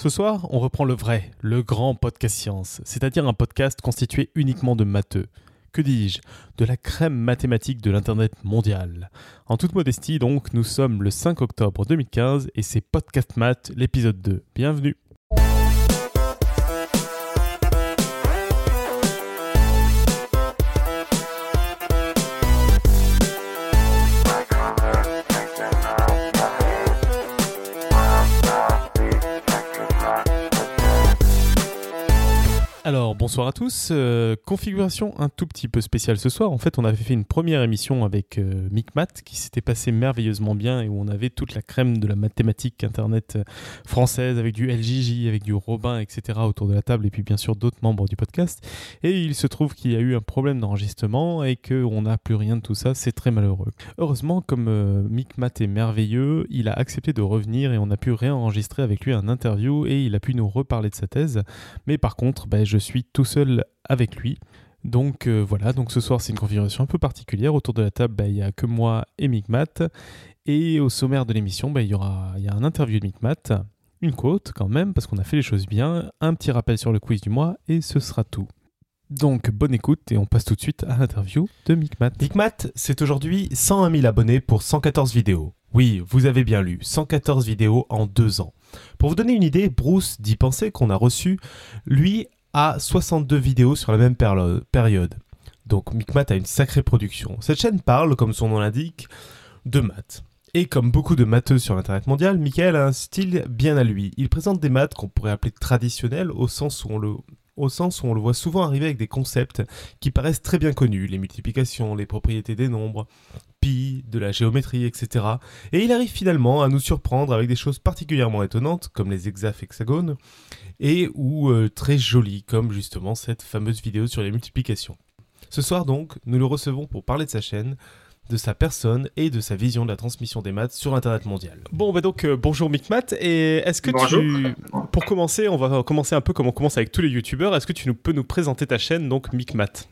Ce 0.00 0.08
soir, 0.08 0.46
on 0.48 0.60
reprend 0.60 0.86
le 0.86 0.94
vrai, 0.94 1.30
le 1.42 1.62
grand 1.62 1.94
podcast 1.94 2.34
science, 2.34 2.80
c'est-à-dire 2.86 3.28
un 3.28 3.34
podcast 3.34 3.82
constitué 3.82 4.30
uniquement 4.34 4.74
de 4.74 4.84
matheux. 4.84 5.26
Que 5.72 5.82
dis-je? 5.82 6.20
De 6.56 6.64
la 6.64 6.78
crème 6.78 7.14
mathématique 7.14 7.82
de 7.82 7.90
l'Internet 7.90 8.32
mondial. 8.42 9.10
En 9.44 9.58
toute 9.58 9.74
modestie, 9.74 10.18
donc, 10.18 10.54
nous 10.54 10.64
sommes 10.64 11.02
le 11.02 11.10
5 11.10 11.42
octobre 11.42 11.84
2015 11.84 12.48
et 12.54 12.62
c'est 12.62 12.80
Podcast 12.80 13.36
Math, 13.36 13.72
l'épisode 13.76 14.22
2. 14.22 14.42
Bienvenue 14.54 14.96
Alors 32.90 33.14
bonsoir 33.14 33.46
à 33.46 33.52
tous. 33.52 33.90
Euh, 33.92 34.34
configuration 34.44 35.14
un 35.20 35.28
tout 35.28 35.46
petit 35.46 35.68
peu 35.68 35.80
spéciale 35.80 36.18
ce 36.18 36.28
soir. 36.28 36.50
En 36.50 36.58
fait, 36.58 36.76
on 36.76 36.84
avait 36.84 36.96
fait 36.96 37.14
une 37.14 37.24
première 37.24 37.62
émission 37.62 38.04
avec 38.04 38.36
euh, 38.36 38.68
MicMat 38.72 39.06
qui 39.24 39.36
s'était 39.36 39.60
passé 39.60 39.92
merveilleusement 39.92 40.56
bien 40.56 40.82
et 40.82 40.88
où 40.88 41.00
on 41.00 41.06
avait 41.06 41.30
toute 41.30 41.54
la 41.54 41.62
crème 41.62 41.98
de 41.98 42.08
la 42.08 42.16
mathématique 42.16 42.82
internet 42.82 43.36
euh, 43.36 43.44
française 43.86 44.40
avec 44.40 44.56
du 44.56 44.66
LJJ, 44.66 45.28
avec 45.28 45.44
du 45.44 45.54
Robin, 45.54 46.00
etc. 46.00 46.40
autour 46.42 46.66
de 46.66 46.74
la 46.74 46.82
table 46.82 47.06
et 47.06 47.10
puis 47.10 47.22
bien 47.22 47.36
sûr 47.36 47.54
d'autres 47.54 47.78
membres 47.80 48.08
du 48.08 48.16
podcast. 48.16 48.66
Et 49.04 49.22
il 49.22 49.36
se 49.36 49.46
trouve 49.46 49.76
qu'il 49.76 49.92
y 49.92 49.96
a 49.96 50.00
eu 50.00 50.16
un 50.16 50.20
problème 50.20 50.58
d'enregistrement 50.58 51.44
et 51.44 51.54
qu'on 51.54 52.02
n'a 52.02 52.18
plus 52.18 52.34
rien 52.34 52.56
de 52.56 52.62
tout 52.62 52.74
ça. 52.74 52.94
C'est 52.94 53.12
très 53.12 53.30
malheureux. 53.30 53.70
Heureusement, 53.98 54.40
comme 54.40 54.66
euh, 54.66 55.04
MicMat 55.08 55.50
est 55.60 55.68
merveilleux, 55.68 56.44
il 56.50 56.68
a 56.68 56.72
accepté 56.72 57.12
de 57.12 57.22
revenir 57.22 57.72
et 57.72 57.78
on 57.78 57.92
a 57.92 57.96
pu 57.96 58.10
réenregistrer 58.10 58.82
avec 58.82 59.04
lui 59.04 59.12
un 59.12 59.28
interview 59.28 59.86
et 59.86 60.02
il 60.04 60.16
a 60.16 60.18
pu 60.18 60.34
nous 60.34 60.48
reparler 60.48 60.90
de 60.90 60.96
sa 60.96 61.06
thèse. 61.06 61.44
Mais 61.86 61.96
par 61.96 62.16
contre, 62.16 62.48
ben, 62.48 62.66
je 62.66 62.79
suis 62.80 63.04
tout 63.04 63.24
seul 63.24 63.64
avec 63.88 64.16
lui. 64.16 64.38
Donc 64.84 65.26
euh, 65.26 65.44
voilà, 65.46 65.72
donc 65.72 65.92
ce 65.92 66.00
soir 66.00 66.20
c'est 66.20 66.32
une 66.32 66.38
configuration 66.38 66.84
un 66.84 66.86
peu 66.86 66.98
particulière. 66.98 67.54
Autour 67.54 67.74
de 67.74 67.82
la 67.82 67.90
table, 67.90 68.14
bah, 68.14 68.26
il 68.26 68.34
n'y 68.34 68.42
a 68.42 68.52
que 68.52 68.66
moi 68.66 69.04
et 69.18 69.28
Micmat. 69.28 69.88
Et 70.46 70.80
au 70.80 70.88
sommaire 70.88 71.26
de 71.26 71.32
l'émission, 71.32 71.70
bah, 71.70 71.82
il 71.82 71.88
y 71.88 71.94
aura 71.94 72.34
y 72.38 72.48
a 72.48 72.54
un 72.54 72.64
interview 72.64 72.98
de 72.98 73.06
Micmat, 73.06 73.64
une 74.00 74.14
quote 74.14 74.52
quand 74.54 74.68
même, 74.68 74.94
parce 74.94 75.06
qu'on 75.06 75.18
a 75.18 75.24
fait 75.24 75.36
les 75.36 75.42
choses 75.42 75.66
bien, 75.66 76.10
un 76.20 76.34
petit 76.34 76.50
rappel 76.50 76.78
sur 76.78 76.92
le 76.92 76.98
quiz 76.98 77.20
du 77.20 77.28
mois, 77.28 77.56
et 77.68 77.82
ce 77.82 78.00
sera 78.00 78.24
tout. 78.24 78.48
Donc 79.10 79.50
bonne 79.50 79.74
écoute 79.74 80.12
et 80.12 80.16
on 80.16 80.24
passe 80.24 80.44
tout 80.44 80.54
de 80.54 80.60
suite 80.60 80.84
à 80.84 80.96
l'interview 80.96 81.48
de 81.66 81.74
Micmat. 81.74 82.10
Micmat, 82.20 82.68
c'est 82.76 83.02
aujourd'hui 83.02 83.48
101 83.52 83.90
000 83.90 84.06
abonnés 84.06 84.40
pour 84.40 84.62
114 84.62 85.12
vidéos. 85.12 85.52
Oui, 85.74 86.00
vous 86.08 86.26
avez 86.26 86.44
bien 86.44 86.62
lu, 86.62 86.78
114 86.80 87.44
vidéos 87.44 87.86
en 87.90 88.06
deux 88.06 88.40
ans. 88.40 88.54
Pour 88.98 89.08
vous 89.08 89.14
donner 89.16 89.34
une 89.34 89.42
idée, 89.42 89.68
Bruce 89.68 90.20
dit 90.20 90.36
penser 90.36 90.70
qu'on 90.70 90.90
a 90.90 90.96
reçu, 90.96 91.38
lui, 91.86 92.28
à 92.52 92.76
62 92.78 93.36
vidéos 93.36 93.76
sur 93.76 93.92
la 93.92 93.98
même 93.98 94.16
période. 94.16 95.14
Donc 95.66 95.94
Micmat 95.94 96.24
a 96.28 96.34
une 96.34 96.46
sacrée 96.46 96.82
production. 96.82 97.36
Cette 97.40 97.60
chaîne 97.60 97.80
parle, 97.80 98.16
comme 98.16 98.32
son 98.32 98.48
nom 98.48 98.58
l'indique, 98.58 99.08
de 99.66 99.80
maths. 99.80 100.24
Et 100.52 100.66
comme 100.66 100.90
beaucoup 100.90 101.14
de 101.14 101.24
matheux 101.24 101.58
sur 101.58 101.76
l'internet 101.76 102.08
mondial, 102.08 102.36
Michael 102.36 102.74
a 102.74 102.86
un 102.86 102.92
style 102.92 103.44
bien 103.48 103.76
à 103.76 103.84
lui. 103.84 104.12
Il 104.16 104.28
présente 104.28 104.58
des 104.58 104.68
maths 104.68 104.94
qu'on 104.94 105.08
pourrait 105.08 105.30
appeler 105.30 105.52
traditionnels 105.52 106.32
au 106.32 106.48
sens 106.48 106.84
où 106.84 106.88
on 106.90 106.98
le 106.98 108.20
voit 108.20 108.34
souvent 108.34 108.64
arriver 108.64 108.86
avec 108.86 108.96
des 108.96 109.06
concepts 109.06 109.62
qui 110.00 110.10
paraissent 110.10 110.42
très 110.42 110.58
bien 110.58 110.72
connus, 110.72 111.06
les 111.06 111.18
multiplications, 111.18 111.94
les 111.94 112.06
propriétés 112.06 112.56
des 112.56 112.66
nombres, 112.66 113.06
pi, 113.60 114.04
de 114.08 114.18
la 114.18 114.32
géométrie, 114.32 114.84
etc. 114.86 115.24
Et 115.70 115.84
il 115.84 115.92
arrive 115.92 116.10
finalement 116.10 116.64
à 116.64 116.68
nous 116.68 116.80
surprendre 116.80 117.32
avec 117.32 117.46
des 117.46 117.54
choses 117.54 117.78
particulièrement 117.78 118.42
étonnantes, 118.42 118.88
comme 118.92 119.12
les 119.12 119.28
hexagones, 119.28 120.16
et 120.80 121.08
ou 121.14 121.50
euh, 121.50 121.68
très 121.68 121.98
jolies, 121.98 122.42
comme 122.42 122.72
justement 122.72 123.14
cette 123.14 123.42
fameuse 123.42 123.82
vidéo 123.82 124.06
sur 124.06 124.22
les 124.22 124.32
multiplications. 124.32 124.96
Ce 125.50 125.62
soir 125.62 125.84
donc, 125.84 126.14
nous 126.26 126.38
le 126.38 126.44
recevons 126.46 126.86
pour 126.86 127.04
parler 127.04 127.26
de 127.26 127.30
sa 127.30 127.40
chaîne, 127.40 127.76
de 128.30 128.36
sa 128.36 128.54
personne 128.54 129.08
et 129.16 129.30
de 129.30 129.40
sa 129.40 129.56
vision 129.56 129.84
de 129.84 129.90
la 129.90 129.96
transmission 129.96 130.40
des 130.40 130.52
maths 130.52 130.72
sur 130.72 130.94
Internet 130.94 131.26
mondial. 131.26 131.58
Bon, 131.72 131.92
bah 131.92 132.00
donc 132.00 132.24
euh, 132.24 132.36
bonjour 132.36 132.70
Micmat, 132.70 133.12
et 133.18 133.56
est-ce 133.58 133.82
que 133.82 133.90
tu, 134.08 134.54
pour 134.92 135.04
commencer, 135.04 135.48
on 135.48 135.56
va 135.56 135.82
commencer 135.82 136.14
un 136.14 136.20
peu 136.20 136.32
comme 136.32 136.46
on 136.46 136.52
commence 136.52 136.76
avec 136.76 136.92
tous 136.92 137.02
les 137.02 137.08
youtubeurs, 137.08 137.54
est-ce 137.54 137.66
que 137.66 137.72
tu 137.72 137.88
nous, 137.88 137.94
peux 137.94 138.12
nous 138.12 138.24
présenter 138.24 138.66
ta 138.66 138.78
chaîne, 138.78 139.08
donc 139.08 139.32
Micmat 139.32 139.88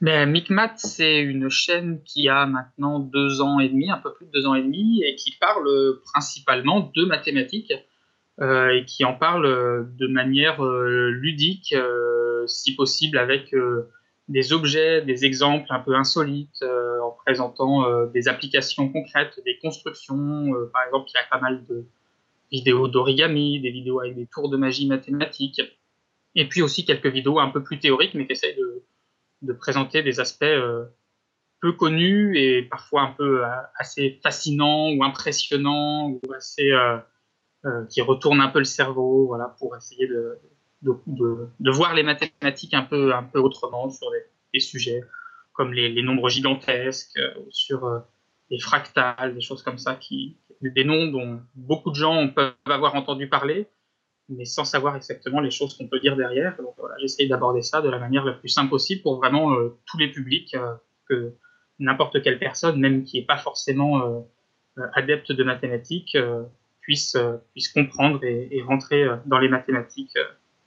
ben, 0.00 0.28
Micmat, 0.28 0.72
c'est 0.76 1.20
une 1.20 1.48
chaîne 1.48 2.02
qui 2.04 2.28
a 2.28 2.46
maintenant 2.46 2.98
deux 2.98 3.40
ans 3.40 3.60
et 3.60 3.68
demi, 3.68 3.90
un 3.90 3.98
peu 3.98 4.12
plus 4.12 4.26
de 4.26 4.32
deux 4.32 4.46
ans 4.46 4.54
et 4.54 4.62
demi, 4.62 5.02
et 5.02 5.14
qui 5.14 5.32
parle 5.38 5.68
principalement 6.12 6.90
de 6.94 7.04
mathématiques, 7.04 7.70
euh, 7.70 7.95
et 8.40 8.84
qui 8.86 9.04
en 9.04 9.14
parle 9.14 9.88
de 9.96 10.06
manière 10.06 10.64
euh, 10.64 11.10
ludique, 11.10 11.74
si 12.46 12.74
possible 12.74 13.18
avec 13.18 13.54
des 14.28 14.52
objets, 14.52 15.02
des 15.02 15.24
exemples 15.24 15.66
un 15.70 15.80
peu 15.80 15.94
insolites, 15.94 16.62
euh, 16.62 17.00
en 17.00 17.12
présentant 17.12 17.86
euh, 17.86 18.06
des 18.06 18.28
applications 18.28 18.90
concrètes, 18.90 19.40
des 19.44 19.58
constructions. 19.58 20.54
Euh, 20.54 20.70
par 20.72 20.82
exemple, 20.84 21.08
il 21.10 21.14
y 21.14 21.18
a 21.18 21.26
pas 21.30 21.40
mal 21.40 21.64
de 21.66 21.86
vidéos 22.50 22.88
d'origami, 22.88 23.60
des 23.60 23.70
vidéos 23.70 24.00
avec 24.00 24.16
des 24.16 24.26
tours 24.26 24.48
de 24.48 24.56
magie 24.56 24.86
mathématiques, 24.86 25.60
et 26.34 26.48
puis 26.48 26.62
aussi 26.62 26.84
quelques 26.84 27.06
vidéos 27.06 27.38
un 27.38 27.50
peu 27.50 27.62
plus 27.62 27.78
théoriques, 27.78 28.14
mais 28.14 28.26
qui 28.26 28.32
essayent 28.32 28.56
de, 28.56 28.82
de 29.42 29.52
présenter 29.52 30.02
des 30.02 30.20
aspects 30.20 30.44
peu 31.60 31.72
connus 31.72 32.38
et 32.38 32.62
parfois 32.62 33.02
un 33.02 33.12
peu 33.12 33.42
assez 33.76 34.20
fascinants 34.22 34.90
ou 34.90 35.02
impressionnants, 35.02 36.10
ou 36.10 36.20
assez, 36.36 36.70
qui 37.90 38.00
retournent 38.00 38.40
un 38.40 38.48
peu 38.48 38.58
le 38.58 38.64
cerveau, 38.64 39.26
voilà, 39.26 39.54
pour 39.58 39.76
essayer 39.76 40.06
de, 40.06 40.38
voir 41.70 41.94
les 41.94 42.02
mathématiques 42.02 42.74
un 42.74 42.82
peu, 42.82 43.12
autrement 43.34 43.90
sur 43.90 44.08
des, 44.52 44.60
sujets 44.60 45.02
comme 45.56 45.72
les, 45.72 46.02
nombres 46.02 46.28
gigantesques, 46.28 47.18
euh, 47.18 47.34
sur 47.50 47.84
euh, 47.86 47.98
les 48.50 48.58
fractales, 48.58 49.34
des 49.34 49.40
choses 49.40 49.62
comme 49.62 49.78
ça, 49.78 49.94
qui, 49.94 50.36
des 50.60 50.84
noms 50.84 51.06
dont 51.06 51.40
beaucoup 51.54 51.90
de 51.90 51.96
gens 51.96 52.28
peuvent 52.28 52.52
avoir 52.66 52.94
entendu 52.94 53.28
parler, 53.28 53.66
mais 54.28 54.44
sans 54.44 54.64
savoir 54.64 54.96
exactement 54.96 55.40
les 55.40 55.50
choses 55.50 55.76
qu'on 55.76 55.88
peut 55.88 55.98
dire 56.00 56.16
derrière. 56.16 56.56
Donc 56.58 56.74
voilà, 56.78 56.96
j'essaye 56.98 57.28
d'aborder 57.28 57.62
ça 57.62 57.80
de 57.80 57.88
la 57.88 57.98
manière 57.98 58.24
la 58.24 58.32
plus 58.32 58.48
simple 58.48 58.70
possible 58.70 59.02
pour 59.02 59.16
vraiment 59.16 59.54
euh, 59.54 59.78
tous 59.86 59.98
les 59.98 60.10
publics, 60.10 60.54
que 61.08 61.34
n'importe 61.78 62.22
quelle 62.22 62.38
personne, 62.38 62.78
même 62.78 63.04
qui 63.04 63.18
n'est 63.18 63.26
pas 63.26 63.38
forcément 63.38 64.26
adepte 64.94 65.30
de 65.30 65.44
mathématiques, 65.44 66.16
puisse, 66.86 67.16
puisse 67.52 67.68
comprendre 67.68 68.22
et, 68.24 68.62
rentrer 68.62 69.04
dans 69.26 69.38
les 69.38 69.48
mathématiques 69.48 70.16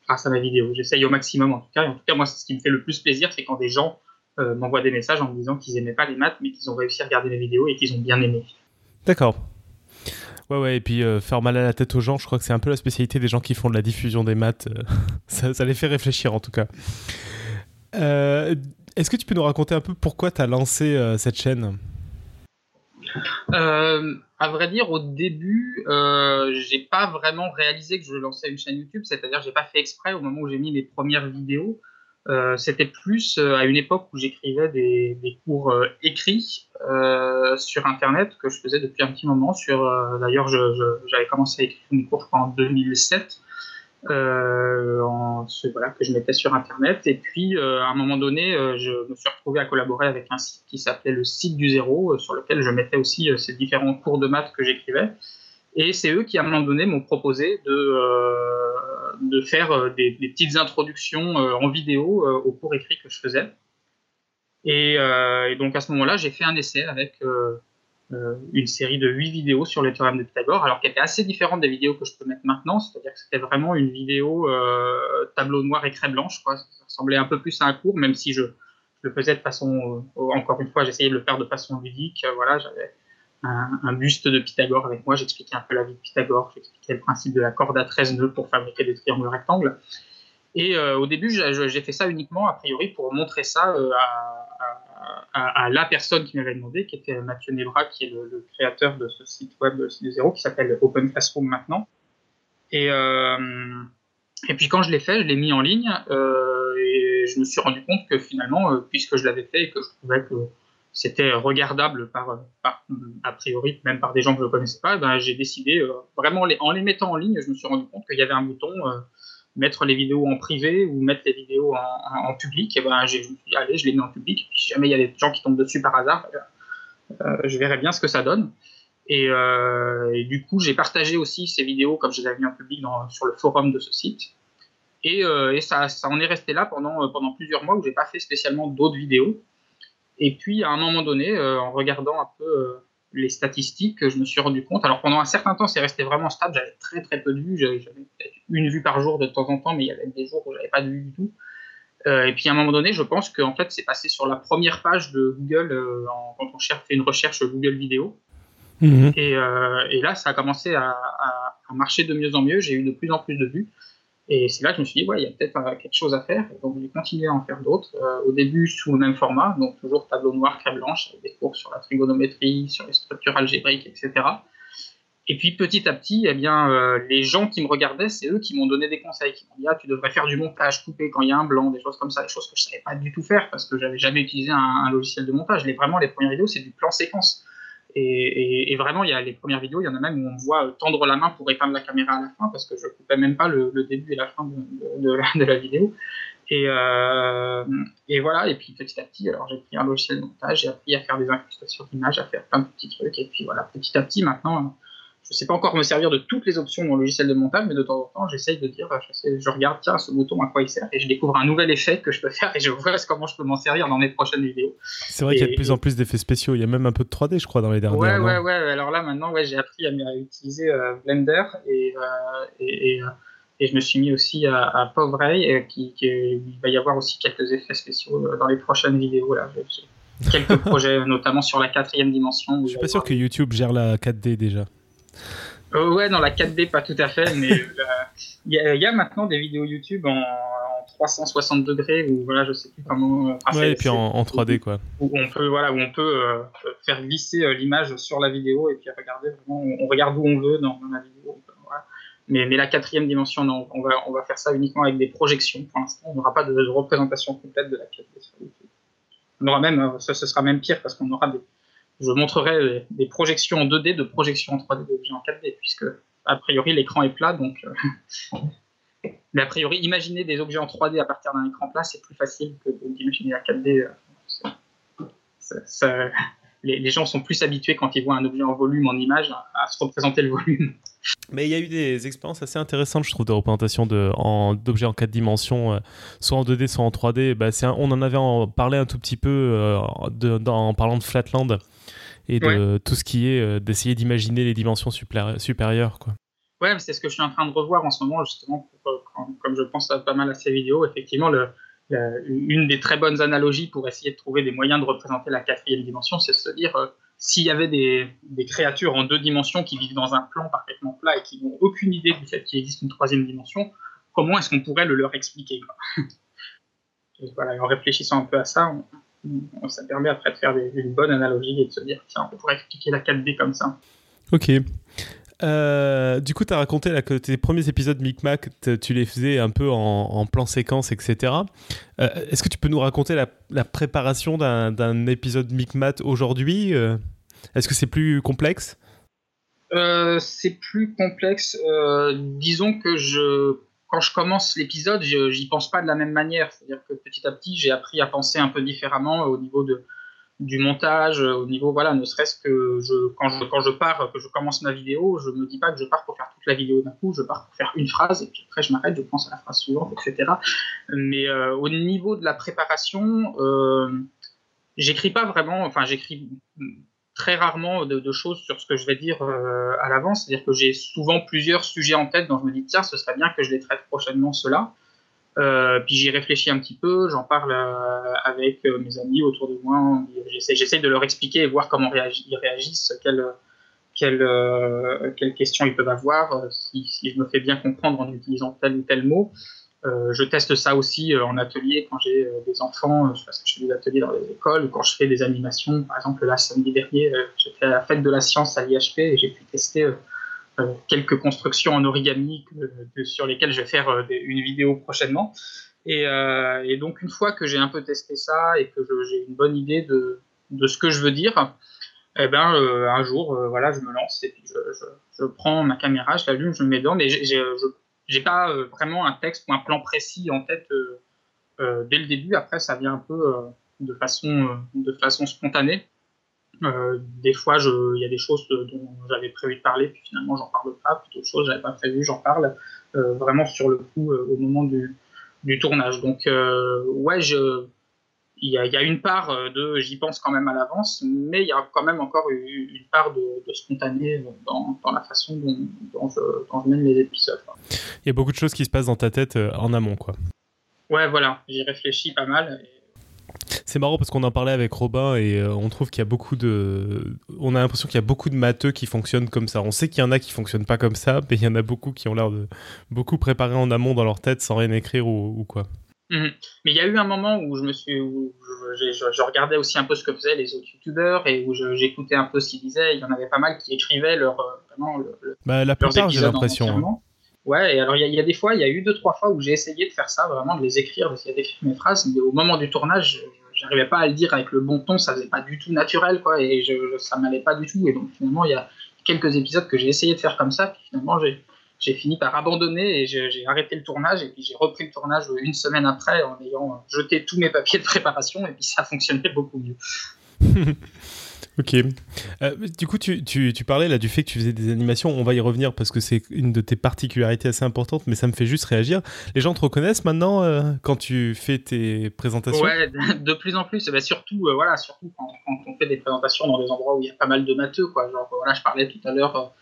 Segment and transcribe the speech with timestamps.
[0.07, 0.73] grâce à ma vidéo.
[0.73, 1.85] J'essaye au maximum en tout cas.
[1.85, 3.69] Et en tout cas, moi, ce qui me fait le plus plaisir, c'est quand des
[3.69, 3.99] gens
[4.39, 6.75] euh, m'envoient des messages en me disant qu'ils n'aimaient pas les maths, mais qu'ils ont
[6.75, 8.45] réussi à regarder mes vidéos et qu'ils ont bien aimé.
[9.05, 9.37] D'accord.
[10.49, 12.43] Ouais, ouais, et puis euh, faire mal à la tête aux gens, je crois que
[12.43, 14.67] c'est un peu la spécialité des gens qui font de la diffusion des maths.
[14.67, 14.83] Euh,
[15.53, 16.67] ça, les fait réfléchir en tout cas.
[17.93, 21.77] Est-ce que tu peux nous raconter un peu pourquoi tu as lancé cette chaîne?
[23.53, 28.57] Euh, à vrai dire, au début, euh, j'ai pas vraiment réalisé que je lançais une
[28.57, 31.81] chaîne YouTube, c'est-à-dire j'ai pas fait exprès au moment où j'ai mis mes premières vidéos.
[32.27, 36.67] Euh, c'était plus euh, à une époque où j'écrivais des, des, cours écrits
[37.57, 39.53] sur Internet que je faisais depuis un petit moment.
[39.53, 39.79] Sur,
[40.19, 43.41] d'ailleurs, j'avais commencé à écrire mes cours en 2007
[44.09, 47.05] euh, en, voilà, que je mettais sur Internet.
[47.05, 50.27] Et puis, euh, à un moment donné, euh, je me suis retrouvé à collaborer avec
[50.29, 53.93] un site qui s'appelait le site du zéro, sur lequel je mettais aussi ces différents
[53.93, 55.09] cours de maths que j'écrivais.
[55.75, 60.55] Et c'est eux qui, à un moment donné, m'ont proposé de, de faire des, petites
[60.55, 63.51] introductions en vidéo aux cours écrits que je faisais.
[64.65, 64.97] Et,
[65.57, 67.57] donc, à ce moment-là, j'ai fait un essai avec euh,
[68.53, 71.61] une série de huit vidéos sur les théorèmes de Pythagore, alors qu'elle était assez différente
[71.61, 75.61] des vidéos que je peux mettre maintenant, c'est-à-dire que c'était vraiment une vidéo euh, tableau
[75.61, 76.57] noir et craie blanche, quoi.
[76.57, 78.43] ça ressemblait un peu plus à un cours, même si je,
[79.01, 82.25] le faisais de façon, euh, encore une fois, j'essayais de le faire de façon ludique,
[82.35, 82.93] voilà, j'avais
[83.43, 85.15] un, buste de Pythagore avec moi.
[85.15, 88.17] J'expliquais un peu la vie de Pythagore, j'expliquais le principe de la corde à 13
[88.17, 89.79] nœuds pour fabriquer des triangles rectangles.
[90.55, 94.88] Et euh, au début, j'ai fait ça uniquement, a priori, pour montrer ça euh, à,
[95.33, 99.25] la personne qui m'avait demandé, qui était Mathieu Nebra, qui est le, créateur de ce
[99.25, 101.87] site web de zéro, qui s'appelle Open Classroom maintenant.
[102.71, 103.83] Et, euh,
[104.47, 107.61] et puis quand je l'ai fait, je l'ai mis en ligne, et je me suis
[107.61, 110.35] rendu compte que finalement, puisque je l'avais fait et que je trouvais que
[110.91, 112.39] c'était regardable par,
[113.23, 115.85] a priori, même par des gens que je ne connaissais pas, ben, j'ai décidé,
[116.17, 118.41] vraiment en les mettant en ligne, je me suis rendu compte qu'il y avait un
[118.41, 118.71] bouton
[119.55, 123.21] mettre les vidéos en privé ou mettre les vidéos en, public, et ben, me suis
[123.21, 124.49] dit, allez, je les mets en public.
[124.55, 126.27] si jamais il y a des gens qui tombent dessus par hasard,
[127.21, 128.51] euh, je verrai bien ce que ça donne.
[129.07, 132.51] Et, euh, du coup, j'ai partagé aussi ces vidéos, comme je les avais mis en
[132.51, 134.21] public, sur le forum de ce site.
[135.03, 138.05] Et, euh, ça, ça, en est resté là pendant, pendant plusieurs mois où j'ai pas
[138.05, 139.41] fait spécialement d'autres vidéos.
[140.19, 142.79] Et puis, à un moment donné, en regardant un peu
[143.13, 144.85] les statistiques, je me suis rendu compte.
[144.85, 146.53] Alors pendant un certain temps, c'est resté vraiment stable.
[146.55, 147.57] J'avais très très peu de vues.
[147.57, 147.83] J'avais
[148.49, 150.53] une vue par jour de temps en temps, mais il y avait des jours où
[150.53, 151.31] j'avais pas de vue du tout.
[152.07, 154.35] Euh, et puis à un moment donné, je pense qu'en fait, c'est passé sur la
[154.35, 156.05] première page de Google euh,
[156.37, 158.17] quand on cherche, fait une recherche Google vidéo.
[158.81, 159.11] Mhm.
[159.17, 162.61] Euh, et, là, ça a commencé à, à, marcher de mieux en mieux.
[162.61, 163.67] J'ai eu de plus en plus de vues.
[164.31, 165.93] Et c'est là que je me suis dit, ouais, il y a peut-être euh, quelque
[165.93, 166.45] chose à faire.
[166.61, 167.95] donc j'ai continué à en faire d'autres.
[167.95, 171.35] Euh, au début sous le même format, donc toujours tableau noir, craie blanche, avec des
[171.39, 174.11] cours sur la trigonométrie, sur les structures algébriques, etc.
[175.27, 178.39] Et puis petit à petit, eh bien, euh, les gens qui me regardaient, c'est eux
[178.39, 181.09] qui m'ont donné des conseils, qui m'ont dit ah, tu devrais faire du montage coupé
[181.09, 182.81] quand il y a un blanc, des choses comme ça, des choses que je savais
[182.85, 185.65] pas du tout faire parce que j'avais jamais utilisé un, un, logiciel de montage.
[185.65, 187.45] Les, vraiment, les premières vidéos, c'est du plan séquence.
[187.95, 190.35] Et, vraiment, il y a les premières vidéos, il y en a même où on
[190.37, 193.17] voit tendre la main pour éteindre la caméra à la fin, parce que je coupais
[193.17, 195.93] même pas le, début et la fin de, la, vidéo.
[196.49, 197.63] Et, euh,
[198.07, 200.67] et, voilà, et puis petit à petit, alors j'ai pris un logiciel de montage, j'ai
[200.69, 203.63] appris à faire des incrustations d'images, à faire plein de petits trucs, et puis voilà,
[203.73, 204.75] petit à petit maintenant,
[205.29, 207.35] je ne sais pas encore me servir de toutes les options dans le logiciel de
[207.35, 208.89] montage, mais de temps en temps, j'essaye de dire,
[209.23, 211.99] je, regarde, tiens, ce bouton, à quoi il sert, et je découvre un nouvel effet
[211.99, 214.43] que je peux faire, et je vois comment je peux m'en servir dans mes prochaines
[214.43, 214.75] vidéos.
[214.81, 216.87] C'est vrai qu'il y a de plus en plus d'effets spéciaux, il y a même
[216.87, 217.99] un peu de 3D, je crois, dans les dernières.
[217.99, 222.45] Ouais, ouais, ouais, alors là, maintenant, ouais, j'ai appris à, utiliser euh, Blender, et, euh,
[222.59, 222.99] et,
[223.59, 226.97] et, je me suis mis aussi à, à Ray, qui, qui, il va y avoir
[226.97, 229.51] aussi quelques effets spéciaux euh, dans les prochaines vidéos, là.
[230.31, 232.63] quelques projets, notamment sur la quatrième dimension.
[232.63, 234.65] Je suis pas sûr que YouTube gère la 4D déjà.
[235.75, 237.63] Euh, ouais, dans la 4D, pas tout à fait, mais euh,
[238.45, 240.23] il y, a maintenant des vidéos YouTube en,
[240.95, 243.29] 360 degrés ou voilà, je sais plus comment.
[243.29, 244.79] Euh, ouais, et puis en, 3D quoi.
[244.99, 246.41] Où on peut voilà, où on peut
[246.83, 250.57] faire glisser l'image sur la vidéo et puis regarder vraiment, on, regarde où on veut
[250.57, 251.41] dans, la vidéo.
[252.27, 255.07] Mais, mais la quatrième dimension, non, on va, on va faire ça uniquement avec des
[255.07, 255.63] projections.
[255.63, 258.67] Pour l'instant, on n'aura pas de, représentation complète de la 4D sur YouTube.
[259.41, 261.39] On aura même, ça, ce sera même pire parce qu'on aura des,
[261.99, 265.85] je montrerai des projections en 2D de projections en 3D d'objets en 4D, puisque
[266.25, 267.57] a priori l'écran est plat, donc.
[267.65, 268.37] Euh,
[269.33, 272.15] mais a priori, imaginer des objets en 3D à partir d'un écran plat, c'est plus
[272.15, 273.89] facile que d'imaginer la 4D.
[275.83, 276.09] Euh,
[276.63, 279.67] les, gens sont plus habitués quand ils voient un objet en volume, en image, à,
[279.67, 280.73] se représenter le volume.
[281.31, 284.93] Mais il y a eu des expériences assez intéressantes, je trouve, de représentation d'objets en,
[284.93, 285.79] 4 dimensions, euh,
[286.19, 287.35] soit en 2D, soit en 3D.
[287.35, 288.17] Bah, on en avait
[288.55, 289.77] parlé un tout petit peu
[290.47, 291.57] en parlant de Flatland
[292.29, 295.99] et de tout ce qui est euh, d'essayer d'imaginer les dimensions supérieures.
[295.99, 296.13] Quoi.
[296.61, 298.91] Ouais, c'est ce que je suis en train de revoir en ce moment, justement, euh,
[299.41, 300.85] comme je pense pas mal à ces vidéos.
[300.85, 301.49] Effectivement, le,
[302.27, 305.83] une des très bonnes analogies pour essayer de trouver des moyens de représenter la quatrième
[305.83, 306.87] dimension, c'est de se dire euh,
[307.19, 311.17] s'il y avait des, créatures en deux dimensions qui vivent dans un plan parfaitement plat
[311.17, 313.71] et qui n'ont aucune idée du fait qu'il existe une troisième dimension,
[314.13, 315.59] comment est-ce qu'on pourrait le leur expliquer
[317.35, 318.73] voilà, En réfléchissant un peu à ça,
[319.67, 322.55] ça permet après de faire une bonne analogie et de se dire, tiens, on pourrait
[322.55, 323.77] expliquer la 4D comme ça.
[324.31, 324.49] Ok.
[325.41, 328.49] Euh, du coup, tu as raconté que tes premiers épisodes Micmac,
[328.81, 331.33] tu les faisais un peu en, plan séquence, etc.
[331.99, 336.97] Euh, est-ce que tu peux nous raconter la, préparation d'un épisode Micmac aujourd'hui euh,
[337.55, 338.77] Est-ce que c'est plus complexe?
[340.19, 341.57] C'est plus complexe.
[342.15, 346.51] disons que quand je commence l'épisode, j'y pense pas de la même manière.
[346.51, 349.85] C'est-à-dire que petit à petit, j'ai appris à penser un peu différemment au niveau de,
[350.39, 352.79] du montage, au niveau, voilà, ne serait-ce que
[353.17, 355.79] quand, je, quand je pars, que je commence ma vidéo, je me dis pas que
[355.79, 358.23] je pars pour faire toute la vidéo d'un coup, je pars pour faire une phrase,
[358.23, 360.31] et puis après je m'arrête, je pense à la phrase suivante, etc.
[360.89, 363.89] Mais euh, au niveau de la préparation, euh,
[364.77, 366.29] j'écris pas vraiment, enfin j'écris
[367.15, 370.25] très rarement de, choses sur ce que je vais dire euh, à l'avance.
[370.25, 373.15] C'est-à-dire que j'ai souvent plusieurs sujets en tête dont je me dis, tiens, ce serait
[373.15, 374.73] bien que je les traite prochainement, cela.
[375.35, 377.53] Puis j'y réfléchis un petit peu, j'en parle
[378.23, 382.93] avec mes amis autour de moi, j'essaie de leur expliquer et voir comment ils réagissent,
[383.95, 384.23] quelles,
[385.37, 389.07] questions ils peuvent avoir, si, je me fais bien comprendre en utilisant tel ou tel
[389.07, 389.31] mot.
[389.85, 393.47] Euh, je teste ça aussi euh, en atelier quand j'ai euh, des enfants, parce que
[393.47, 395.83] je fais des ateliers dans les écoles, quand je fais des animations.
[395.83, 399.17] Par exemple, là, samedi dernier, j'étais à la fête de la science à l'IHP et
[399.17, 399.87] j'ai pu tester
[400.87, 402.45] quelques constructions en origami
[403.03, 405.33] sur lesquelles je vais faire une vidéo prochainement.
[405.85, 409.35] Et, et donc, une fois que j'ai un peu testé ça et que j'ai une
[409.35, 410.21] bonne idée de,
[410.67, 411.55] ce que je veux dire,
[412.17, 414.85] eh ben, un jour, voilà, je me lance et puis je,
[415.17, 417.07] je, prends ma caméra, je l'allume, je me mets dedans, mais
[418.09, 420.99] j'ai pas euh, vraiment un texte ou un plan précis en tête euh,
[421.61, 422.35] euh, dès le début.
[422.35, 423.21] Après, ça vient un peu
[423.79, 425.87] de façon de façon spontanée.
[426.61, 430.47] Des fois, il y a des choses dont j'avais prévu de parler, puis finalement, j'en
[430.47, 431.01] parle pas.
[431.03, 432.55] Puis d'autres choses, j'avais pas prévu, j'en parle
[432.93, 434.95] vraiment sur le coup au moment du,
[435.43, 436.01] du tournage.
[436.01, 437.67] Donc, ouais, je,
[438.41, 441.47] il y, a, une part euh, de j'y pense quand même à l'avance, mais il
[441.47, 446.83] y a quand même encore une, part de, spontané dans, la façon dont, je, mène
[446.83, 447.39] les épisodes.
[448.03, 449.95] Il y a beaucoup de choses qui se passent dans ta tête euh, en amont,
[449.95, 450.15] quoi.
[450.89, 452.61] Ouais, voilà, j'y réfléchis pas mal.
[453.65, 456.05] C'est marrant parce qu'on en parlait avec Robin et euh, on trouve qu'il y a
[456.05, 457.17] beaucoup de.
[457.39, 459.61] On a l'impression qu'il y a beaucoup de matheux qui fonctionnent comme ça.
[459.61, 461.55] On sait qu'il y en a qui fonctionnent pas comme ça, mais il y en
[461.55, 462.47] a beaucoup qui ont l'air de
[462.91, 465.67] beaucoup préparer en amont dans leur tête sans rien écrire ou quoi.
[466.09, 466.31] Mhm.
[466.65, 468.33] Mais il y a eu un moment où je me suis, où
[468.75, 472.25] je, regardais aussi un peu ce que faisaient les autres youtubeurs et où j'écoutais un
[472.25, 472.95] peu ce qu'ils disaient.
[472.95, 476.09] Il y en avait pas mal qui écrivaient leur, euh, vraiment le, bah, la plupart,
[476.09, 477.01] j'ai l'impression.
[477.49, 479.31] Ouais, et alors il y, a des fois, il y a eu deux trois fois
[479.31, 482.21] où j'ai essayé de faire ça, vraiment de les écrire, d'essayer d'écrire mes phrases, mais
[482.21, 483.23] au moment du tournage,
[483.55, 486.21] j'arrivais pas à le dire avec le bon ton, ça faisait pas du tout naturel,
[486.21, 487.87] quoi, et je, ça m'allait pas du tout.
[487.87, 488.69] Et donc finalement, il y a
[489.03, 491.17] quelques épisodes que j'ai essayé de faire comme ça, puis finalement
[491.79, 495.23] j'ai fini par abandonner et j'ai arrêté le tournage et puis j'ai repris le tournage
[495.41, 499.33] une semaine après en ayant jeté tous mes papiers de préparation et puis ça fonctionnait
[499.33, 499.77] beaucoup mieux.
[501.59, 501.75] ok.
[502.41, 505.09] Euh, du coup, tu, tu, tu, parlais là du fait que tu faisais des animations.
[505.09, 508.27] On va y revenir parce que c'est une de tes particularités assez importantes, mais ça
[508.27, 509.01] me fait juste réagir.
[509.35, 512.63] Les gens te reconnaissent maintenant euh, quand tu fais tes présentations?
[512.63, 512.89] Ouais,
[513.19, 513.87] de plus en plus.
[513.89, 517.01] bah surtout, euh, voilà, surtout quand, quand, on fait des présentations dans des endroits où
[517.01, 517.87] il y a pas mal de matheux.
[517.87, 518.09] Quoi.
[518.11, 519.53] Genre, voilà, je parlais tout à l'heure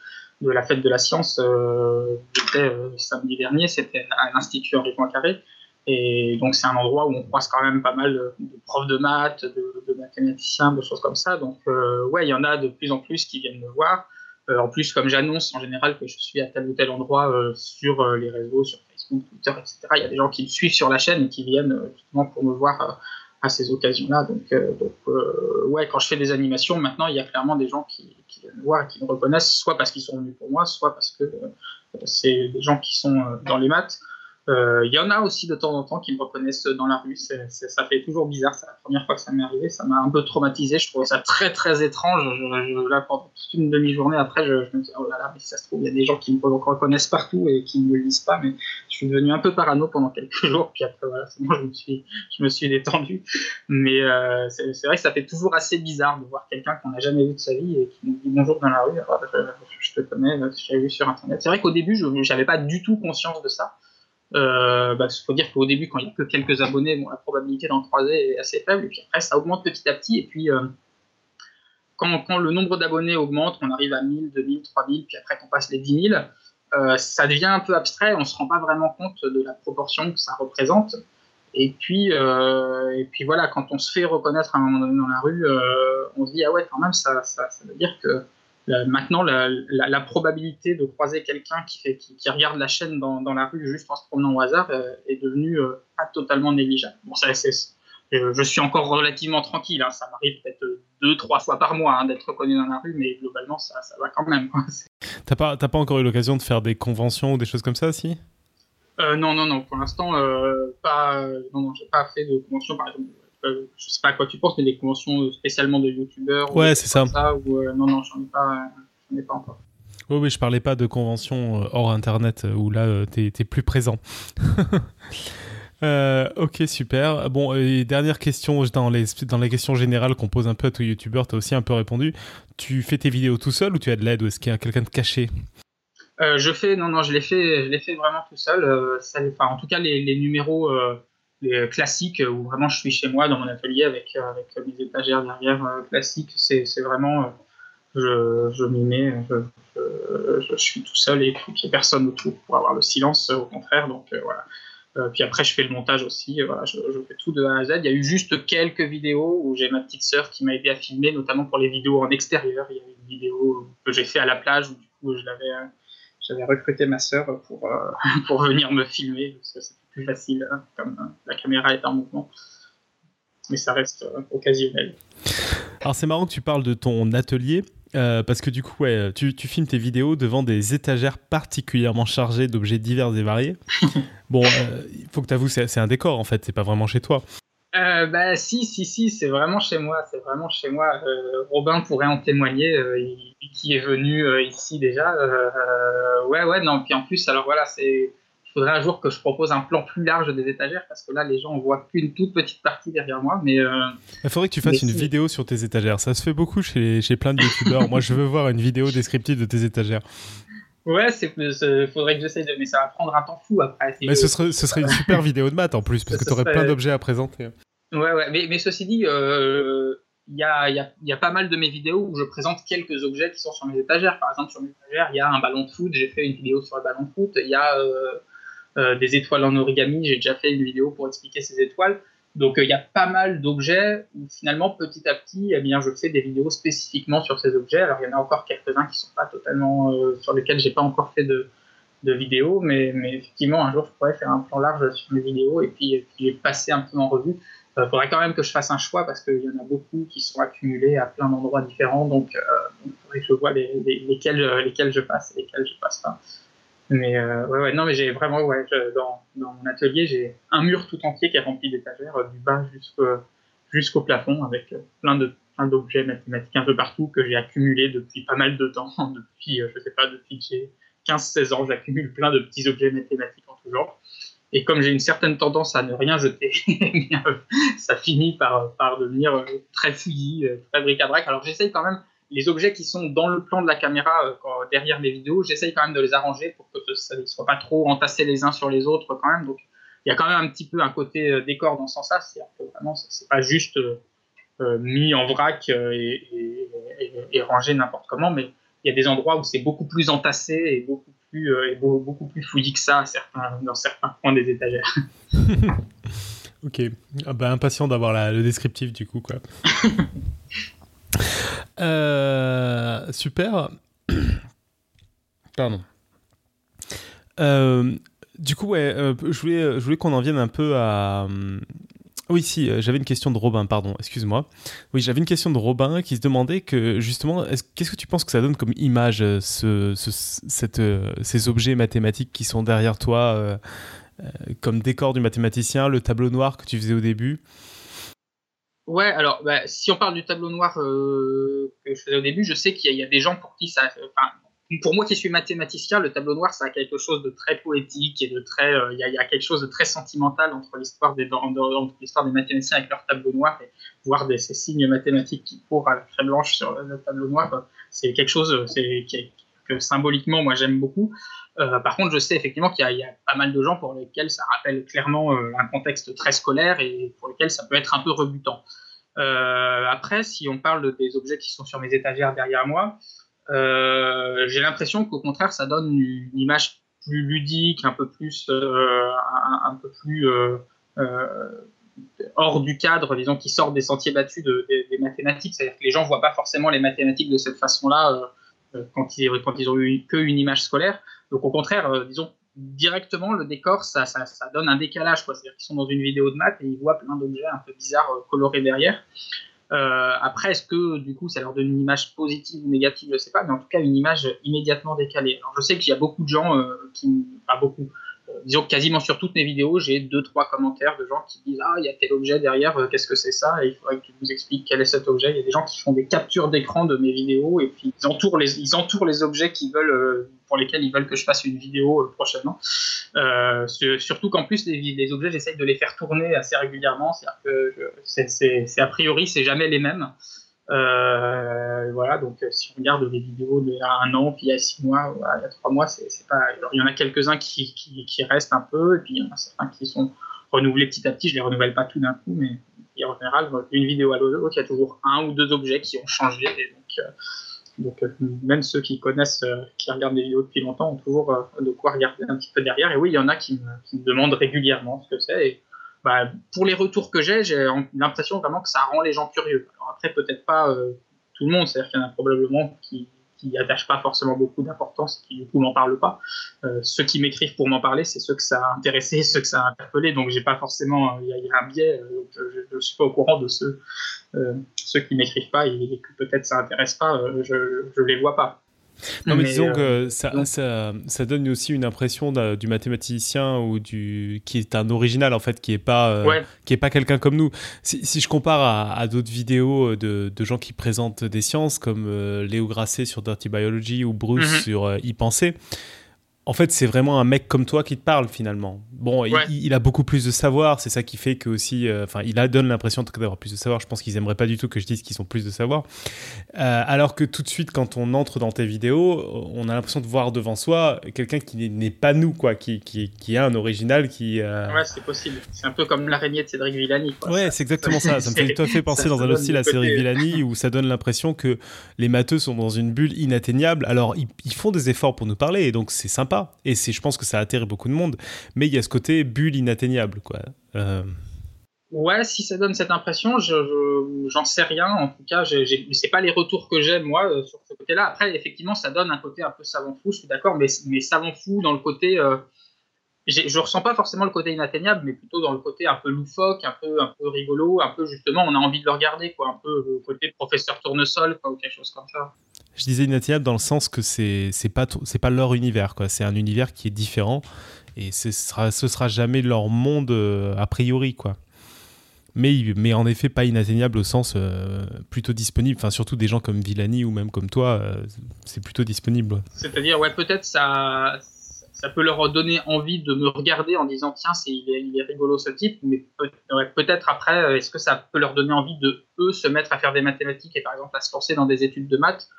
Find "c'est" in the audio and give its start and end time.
6.53-6.67, 32.05-32.49, 38.55-38.65, 54.49-54.87, 61.41-61.49, 116.75-116.87, 146.35-146.81, 175.95-176.07, 185.47-185.79, 186.43-186.51, 189.09-189.29, 190.11-190.19, 197.65-198.11, 211.11-211.35, 292.21-292.41, 292.95-293.27, 299.43-299.59, 357.91-358.13, 358.67-359.05, 413.15-413.31, 428.03-428.81, 429.27-429.43, 435.87-436.27, 455.21-455.47, 468.03-468.19, 496.71-496.85, 500.79-500.89, 514.85-515.03, 515.51-515.67, 517.51-517.63, 525.91-526.07, 526.75-526.91, 535.45-536.09, 554.03-554.51, 554.51-554.69, 556.09-556.23, 568.45-568.63, 574.35-574.51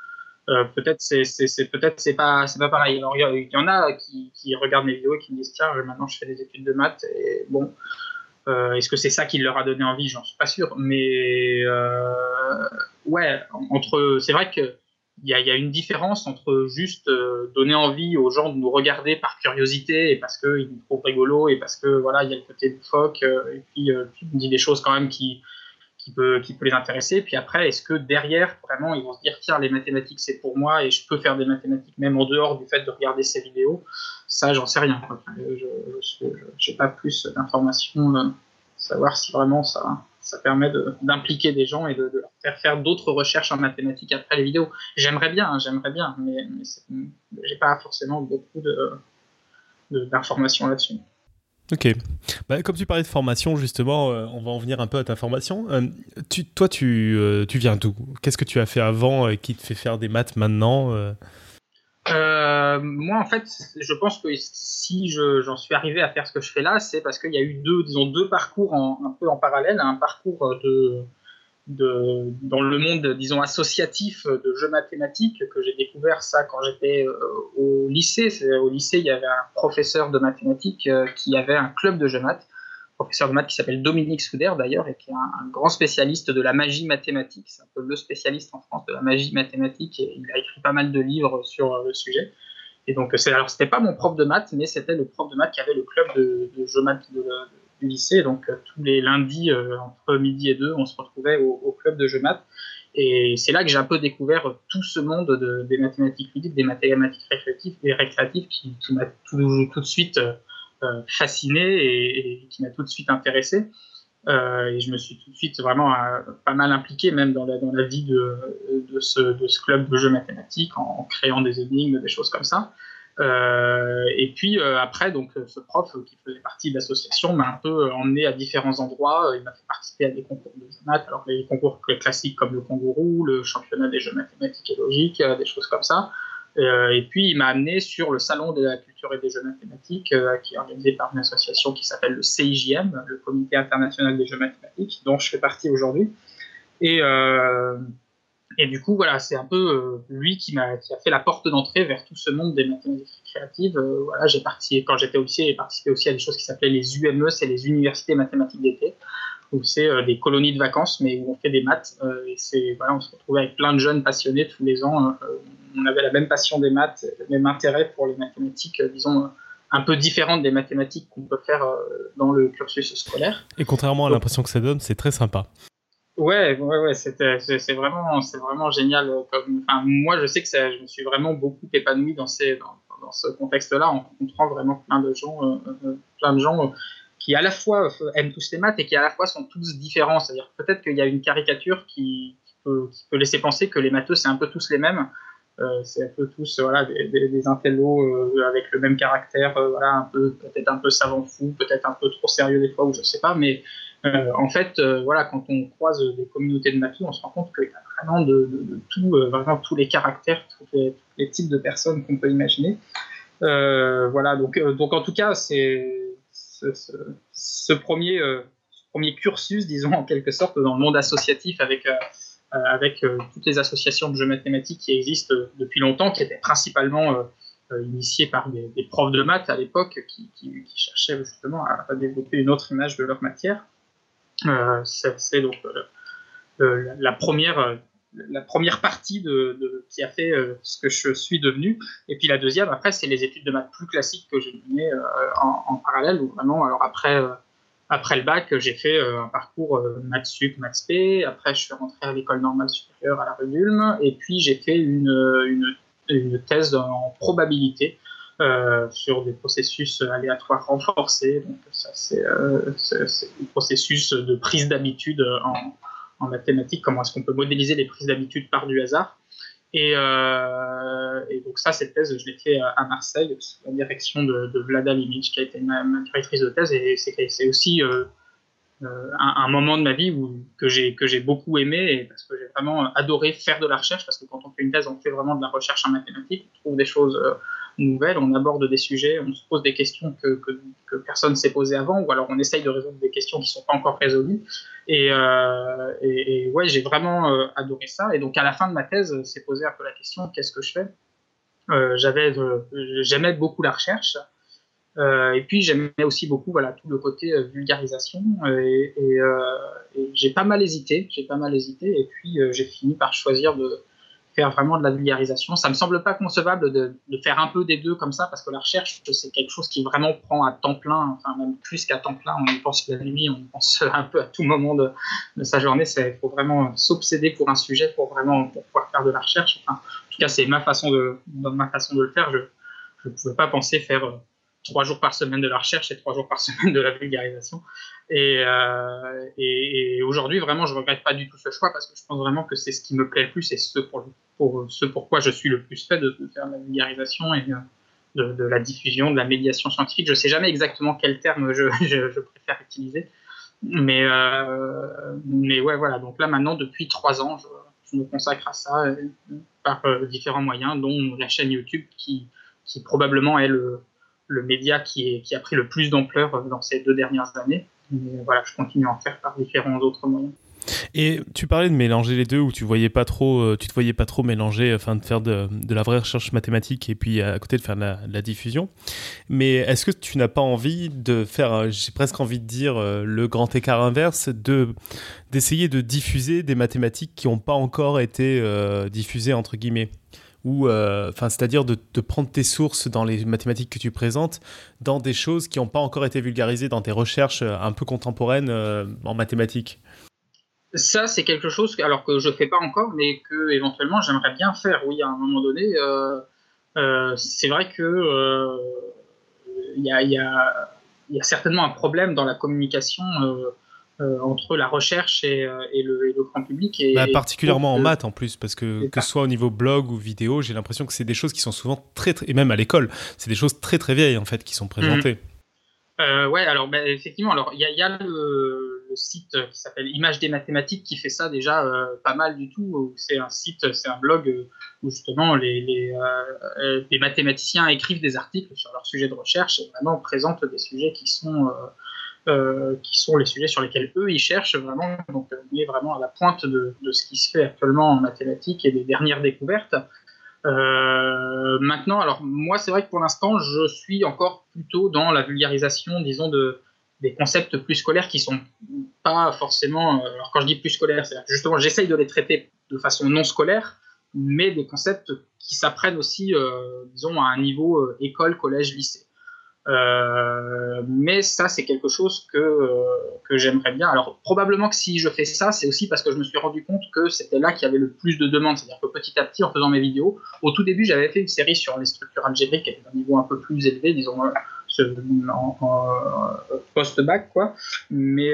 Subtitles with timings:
[0.49, 1.25] euh, peut-être c'est
[1.71, 2.97] peut-être c'est pas c'est pas pareil.
[2.97, 6.07] il y en a qui, qui, regardent mes vidéos et qui me disent tiens maintenant
[6.07, 7.75] je fais des études de maths et bon.
[8.47, 10.09] Euh, est-ce que c'est ça qui leur a donné envie?
[10.09, 12.15] J'en suis pas sûr, mais euh,
[13.05, 14.77] ouais entre c'est vrai que
[15.23, 17.11] il y, a, y a, une différence entre juste
[17.53, 21.49] donner envie aux gens de nous regarder par curiosité et parce qu'ils nous trouvent rigolo
[21.49, 24.39] et parce que voilà il y a le côté de phoque et puis tu me
[24.39, 25.43] dis des choses quand même qui
[26.43, 27.23] qui peut, les intéresser.
[27.23, 30.57] Puis après, est-ce que derrière, vraiment, ils vont se dire, tiens, les mathématiques, c'est pour
[30.57, 33.41] moi et je peux faire des mathématiques même en dehors du fait de regarder ces
[33.41, 33.85] vidéos?
[34.27, 35.01] Ça, j'en sais rien.
[35.37, 38.29] Je n'ai pas plus d'informations, euh,
[38.77, 40.71] savoir si vraiment ça, ça permet
[41.03, 44.71] d'impliquer des gens et de, leur faire faire d'autres recherches en mathématiques après les vidéos.
[44.97, 46.37] J'aimerais bien, hein, j'aimerais bien, mais,
[47.43, 48.63] j'ai pas forcément beaucoup
[49.91, 50.95] d'informations de, là-dessus.
[51.71, 51.89] Ok.
[52.49, 55.05] Bah, comme tu parlais de formation, justement, euh, on va en venir un peu à
[55.05, 55.67] ta formation.
[55.71, 55.83] Euh,
[56.31, 57.95] tu, toi, tu, euh, tu viens d'où?
[58.23, 60.93] Qu'est-ce que tu as fait avant et qui te fait faire des maths maintenant
[62.07, 63.45] Moi, en fait,
[63.79, 67.03] je pense que si j'en suis arrivé à faire ce que je fais là, c'est
[67.03, 69.79] parce qu'il y a eu deux, disons, deux parcours un peu en parallèle.
[69.79, 71.05] Un parcours de,
[71.69, 77.07] de, dans le monde, disons, associatif de jeux mathématiques, que j'ai découvert ça quand j'étais
[77.07, 77.13] euh,
[77.57, 78.29] au lycée.
[78.57, 82.09] Au lycée, il y avait un professeur de mathématiques euh, qui avait un club de
[82.09, 82.49] jeux maths,
[82.97, 86.41] professeur de maths qui s'appelle Dominique Souder d'ailleurs, et qui est un, grand spécialiste de
[86.41, 87.47] la magie mathématique.
[87.49, 90.63] C'est un peu le spécialiste en France de la magie mathématique, et il a écrit
[90.63, 92.33] pas mal de livres sur euh, le sujet.
[92.87, 95.53] Et donc, alors, c'était pas mon prof de maths, mais c'était le prof de maths
[95.53, 97.07] qui avait le club de, jeux maths
[97.81, 98.23] du lycée.
[98.23, 101.97] Donc euh, tous les lundis euh, entre midi et deux, on se retrouvait au, club
[101.97, 102.45] de jeux maths.
[102.95, 106.55] Et c'est là que j'ai un peu découvert tout ce monde de, des mathématiques ludiques,
[106.55, 112.71] des mathématiques récréatives, et récréatives qui, m'a tout, de suite euh, fasciné et, qui m'a
[112.71, 113.71] tout de suite intéressé.
[114.27, 115.95] et je me suis tout de suite vraiment
[116.45, 121.43] pas mal impliqué même dans la, vie de ce club de jeux mathématiques en, créant
[121.43, 122.73] des énigmes, des choses comme ça.
[123.21, 127.61] Euh, et puis euh, après, donc ce prof qui faisait partie de l'association m'a un
[127.63, 129.33] peu emmené à différents endroits.
[129.37, 132.55] Il m'a fait participer à des concours de jeux maths, alors les concours classiques comme
[132.55, 136.13] le Kangourou, le championnat des jeux mathématiques et logiques, des choses comme ça.
[136.57, 139.43] Euh, et puis il m'a amené sur le salon de la culture et des jeux
[139.43, 144.27] mathématiques, qui est organisé par une association qui s'appelle le CIJM, le Comité international des
[144.27, 146.13] jeux mathématiques, dont je fais partie aujourd'hui.
[146.81, 147.01] Et
[148.61, 151.21] et du coup, voilà, c'est un peu euh, lui qui m'a qui a fait la
[151.21, 153.79] porte d'entrée vers tout ce monde des mathématiques créatives.
[153.79, 156.43] Euh, voilà, j'ai participé quand j'étais au lycée, j'ai participé aussi à des choses qui
[156.43, 158.95] s'appelaient les UME, c'est les universités mathématiques d'été,
[159.53, 161.99] où c'est des colonies de vacances, mais où on fait des maths.
[162.27, 165.17] et c'est, voilà, on se retrouve avec plein de jeunes passionnés tous les ans.
[165.77, 169.31] on avait la même passion des maths, le même intérêt pour les mathématiques, disons
[169.71, 171.65] un peu différente des mathématiques qu'on peut faire
[172.17, 173.47] dans le cursus scolaire.
[173.57, 175.47] Et contrairement à l'impression que ça donne, c'est très sympa.
[176.19, 179.09] Ouais, ouais, ouais, c'était, c'est vraiment, c'est vraiment génial.
[179.31, 182.57] Comme, enfin, moi, je sais que ça, je me suis vraiment beaucoup épanoui dans ces,
[182.57, 186.69] dans, ce contexte-là, on comprend vraiment plein de gens, euh, euh, plein de gens euh,
[187.21, 189.79] qui à la fois aiment tous les maths et qui à la fois sont tous
[189.79, 190.19] différents.
[190.19, 194.29] C'est-à-dire peut-être qu'il y a une caricature qui, peut, laisser penser que les matheux c'est
[194.29, 195.07] un peu tous les mêmes.
[195.85, 200.35] c'est un peu tous voilà des, des, intellos avec le même caractère, voilà un peu
[200.35, 203.21] peut-être un peu savant fou, peut-être un peu trop sérieux des fois ou je sais
[203.21, 203.63] pas, mais
[204.05, 207.65] en fait voilà quand on croise des communautés de matheux, on se rend compte qu'il
[207.65, 208.49] y a vraiment de,
[208.91, 212.79] tout, vraiment tous les caractères, tous les types de personnes qu'on peut imaginer.
[213.43, 218.43] Euh, voilà, donc, euh, donc en tout cas, c'est ce, premier, euh,
[218.91, 221.87] premier cursus, disons en quelque sorte, dans le monde associatif avec,
[222.51, 227.29] avec toutes les associations de jeux mathématiques qui existent depuis longtemps, qui étaient principalement
[227.71, 230.31] initiées par des, profs de maths à l'époque qui,
[230.75, 233.65] cherchaient justement à, développer une autre image de leur matière.
[234.85, 235.57] C'est donc
[236.59, 237.79] la première
[238.15, 241.79] la première partie de, qui a fait euh, ce que je suis devenu.
[242.09, 244.93] Et puis la deuxième, après, c'est les études de maths plus classiques que j'ai menées
[244.93, 245.03] euh,
[245.41, 246.21] en, parallèle.
[246.21, 247.29] Ou vraiment, alors après, euh,
[247.89, 251.25] après le bac, j'ai fait un parcours maths sup, maths p.
[251.25, 253.99] Après, je suis rentré à l'école normale supérieure à la rue d'Ulm.
[254.03, 255.77] Et puis, j'ai fait une,
[256.09, 257.99] une, thèse en probabilité.
[258.91, 261.41] Sur des processus aléatoires renforcés.
[261.47, 262.61] Donc, ça, c'est un
[263.53, 265.77] processus de prise d'habitude en,
[266.21, 269.19] en mathématiques, comment est-ce qu'on peut modéliser les prises d'habitude par du hasard.
[269.75, 274.47] Et, euh, donc ça, cette thèse, je l'ai fait à Marseille, sous la direction de,
[274.47, 278.05] de Vlada Limic, qui a été ma, directrice de thèse, et c'est aussi euh,
[278.83, 282.47] euh, un, moment de ma vie où, que j'ai que beaucoup aimé, parce que j'ai
[282.55, 285.11] vraiment adoré faire de la recherche, parce que quand on fait une thèse, on fait
[285.11, 287.35] vraiment de la recherche en mathématiques, on trouve des choses euh,
[287.79, 291.37] nouvelles, on aborde des sujets, on se pose des questions que, que, que personne ne
[291.37, 293.75] s'est posé avant, ou alors on essaye de résoudre des questions qui ne sont pas
[293.75, 294.43] encore résolues.
[294.87, 298.15] Et, euh, et, ouais, j'ai vraiment euh, adoré ça.
[298.15, 300.53] Et donc à la fin de ma thèse, s'est posé un peu la question qu'est-ce
[300.53, 300.87] que je fais?
[301.71, 301.97] Euh,
[303.03, 304.17] j'aimais beaucoup la recherche.
[304.97, 309.19] Euh, et puis j'aimais aussi beaucoup voilà tout le côté euh, vulgarisation et, et
[310.13, 313.85] j'ai pas mal hésité, j'ai pas mal hésité et puis j'ai fini par choisir de,
[314.47, 315.57] vraiment de la vulgarisation.
[315.57, 318.43] Ça me semble pas concevable de, de, faire un peu des deux comme ça, parce
[318.43, 321.85] que la recherche, c'est quelque chose qui vraiment prend à temps plein, enfin même plus
[321.87, 322.37] qu'à temps plein.
[322.41, 324.91] On y pense la nuit, on y pense un peu à tout moment de,
[325.37, 325.85] de sa journée.
[325.97, 329.61] Il faut vraiment s'obséder pour un sujet pour vraiment pour pouvoir faire de la recherche.
[329.67, 332.31] Enfin, en tout cas, c'est ma façon de, ma façon de le faire.
[332.33, 334.21] Je ne pouvais pas penser faire euh,
[334.69, 337.63] trois jours par semaine de la recherche et trois jours par semaine de la vulgarisation.
[338.11, 342.03] Euh, et, et, aujourd'hui, vraiment, je regrette pas du tout ce choix parce que je
[342.07, 344.07] pense vraiment que c'est ce qui me plaît le plus et ce, pour,
[344.69, 347.45] ce pourquoi je suis le plus fait de, faire la vulgarisation et
[348.15, 350.09] de, la diffusion, de la médiation scientifique.
[350.09, 353.11] Je sais jamais exactement quel terme je, je, préfère utiliser.
[353.63, 355.99] Mais, euh, mais ouais, voilà.
[355.99, 358.97] Donc là, maintenant, depuis trois ans, je, me consacre à ça euh,
[359.63, 362.29] par euh, différents moyens, dont la chaîne YouTube qui,
[362.65, 363.81] qui probablement est le,
[364.29, 367.67] le média qui, a pris le plus d'ampleur dans ces deux dernières années.
[367.91, 370.33] Mais voilà, je continue à en faire par différents autres moyens.
[370.95, 373.73] Et tu parlais de mélanger les deux, où tu voyais pas trop, euh, tu te
[373.73, 377.39] voyais pas trop mélanger, enfin de faire de, la vraie recherche mathématique et puis à
[377.39, 378.69] côté de faire de la, diffusion.
[379.31, 382.77] Mais est-ce que tu n'as pas envie de faire, euh, j'ai presque envie de dire
[382.77, 384.69] euh, le grand écart inverse, de
[385.31, 388.43] d'essayer de diffuser des mathématiques qui n'ont pas encore été
[388.91, 389.91] diffusées entre guillemets?
[390.45, 394.41] Ou enfin c'est-à-dire de, prendre tes sources dans les mathématiques que tu présentes
[394.81, 398.51] dans des choses qui n'ont pas encore été vulgarisées dans tes recherches un peu contemporaines
[399.05, 399.81] en mathématiques
[400.75, 404.35] ça, c'est quelque chose que, alors que je fais pas encore, mais que éventuellement j'aimerais
[404.35, 404.83] bien faire.
[404.87, 406.21] Oui, à un moment donné, euh,
[406.77, 407.83] euh, c'est vrai que
[409.77, 410.69] il euh, y, a,
[411.23, 413.05] certainement un problème dans la communication
[414.01, 416.81] entre la recherche et, et, le, grand public.
[416.81, 419.91] Et, bah, particulièrement en maths en plus, parce que que ce soit au niveau blog
[419.91, 422.51] ou vidéo, j'ai l'impression que c'est des choses qui sont souvent très, très et même
[422.51, 425.19] à l'école, c'est des choses très très vieilles en fait qui sont présentées.
[425.99, 426.27] Mmh.
[426.31, 429.87] ouais, alors bah, effectivement, alors il y a, y a le le site qui s'appelle
[429.89, 432.95] Image des mathématiques qui fait ça déjà euh, pas mal du tout.
[432.97, 434.49] C'est un site, c'est un blog euh,
[434.83, 439.61] où justement les, les, euh, les, mathématiciens écrivent des articles sur leur sujet de recherche
[439.61, 441.51] et vraiment présentent des sujets qui sont
[442.29, 444.99] euh, qui sont les sujets sur lesquels eux ils cherchent vraiment.
[445.09, 448.01] Donc on est vraiment à la pointe de, de, ce qui se fait actuellement en
[448.01, 449.75] mathématiques et des dernières découvertes.
[450.45, 455.23] Euh, maintenant, alors moi c'est vrai que pour l'instant je suis encore plutôt dans la
[455.23, 456.61] vulgarisation, disons de
[457.01, 458.39] des concepts plus scolaires qui sont
[459.03, 460.05] pas forcément.
[460.05, 463.25] alors quand je dis plus scolaires, c'est justement j'essaye de les traiter de façon non
[463.25, 463.81] scolaire,
[464.15, 466.35] mais des concepts qui s'apprennent aussi,
[466.93, 469.08] disons, à un niveau école, collège, lycée.
[469.69, 472.85] Euh, mais ça, c'est quelque chose que, euh,
[473.29, 473.89] que j'aimerais bien.
[473.89, 476.65] Alors, probablement que si je fais ça, c'est aussi parce que je me suis rendu
[476.65, 478.57] compte que c'était là qu'il y avait le plus de demandes.
[478.57, 481.29] C'est-à-dire que petit à petit, en faisant mes vidéos, au tout début, j'avais fait une
[481.29, 484.31] série sur les structures algébriques qui était d'un niveau un peu plus élevé, disons, euh,
[485.29, 486.31] en,
[486.73, 487.55] post-bac, quoi.
[487.91, 488.33] Mais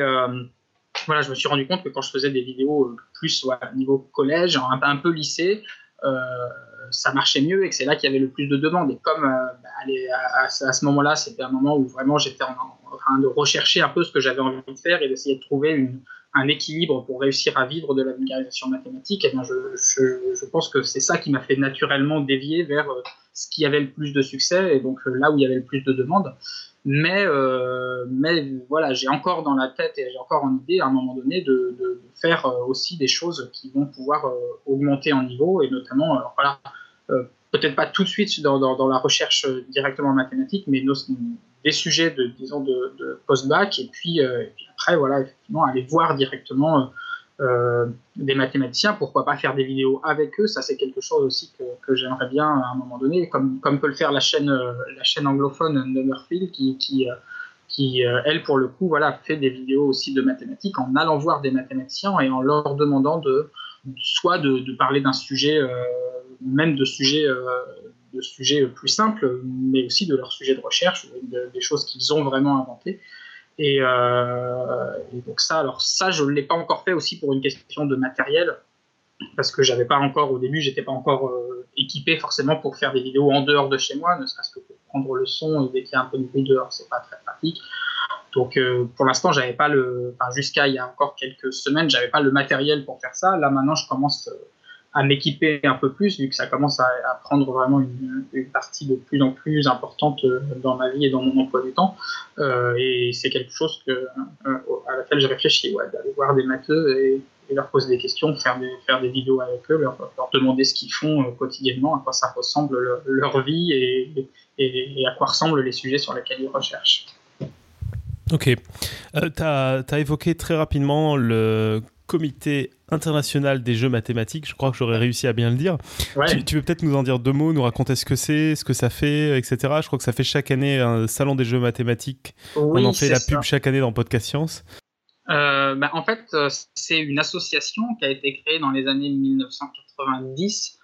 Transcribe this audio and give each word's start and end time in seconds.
voilà, 1.06 1.22
je 1.22 1.30
me 1.30 1.34
suis 1.34 1.48
rendu 1.48 1.66
compte 1.66 1.82
que 1.82 1.88
quand 1.88 2.02
je 2.02 2.10
faisais 2.10 2.30
des 2.30 2.42
vidéos 2.42 2.96
plus 3.14 3.46
à 3.60 3.72
niveau 3.74 3.98
collège, 4.12 4.60
un 4.82 4.96
peu 4.96 5.10
lycée, 5.10 5.62
ça 6.90 7.12
marchait 7.12 7.40
mieux 7.40 7.64
et 7.64 7.70
que 7.70 7.74
c'est 7.74 7.84
là 7.84 7.96
qu'il 7.96 8.10
y 8.10 8.12
avait 8.12 8.22
le 8.22 8.28
plus 8.28 8.46
de 8.46 8.56
demandes. 8.56 8.90
Et 8.90 8.98
comme 9.02 9.24
euh, 9.24 9.46
bah, 9.62 9.68
à, 10.42 10.48
ce 10.48 10.84
moment-là, 10.84 11.16
c'était 11.16 11.42
un 11.42 11.50
moment 11.50 11.76
où 11.76 11.86
vraiment 11.86 12.18
j'étais 12.18 12.44
en, 12.44 12.54
train 12.98 13.18
de 13.18 13.26
rechercher 13.26 13.80
un 13.80 13.88
peu 13.88 14.04
ce 14.04 14.12
que 14.12 14.20
j'avais 14.20 14.40
envie 14.40 14.62
de 14.66 14.78
faire 14.78 15.02
et 15.02 15.08
d'essayer 15.08 15.36
de 15.36 15.40
trouver 15.40 15.90
un 16.34 16.48
équilibre 16.48 17.04
pour 17.04 17.20
réussir 17.20 17.56
à 17.58 17.66
vivre 17.66 17.94
de 17.94 18.02
la 18.02 18.12
vulgarisation 18.12 18.68
mathématique, 18.68 19.24
et 19.24 19.28
eh 19.28 19.30
bien 19.32 19.42
je, 19.44 20.46
pense 20.50 20.68
que 20.68 20.82
c'est 20.82 21.00
ça 21.00 21.18
qui 21.18 21.30
m'a 21.30 21.40
fait 21.40 21.56
naturellement 21.56 22.20
dévier 22.20 22.64
vers 22.64 22.88
euh, 22.90 23.02
ce 23.32 23.48
qui 23.48 23.64
avait 23.64 23.80
le 23.80 23.90
plus 23.90 24.12
de 24.12 24.22
succès 24.22 24.76
et 24.76 24.80
donc 24.80 24.98
euh, 25.06 25.14
là 25.14 25.30
où 25.30 25.38
il 25.38 25.42
y 25.42 25.46
avait 25.46 25.54
le 25.56 25.64
plus 25.64 25.82
de 25.82 25.92
demandes. 25.92 26.34
Mais, 26.86 27.24
euh, 27.24 28.04
mais 28.10 28.52
voilà, 28.68 28.92
j'ai 28.92 29.08
encore 29.08 29.42
dans 29.42 29.54
la 29.54 29.68
tête 29.68 29.94
et 29.96 30.06
j'ai 30.12 30.18
encore 30.18 30.44
en 30.44 30.58
idée 30.58 30.80
à 30.80 30.86
un 30.86 30.90
moment 30.90 31.14
donné 31.14 31.40
de, 31.40 31.74
de, 31.78 32.02
faire 32.20 32.44
euh, 32.44 32.64
aussi 32.66 32.98
des 32.98 33.08
choses 33.08 33.50
qui 33.54 33.70
vont 33.70 33.86
pouvoir 33.86 34.26
euh, 34.26 34.34
augmenter 34.66 35.12
en 35.12 35.22
niveau 35.22 35.62
et 35.62 35.70
notamment, 35.70 36.18
alors 36.18 36.34
voilà, 36.36 36.60
peut-être 37.50 37.74
pas 37.74 37.86
tout 37.86 38.04
de 38.04 38.08
suite 38.08 38.42
dans, 38.42 38.58
dans, 38.58 38.88
la 38.88 38.98
recherche 38.98 39.46
directement 39.70 40.12
mathématique, 40.12 40.64
mais 40.66 40.84
des 41.64 41.70
sujets 41.70 42.10
de, 42.10 42.26
disons, 42.38 42.60
de, 42.60 42.94
de 42.98 43.18
post-bac 43.26 43.78
et 43.78 43.88
puis, 43.90 44.18
et 44.18 44.52
puis, 44.54 44.66
après, 44.72 44.96
voilà, 44.96 45.20
effectivement, 45.20 45.64
aller 45.64 45.86
voir 45.88 46.16
directement 46.16 46.92
euh, 47.40 47.86
des 48.14 48.36
mathématiciens, 48.36 48.92
pourquoi 48.92 49.24
pas 49.24 49.36
faire 49.36 49.56
des 49.56 49.64
vidéos 49.64 50.00
avec 50.04 50.38
eux 50.38 50.46
Ça, 50.46 50.62
c'est 50.62 50.76
quelque 50.76 51.00
chose 51.00 51.24
aussi 51.24 51.52
que, 51.82 51.94
j'aimerais 51.96 52.28
bien 52.28 52.46
à 52.46 52.70
un 52.72 52.76
moment 52.76 52.96
donné, 52.96 53.28
comme, 53.28 53.60
peut 53.60 53.88
le 53.88 53.94
faire 53.94 54.12
la 54.12 54.20
chaîne, 54.20 54.48
euh, 54.48 54.72
la 54.96 55.02
chaîne 55.02 55.26
anglophone 55.26 55.74
Numberfield, 55.92 56.52
qui, 56.52 56.78
qui, 56.78 57.10
euh, 57.10 57.14
qui 57.66 58.02
elle, 58.24 58.44
pour 58.44 58.56
le 58.56 58.68
coup, 58.68 58.86
voilà, 58.86 59.18
fait 59.24 59.36
des 59.36 59.50
vidéos 59.50 59.84
aussi 59.84 60.14
de 60.14 60.22
mathématiques 60.22 60.78
en 60.78 60.94
allant 60.94 61.18
voir 61.18 61.40
des 61.40 61.50
mathématiciens 61.50 62.20
et 62.20 62.30
en 62.30 62.40
leur 62.40 62.76
demandant 62.76 63.18
de 63.18 63.50
soit 63.96 64.38
de, 64.38 64.72
parler 64.76 65.00
d'un 65.00 65.12
sujet, 65.12 65.58
même 66.40 66.76
de 66.76 66.84
sujets, 66.84 67.26
de 68.14 68.20
sujets 68.20 68.64
plus 68.68 68.88
simples, 68.88 69.40
mais 69.44 69.86
aussi 69.86 70.06
de 70.06 70.14
leur 70.14 70.30
sujet 70.30 70.54
de 70.54 70.60
recherche, 70.60 71.08
des 71.52 71.60
choses 71.60 71.84
qu'ils 71.84 72.14
ont 72.14 72.22
vraiment 72.22 72.62
inventées. 72.62 73.00
Euh, 73.60 74.92
et, 75.12 75.20
donc 75.20 75.40
ça, 75.40 75.60
alors 75.60 75.80
ça, 75.80 76.10
je 76.10 76.24
ne 76.24 76.30
l'ai 76.30 76.42
pas 76.42 76.54
encore 76.54 76.82
fait 76.84 76.92
aussi 76.92 77.18
pour 77.18 77.32
une 77.32 77.40
question 77.40 77.86
de 77.86 77.96
matériel, 77.96 78.56
parce 79.36 79.52
que 79.52 79.62
j'avais 79.62 79.84
pas 79.84 79.96
encore, 79.96 80.32
au 80.32 80.38
début, 80.38 80.60
j'étais 80.60 80.82
pas 80.82 80.92
encore 80.92 81.28
euh, 81.28 81.66
équipé 81.76 82.18
forcément 82.18 82.56
pour 82.56 82.76
faire 82.76 82.92
des 82.92 83.02
vidéos 83.02 83.30
en 83.30 83.42
dehors 83.42 83.68
de 83.68 83.78
chez 83.78 83.96
moi, 83.96 84.18
ne 84.18 84.26
serait-ce 84.26 84.52
que 84.52 84.60
pour 84.60 84.76
prendre 84.88 85.14
le 85.14 85.26
son, 85.26 85.66
et 85.66 85.72
dès 85.72 85.82
qu'il 85.84 85.92
y 85.92 85.96
a 85.96 86.00
un 86.00 86.06
peu 86.06 86.18
de 86.18 86.24
bruit 86.24 86.42
dehors, 86.42 86.72
c'est 86.72 86.88
pas 86.88 87.00
très 87.00 87.16
pratique. 87.24 87.60
Donc 88.34 88.56
euh, 88.56 88.86
pour 88.96 89.06
l'instant, 89.06 89.30
j'avais 89.30 89.52
pas 89.52 89.68
le, 89.68 90.16
enfin, 90.18 90.32
jusqu'à 90.32 90.66
il 90.66 90.74
y 90.74 90.78
a 90.78 90.86
encore 90.88 91.14
quelques 91.14 91.52
semaines, 91.52 91.88
j'avais 91.88 92.08
pas 92.08 92.20
le 92.20 92.32
matériel 92.32 92.84
pour 92.84 93.00
faire 93.00 93.14
ça. 93.14 93.36
Là 93.36 93.48
maintenant, 93.50 93.76
je 93.76 93.88
commence 93.88 94.28
à 94.94 95.02
m'équiper 95.02 95.60
un 95.64 95.74
peu 95.74 95.92
plus, 95.92 96.20
vu 96.20 96.28
que 96.28 96.34
ça 96.34 96.46
commence 96.46 96.78
à, 96.78 96.86
prendre 97.24 97.50
vraiment 97.52 97.80
une, 97.80 98.24
partie 98.52 98.86
de 98.86 98.94
plus 98.94 99.20
en 99.22 99.32
plus 99.32 99.66
importante 99.66 100.22
euh, 100.24 100.40
dans 100.62 100.76
ma 100.76 100.90
vie 100.90 101.06
et 101.06 101.10
dans 101.10 101.20
mon 101.20 101.42
emploi 101.42 101.62
du 101.62 101.72
temps. 101.72 101.96
Euh, 102.38 102.74
et 102.78 103.10
c'est 103.12 103.30
quelque 103.30 103.50
chose 103.50 103.82
euh, 103.88 104.06
à 104.46 104.96
laquelle 104.96 105.18
j'ai 105.18 105.26
réfléchi, 105.26 105.74
ouais, 105.74 105.84
d'aller 105.92 106.12
voir 106.14 106.34
des 106.34 106.44
matheux 106.44 106.96
et, 106.96 107.20
leur 107.52 107.68
poser 107.68 107.94
des 107.94 107.98
questions, 107.98 108.34
faire 108.36 108.58
des, 108.58 108.70
faire 108.86 109.02
des 109.02 109.10
vidéos 109.10 109.40
avec 109.40 109.60
eux, 109.70 109.76
leur, 109.76 109.96
demander 110.32 110.64
ce 110.64 110.72
qu'ils 110.72 110.92
font 110.92 111.30
quotidiennement, 111.32 111.94
à 111.94 112.00
quoi 112.02 112.12
ça 112.12 112.32
ressemble 112.34 113.02
leur, 113.04 113.44
vie 113.44 113.70
et, 114.58 115.06
à 115.06 115.14
quoi 115.16 115.26
ressemblent 115.26 115.60
les 115.60 115.70
sujets 115.70 115.98
sur 115.98 116.14
lesquels 116.14 116.38
ils 116.40 116.48
recherchent. 116.48 117.06
Ok. 118.32 118.44
tu 118.46 119.42
as, 119.42 119.84
as, 119.88 119.98
évoqué 119.98 120.34
très 120.34 120.56
rapidement 120.56 121.16
le 121.16 121.82
comité 122.06 122.70
international 122.90 123.62
des 123.62 123.74
jeux 123.74 123.88
mathématiques. 123.88 124.46
Je 124.46 124.54
crois 124.54 124.70
que 124.70 124.76
j'aurais 124.76 124.98
réussi 124.98 125.26
à 125.26 125.32
bien 125.32 125.50
le 125.50 125.56
dire. 125.56 125.78
Tu, 126.46 126.56
veux 126.56 126.62
peut-être 126.62 126.82
nous 126.82 126.94
en 126.94 127.02
dire 127.02 127.18
deux 127.18 127.32
mots, 127.32 127.52
nous 127.52 127.62
raconter 127.62 127.96
ce 127.96 128.04
que 128.04 128.16
c'est, 128.16 128.54
ce 128.54 128.64
que 128.64 128.72
ça 128.72 128.90
fait, 128.90 129.38
etc. 129.38 129.56
Je 129.80 129.86
crois 129.86 129.98
que 129.98 130.04
ça 130.04 130.12
fait 130.12 130.24
chaque 130.24 130.50
année 130.50 130.78
un 130.78 131.06
salon 131.06 131.34
des 131.34 131.44
jeux 131.44 131.60
mathématiques. 131.60 132.34
On 132.56 132.84
en 132.84 132.92
fait 132.92 133.08
la 133.08 133.20
pub 133.20 133.42
chaque 133.42 133.66
année 133.66 133.80
dans 133.80 133.92
Podcast 133.92 134.26
Science. 134.26 134.64
Euh, 135.30 135.74
bah, 135.74 135.90
en 135.94 136.04
fait, 136.04 136.20
euh, 136.34 136.50
c'est 136.74 136.98
une 136.98 137.18
association 137.18 137.82
qui 137.98 138.04
a 138.04 138.10
été 138.10 138.42
créée 138.42 138.58
dans 138.58 138.70
les 138.70 138.86
années 138.86 139.08
1990 139.08 140.78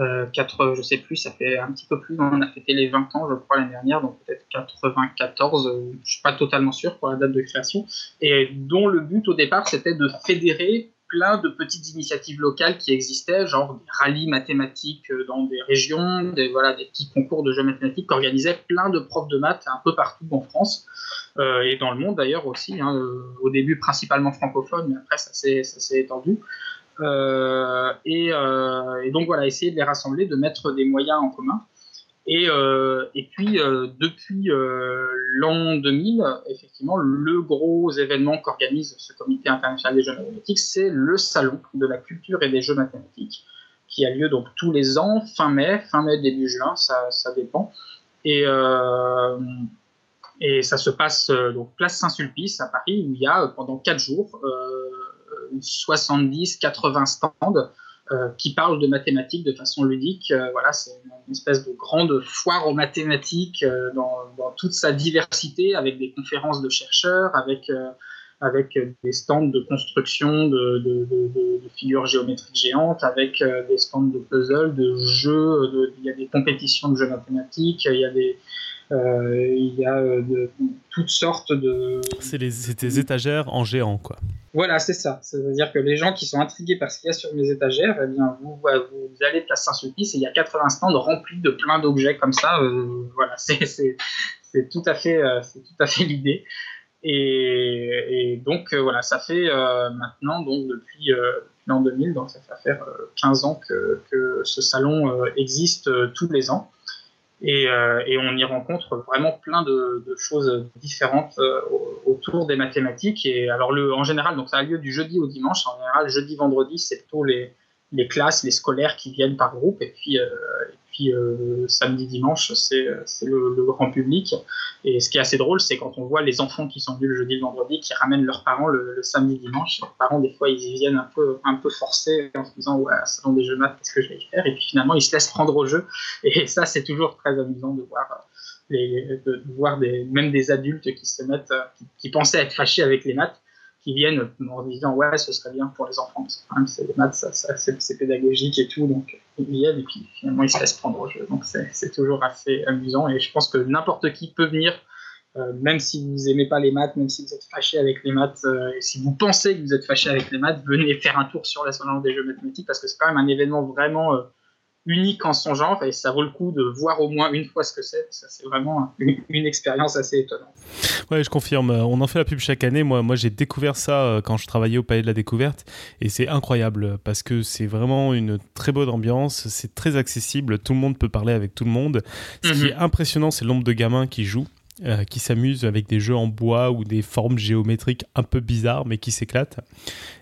euh, 0.00 0.26
4, 0.26 0.74
je 0.76 0.82
sais 0.82 0.98
plus, 0.98 1.16
ça 1.16 1.30
fait 1.30 1.58
un 1.58 1.70
petit 1.70 1.86
peu 1.86 2.00
plus, 2.00 2.16
on 2.18 2.42
a 2.42 2.48
fêté 2.48 2.74
les 2.74 2.88
20 2.88 3.14
ans, 3.14 3.28
je 3.30 3.36
crois, 3.36 3.58
l'année 3.58 3.70
dernière, 3.70 4.00
donc 4.00 4.18
peut-être 4.24 4.44
94, 4.50 5.66
euh, 5.66 5.92
je 6.04 6.12
suis 6.14 6.22
pas 6.22 6.32
totalement 6.32 6.72
sûr 6.72 6.98
pour 6.98 7.10
la 7.10 7.16
date 7.16 7.30
de 7.30 7.42
création, 7.42 7.86
et 8.20 8.48
dont 8.52 8.88
le 8.88 9.00
but 9.00 9.28
au 9.28 9.34
départ, 9.34 9.68
c'était 9.68 9.94
de 9.94 10.08
fédérer 10.26 10.90
plein 11.06 11.38
de 11.38 11.48
petites 11.48 11.90
initiatives 11.90 12.40
locales 12.40 12.76
qui 12.76 12.92
existaient, 12.92 13.46
genre 13.46 13.74
des 13.74 13.86
rallyes 13.88 14.26
mathématiques 14.26 15.08
euh, 15.12 15.24
dans 15.28 15.44
des 15.44 15.62
régions, 15.62 16.24
des, 16.32 16.48
voilà, 16.48 16.74
des 16.74 16.86
petits 16.86 17.08
concours 17.10 17.44
de 17.44 17.52
jeux 17.52 17.62
mathématiques 17.62 18.08
qu'organisaient 18.08 18.58
plein 18.66 18.90
de 18.90 18.98
profs 18.98 19.28
de 19.28 19.38
maths 19.38 19.64
un 19.68 19.80
peu 19.84 19.94
partout 19.94 20.26
en 20.32 20.40
France, 20.40 20.86
euh, 21.38 21.62
et 21.62 21.76
dans 21.76 21.92
le 21.92 22.00
monde 22.00 22.16
d'ailleurs 22.16 22.48
aussi, 22.48 22.80
hein, 22.80 23.00
au 23.40 23.50
début 23.50 23.78
principalement 23.78 24.32
francophone, 24.32 24.86
mais 24.88 24.96
après 24.96 25.18
ça 25.18 25.32
s'est 25.32 26.00
étendu. 26.00 26.40
Euh, 27.00 27.92
euh, 28.06 29.02
et, 29.02 29.10
donc 29.10 29.26
voilà, 29.26 29.46
essayer 29.46 29.70
de 29.70 29.76
les 29.76 29.82
rassembler, 29.82 30.26
de 30.26 30.36
mettre 30.36 30.72
des 30.72 30.84
moyens 30.84 31.18
en 31.20 31.30
commun. 31.30 31.64
Et, 32.26 32.48
euh, 32.48 33.04
puis, 33.32 33.58
depuis 34.00 34.48
l'an 34.48 35.76
2000, 35.76 36.24
effectivement, 36.48 36.96
le 36.96 37.42
gros 37.42 37.90
événement 37.90 38.38
qu'organise 38.38 38.94
ce 38.98 39.12
comité 39.12 39.48
international 39.48 39.96
des 39.96 40.02
jeux 40.02 40.16
mathématiques, 40.16 40.58
c'est 40.58 40.90
le 40.90 41.16
Salon 41.16 41.60
de 41.74 41.86
la 41.86 41.98
culture 41.98 42.42
et 42.42 42.48
des 42.48 42.62
jeux 42.62 42.74
mathématiques, 42.74 43.44
qui 43.88 44.06
a 44.06 44.10
lieu 44.10 44.28
donc 44.28 44.46
tous 44.56 44.72
les 44.72 44.96
ans, 44.98 45.20
fin 45.36 45.50
mai, 45.50 45.82
fin 45.90 46.02
mai, 46.02 46.20
début 46.20 46.48
juin, 46.48 46.74
ça, 46.76 47.10
dépend. 47.36 47.72
Et 48.24 48.44
ça 50.62 50.78
se 50.78 50.90
passe 50.90 51.30
donc 51.30 51.74
place 51.76 51.98
Saint-Sulpice 51.98 52.60
à 52.60 52.68
Paris, 52.68 53.04
où 53.06 53.12
il 53.12 53.20
y 53.20 53.26
a 53.26 53.48
pendant 53.48 53.76
quatre 53.76 54.00
jours 54.00 54.40
70-80 55.60 57.06
stands 57.06 57.70
euh, 58.12 58.28
qui 58.36 58.52
parlent 58.52 58.78
de 58.80 58.86
mathématiques 58.86 59.44
de 59.44 59.54
façon 59.54 59.82
ludique. 59.84 60.30
Euh, 60.30 60.50
voilà, 60.52 60.74
c'est 60.74 60.90
une 61.26 61.32
espèce 61.32 61.66
de 61.66 61.72
grande 61.72 62.20
foire 62.22 62.68
aux 62.68 62.74
mathématiques 62.74 63.62
euh, 63.62 63.90
dans, 63.94 64.52
toute 64.58 64.74
sa 64.74 64.92
diversité, 64.92 65.74
avec 65.74 65.98
des 65.98 66.12
conférences 66.12 66.60
de 66.60 66.68
chercheurs, 66.68 67.34
avec 67.34 67.70
avec 68.40 68.78
des 69.02 69.12
stands 69.12 69.46
de 69.46 69.60
construction 69.60 70.48
de, 70.48 70.78
de, 70.84 71.68
figures 71.76 72.04
géométriques 72.04 72.54
géantes, 72.54 73.02
avec 73.02 73.42
des 73.42 73.78
stands 73.78 74.02
de 74.02 74.18
puzzles, 74.18 74.74
de 74.74 74.96
jeux, 74.98 75.94
il 75.98 76.04
y 76.04 76.10
a 76.10 76.12
des 76.12 76.26
compétitions 76.26 76.90
de 76.90 76.96
jeux 76.96 77.08
mathématiques, 77.08 77.86
il 77.86 78.00
y 78.00 78.04
a 78.04 78.10
des, 78.10 78.36
il 78.90 79.74
y 79.78 79.86
a 79.86 79.96
euh, 79.96 80.22
de, 80.22 80.50
toutes 80.90 81.08
sortes 81.08 81.52
de. 81.52 82.00
C'est 82.20 82.38
des 82.38 82.98
étagères 82.98 83.52
en 83.52 83.64
géant, 83.64 83.98
quoi. 83.98 84.16
Voilà, 84.52 84.78
c'est 84.78 84.94
ça. 84.94 85.18
C'est-à-dire 85.22 85.72
que 85.72 85.80
les 85.80 85.96
gens 85.96 86.12
qui 86.12 86.26
sont 86.26 86.38
intrigués 86.38 86.76
par 86.76 86.90
ce 86.90 87.00
qu'il 87.00 87.08
y 87.08 87.10
a 87.10 87.12
sur 87.12 87.34
mes 87.34 87.50
étagères, 87.50 87.98
eh 88.02 88.06
bien, 88.06 88.36
vous, 88.40 88.60
vous 88.62 89.24
allez 89.28 89.40
place 89.40 89.64
Saint-Sulpice 89.64 90.14
et 90.14 90.18
il 90.18 90.20
y 90.20 90.26
a 90.26 90.32
80 90.32 90.68
stands 90.68 91.00
remplis 91.00 91.40
de 91.40 91.50
plein 91.50 91.80
d'objets 91.80 92.16
comme 92.16 92.32
ça. 92.32 92.60
Euh, 92.60 93.08
voilà, 93.14 93.34
c'est 93.36 93.96
tout 94.70 94.82
à 94.86 94.94
fait, 94.94 95.20
c'est 95.42 95.60
tout 95.60 95.74
à 95.80 95.86
fait 95.86 96.04
l'idée. 96.04 96.44
Et, 97.02 98.40
donc 98.46 98.72
voilà, 98.72 99.02
ça 99.02 99.18
fait 99.18 99.48
maintenant 99.96 100.42
donc 100.42 100.68
depuis, 100.68 101.10
l'an 101.66 101.80
2000, 101.80 102.14
donc 102.14 102.30
ça 102.30 102.40
fait 102.40 102.62
faire 102.62 102.86
15 103.20 103.44
ans 103.44 103.60
que, 103.68 104.00
que 104.10 104.42
ce 104.44 104.62
salon 104.62 105.24
existe 105.36 105.90
tous 106.14 106.30
les 106.30 106.50
ans. 106.50 106.70
Euh, 107.46 108.02
et, 108.06 108.16
on 108.16 108.36
y 108.36 108.44
rencontre 108.44 109.04
vraiment 109.06 109.32
plein 109.32 109.62
de, 109.62 110.02
choses 110.16 110.66
différentes 110.76 111.38
euh, 111.38 111.60
autour 112.06 112.46
des 112.46 112.56
mathématiques. 112.56 113.26
Et 113.26 113.50
alors, 113.50 113.72
le, 113.72 113.92
en 113.92 114.04
général, 114.04 114.36
donc 114.36 114.48
ça 114.48 114.58
a 114.58 114.62
lieu 114.62 114.78
du 114.78 114.92
jeudi 114.92 115.18
au 115.18 115.26
dimanche. 115.26 115.66
En 115.66 115.76
général, 115.78 116.08
jeudi, 116.08 116.36
vendredi, 116.36 116.78
c'est 116.78 116.98
plutôt 116.98 117.24
les, 117.24 117.52
les 117.92 118.08
classes, 118.08 118.44
les 118.44 118.50
scolaires 118.50 118.96
qui 118.96 119.12
viennent 119.12 119.36
par 119.36 119.54
groupe. 119.54 119.82
Et 119.82 119.92
puis, 119.92 120.18
euh, 120.18 120.26
puis 120.94 121.12
samedi, 121.66 122.06
dimanche, 122.06 122.52
c'est 122.54 122.84
le, 122.84 123.54
le, 123.54 123.64
grand 123.64 123.90
public. 123.90 124.34
Et 124.84 125.00
ce 125.00 125.10
qui 125.10 125.18
est 125.18 125.20
assez 125.20 125.36
drôle, 125.36 125.60
c'est 125.60 125.76
quand 125.76 125.98
on 125.98 126.04
voit 126.04 126.22
les 126.22 126.40
enfants 126.40 126.68
qui 126.68 126.80
sont 126.80 126.94
venus 126.94 127.10
le 127.10 127.16
jeudi, 127.16 127.34
le 127.34 127.40
vendredi, 127.40 127.80
qui 127.80 127.92
ramènent 127.94 128.24
leurs 128.24 128.44
parents 128.44 128.68
le, 128.68 129.02
samedi, 129.02 129.38
dimanche. 129.38 129.80
Leurs 129.80 129.94
parents, 129.94 130.20
des 130.20 130.32
fois, 130.32 130.48
ils 130.48 130.60
y 130.60 130.74
viennent 130.74 130.96
un 130.96 131.10
peu, 131.14 131.38
un 131.44 131.60
forcés 131.78 132.30
en 132.36 132.44
se 132.44 132.54
disant 132.54 132.78
Ouais, 132.78 132.94
salon 133.06 133.34
des 133.34 133.44
jeux 133.44 133.56
maths, 133.56 133.76
qu'est-ce 133.78 133.92
que 133.92 134.02
je 134.02 134.08
vais 134.10 134.20
faire? 134.30 134.46
Et 134.46 134.54
puis 134.54 134.62
finalement, 134.62 134.94
ils 134.94 135.02
se 135.02 135.14
laissent 135.14 135.28
prendre 135.28 135.54
au 135.56 135.66
jeu. 135.66 135.84
Et 136.22 136.46
ça, 136.46 136.64
c'est 136.64 136.84
toujours 136.84 137.16
très 137.16 137.38
amusant 137.38 137.74
de 137.74 137.82
voir. 137.82 138.26
Voir 139.56 139.78
des, 139.78 140.04
même 140.04 140.32
des 140.32 140.50
adultes 140.50 140.94
qui 140.94 141.06
se 141.06 141.22
mettent, 141.24 141.52
qui 141.98 142.10
pensaient 142.10 142.40
être 142.40 142.52
fâchés 142.52 142.82
avec 142.82 143.04
les 143.04 143.12
maths, 143.12 143.36
viennent 143.92 144.30
en 144.48 144.62
disant 144.62 144.94
ouais 144.94 145.18
ce 145.18 145.32
serait 145.32 145.52
bien 145.52 145.66
pour 145.66 145.86
les 145.86 145.98
enfants 145.98 146.22
parce 146.22 146.36
que 146.36 146.54
même 146.54 146.66
c'est 146.66 146.86
les 146.86 146.94
maths 146.96 147.14
ça, 147.14 147.32
c'est 147.32 147.98
pédagogique 147.98 148.58
et 148.58 148.68
tout 148.68 148.86
donc 148.86 149.20
ils 149.38 149.44
viennent 149.44 149.78
et 149.78 149.82
puis 149.82 150.08
finalement 150.14 150.44
ils 150.44 150.50
se 150.50 150.58
laissent 150.58 150.72
prendre 150.72 150.98
au 151.00 151.08
jeu. 151.08 151.26
Donc 151.28 151.44
c'est 151.44 151.90
toujours 151.92 152.24
assez 152.24 152.64
amusant 152.66 153.08
et 153.08 153.20
je 153.20 153.30
pense 153.30 153.48
que 153.48 153.58
n'importe 153.58 154.12
qui 154.12 154.32
peut 154.32 154.46
venir 154.46 154.72
euh, 155.36 155.52
même 155.60 155.80
si 155.80 156.08
vous 156.08 156.28
aimez 156.28 156.48
pas 156.48 156.60
les 156.60 156.70
maths 156.70 156.96
même 156.96 157.08
si 157.08 157.26
vous 157.26 157.34
êtes 157.34 157.44
fâché 157.50 157.78
avec 157.78 158.02
les 158.04 158.12
maths 158.12 158.44
euh, 158.44 158.70
et 158.76 158.80
si 158.80 159.02
vous 159.02 159.12
pensez 159.12 159.56
que 159.56 159.62
vous 159.62 159.74
êtes 159.74 159.84
fâché 159.84 160.08
avec 160.08 160.30
les 160.30 160.38
maths 160.38 160.62
venez 160.64 160.94
faire 160.94 161.18
un 161.18 161.24
tour 161.24 161.44
sur 161.44 161.64
la 161.64 161.72
des 162.00 162.14
jeux 162.14 162.24
mathématiques 162.24 162.66
parce 162.66 162.80
que 162.80 162.86
c'est 162.86 162.96
quand 162.98 163.08
même 163.08 163.18
un 163.18 163.26
événement 163.26 163.62
vraiment 163.62 164.14
euh, 164.14 164.22
unique 164.86 165.24
en 165.24 165.32
son 165.32 165.54
genre 165.54 165.82
et 165.82 165.92
ça 165.92 166.12
vaut 166.12 166.22
le 166.22 166.30
coup 166.30 166.52
de 166.52 166.62
voir 166.62 167.00
au 167.00 167.08
moins 167.08 167.32
une 167.32 167.46
fois 167.46 167.64
ce 167.64 167.72
que 167.72 167.82
c'est. 167.82 168.06
c'est 168.10 168.44
vraiment 168.44 168.94
une, 168.98 169.46
expérience 169.46 169.96
assez 169.96 170.18
étonnante. 170.20 170.48
Ouais, 171.10 171.24
je 171.24 171.30
confirme. 171.30 171.70
On 171.70 172.00
en 172.00 172.06
fait 172.06 172.18
la 172.18 172.24
pub 172.24 172.38
chaque 172.38 172.64
année. 172.64 172.82
Moi, 172.82 173.02
moi 173.02 173.16
j'ai 173.16 173.30
découvert 173.30 173.76
ça 173.76 174.02
euh, 174.02 174.20
quand 174.20 174.36
je 174.36 174.46
travaillais 174.46 174.78
au 174.78 174.82
Palais 174.82 175.02
de 175.02 175.06
la 175.06 175.14
Découverte 175.14 175.64
et 176.00 176.08
c'est 176.08 176.28
incroyable 176.28 176.98
parce 177.04 177.22
que 177.22 177.42
c'est 177.42 177.66
vraiment 177.66 178.14
une 178.14 178.38
très 178.54 178.72
bonne 178.72 178.88
ambiance. 178.88 179.48
C'est 179.48 179.74
très 179.74 179.96
accessible. 179.96 180.58
Tout 180.58 180.74
le 180.74 180.78
monde 180.78 180.98
peut 180.98 181.08
parler 181.08 181.32
avec 181.32 181.54
tout 181.54 181.64
le 181.64 181.70
monde. 181.70 182.02
Ce 182.42 182.52
qui 182.52 182.60
mhm. 182.60 182.68
est 182.68 182.74
impressionnant, 182.74 183.30
c'est 183.30 183.44
le 183.44 183.48
nombre 183.48 183.64
de 183.64 183.72
gamins 183.72 184.06
qui 184.06 184.24
jouent. 184.24 184.46
Euh, 184.82 185.04
qui 185.04 185.20
s'amusent 185.20 185.64
avec 185.64 185.88
des 185.88 186.00
jeux 186.00 186.16
en 186.16 186.26
bois 186.26 186.72
ou 186.72 186.82
des 186.82 187.00
formes 187.00 187.38
géométriques 187.38 188.04
un 188.16 188.24
peu 188.24 188.40
bizarres 188.40 188.84
mais 188.84 188.98
qui 188.98 189.12
s'éclatent. 189.12 189.60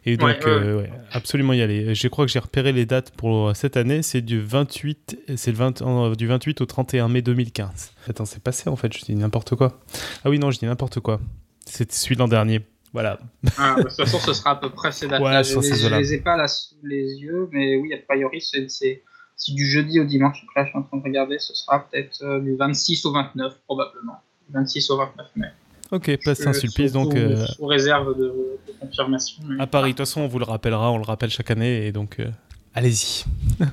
Et 0.05 0.19
donc, 0.19 0.37
euh, 0.45 0.87
absolument 1.11 1.55
y 1.55 1.63
aller. 1.63 1.95
Je 1.95 2.07
crois 2.09 2.27
que 2.27 2.31
j'ai 2.31 2.39
repéré 2.39 2.71
les 2.73 2.85
dates 2.85 3.13
pour 3.13 3.57
cette 3.57 3.79
année. 3.79 4.03
C'est 4.03 4.21
du 4.21 4.43
28, 4.43 5.21
c'est 5.37 5.53
le 5.53 6.15
du 6.17 6.27
28 6.27 6.61
au 6.61 6.67
31 6.67 7.09
mai 7.09 7.23
2015. 7.23 7.93
Attends, 8.11 8.27
c'est 8.27 8.43
passé 8.43 8.69
en 8.69 8.77
fait. 8.77 8.93
Je 8.93 9.03
dis 9.07 9.15
n'importe 9.15 9.55
quoi. 9.55 9.81
Ah 10.23 10.29
oui, 10.29 10.39
non, 10.39 10.51
je 10.51 10.59
dis 10.59 10.67
n'importe 10.67 11.01
quoi. 11.01 11.19
C'était 11.65 11.95
celui 11.95 12.17
de 12.17 12.21
l'an 12.21 12.29
dernier. 12.29 12.61
Voilà. 12.93 13.21
Ah, 13.57 13.77
de 13.79 13.85
toute 13.85 13.93
façon, 13.93 14.19
ce 14.19 14.35
sera 14.35 14.51
à 14.51 14.57
peu 14.57 14.69
près 14.69 14.93
ces 14.93 15.09
dates. 15.09 15.23
je, 15.23 15.57
ne 15.57 15.99
les 15.99 16.13
ai 16.13 16.19
pas 16.21 16.37
là 16.37 16.47
sous 16.47 16.75
les 16.83 17.15
yeux, 17.15 17.49
mais 17.53 17.77
oui, 17.77 17.95
a 17.95 17.97
priori, 18.07 18.43
c'est 18.43 19.03
du 19.49 19.65
jeudi 19.65 19.99
au 19.99 20.05
dimanche. 20.05 20.45
là, 20.55 20.65
je 20.65 20.69
suis 20.69 20.79
en 20.79 20.83
train 20.83 20.99
de 20.99 21.05
regarder. 21.05 21.39
Ce 21.39 21.55
sera 21.55 21.89
peut-être 21.89 22.23
euh, 22.23 22.39
du 22.39 22.55
26 22.55 23.07
au 23.07 23.13
29, 23.13 23.55
probablement. 23.65 24.21
26 24.53 24.91
au 24.91 24.99
29 24.99 25.27
mai. 25.37 25.49
Ok, 25.93 26.17
place 26.23 26.39
Saint-Sulpice 26.39 26.93
donc. 26.93 27.15
Euh, 27.15 27.45
sous, 27.47 27.67
réserve 27.67 28.19
de, 28.19 28.33
confirmation. 28.81 29.43
À 29.59 29.67
Paris, 29.67 29.93
de 29.93 29.97
toute 29.99 30.07
façon, 30.07 30.23
on 30.23 30.27
vous 30.27 30.39
le 30.39 30.47
rappellera, 30.47 30.91
on 30.91 30.97
le 30.97 31.05
rappelle 31.05 31.29
chaque 31.29 31.51
année, 31.51 31.87
et 31.87 31.93
donc 31.93 32.19
euh, 32.19 32.27
allez-y. 32.75 33.25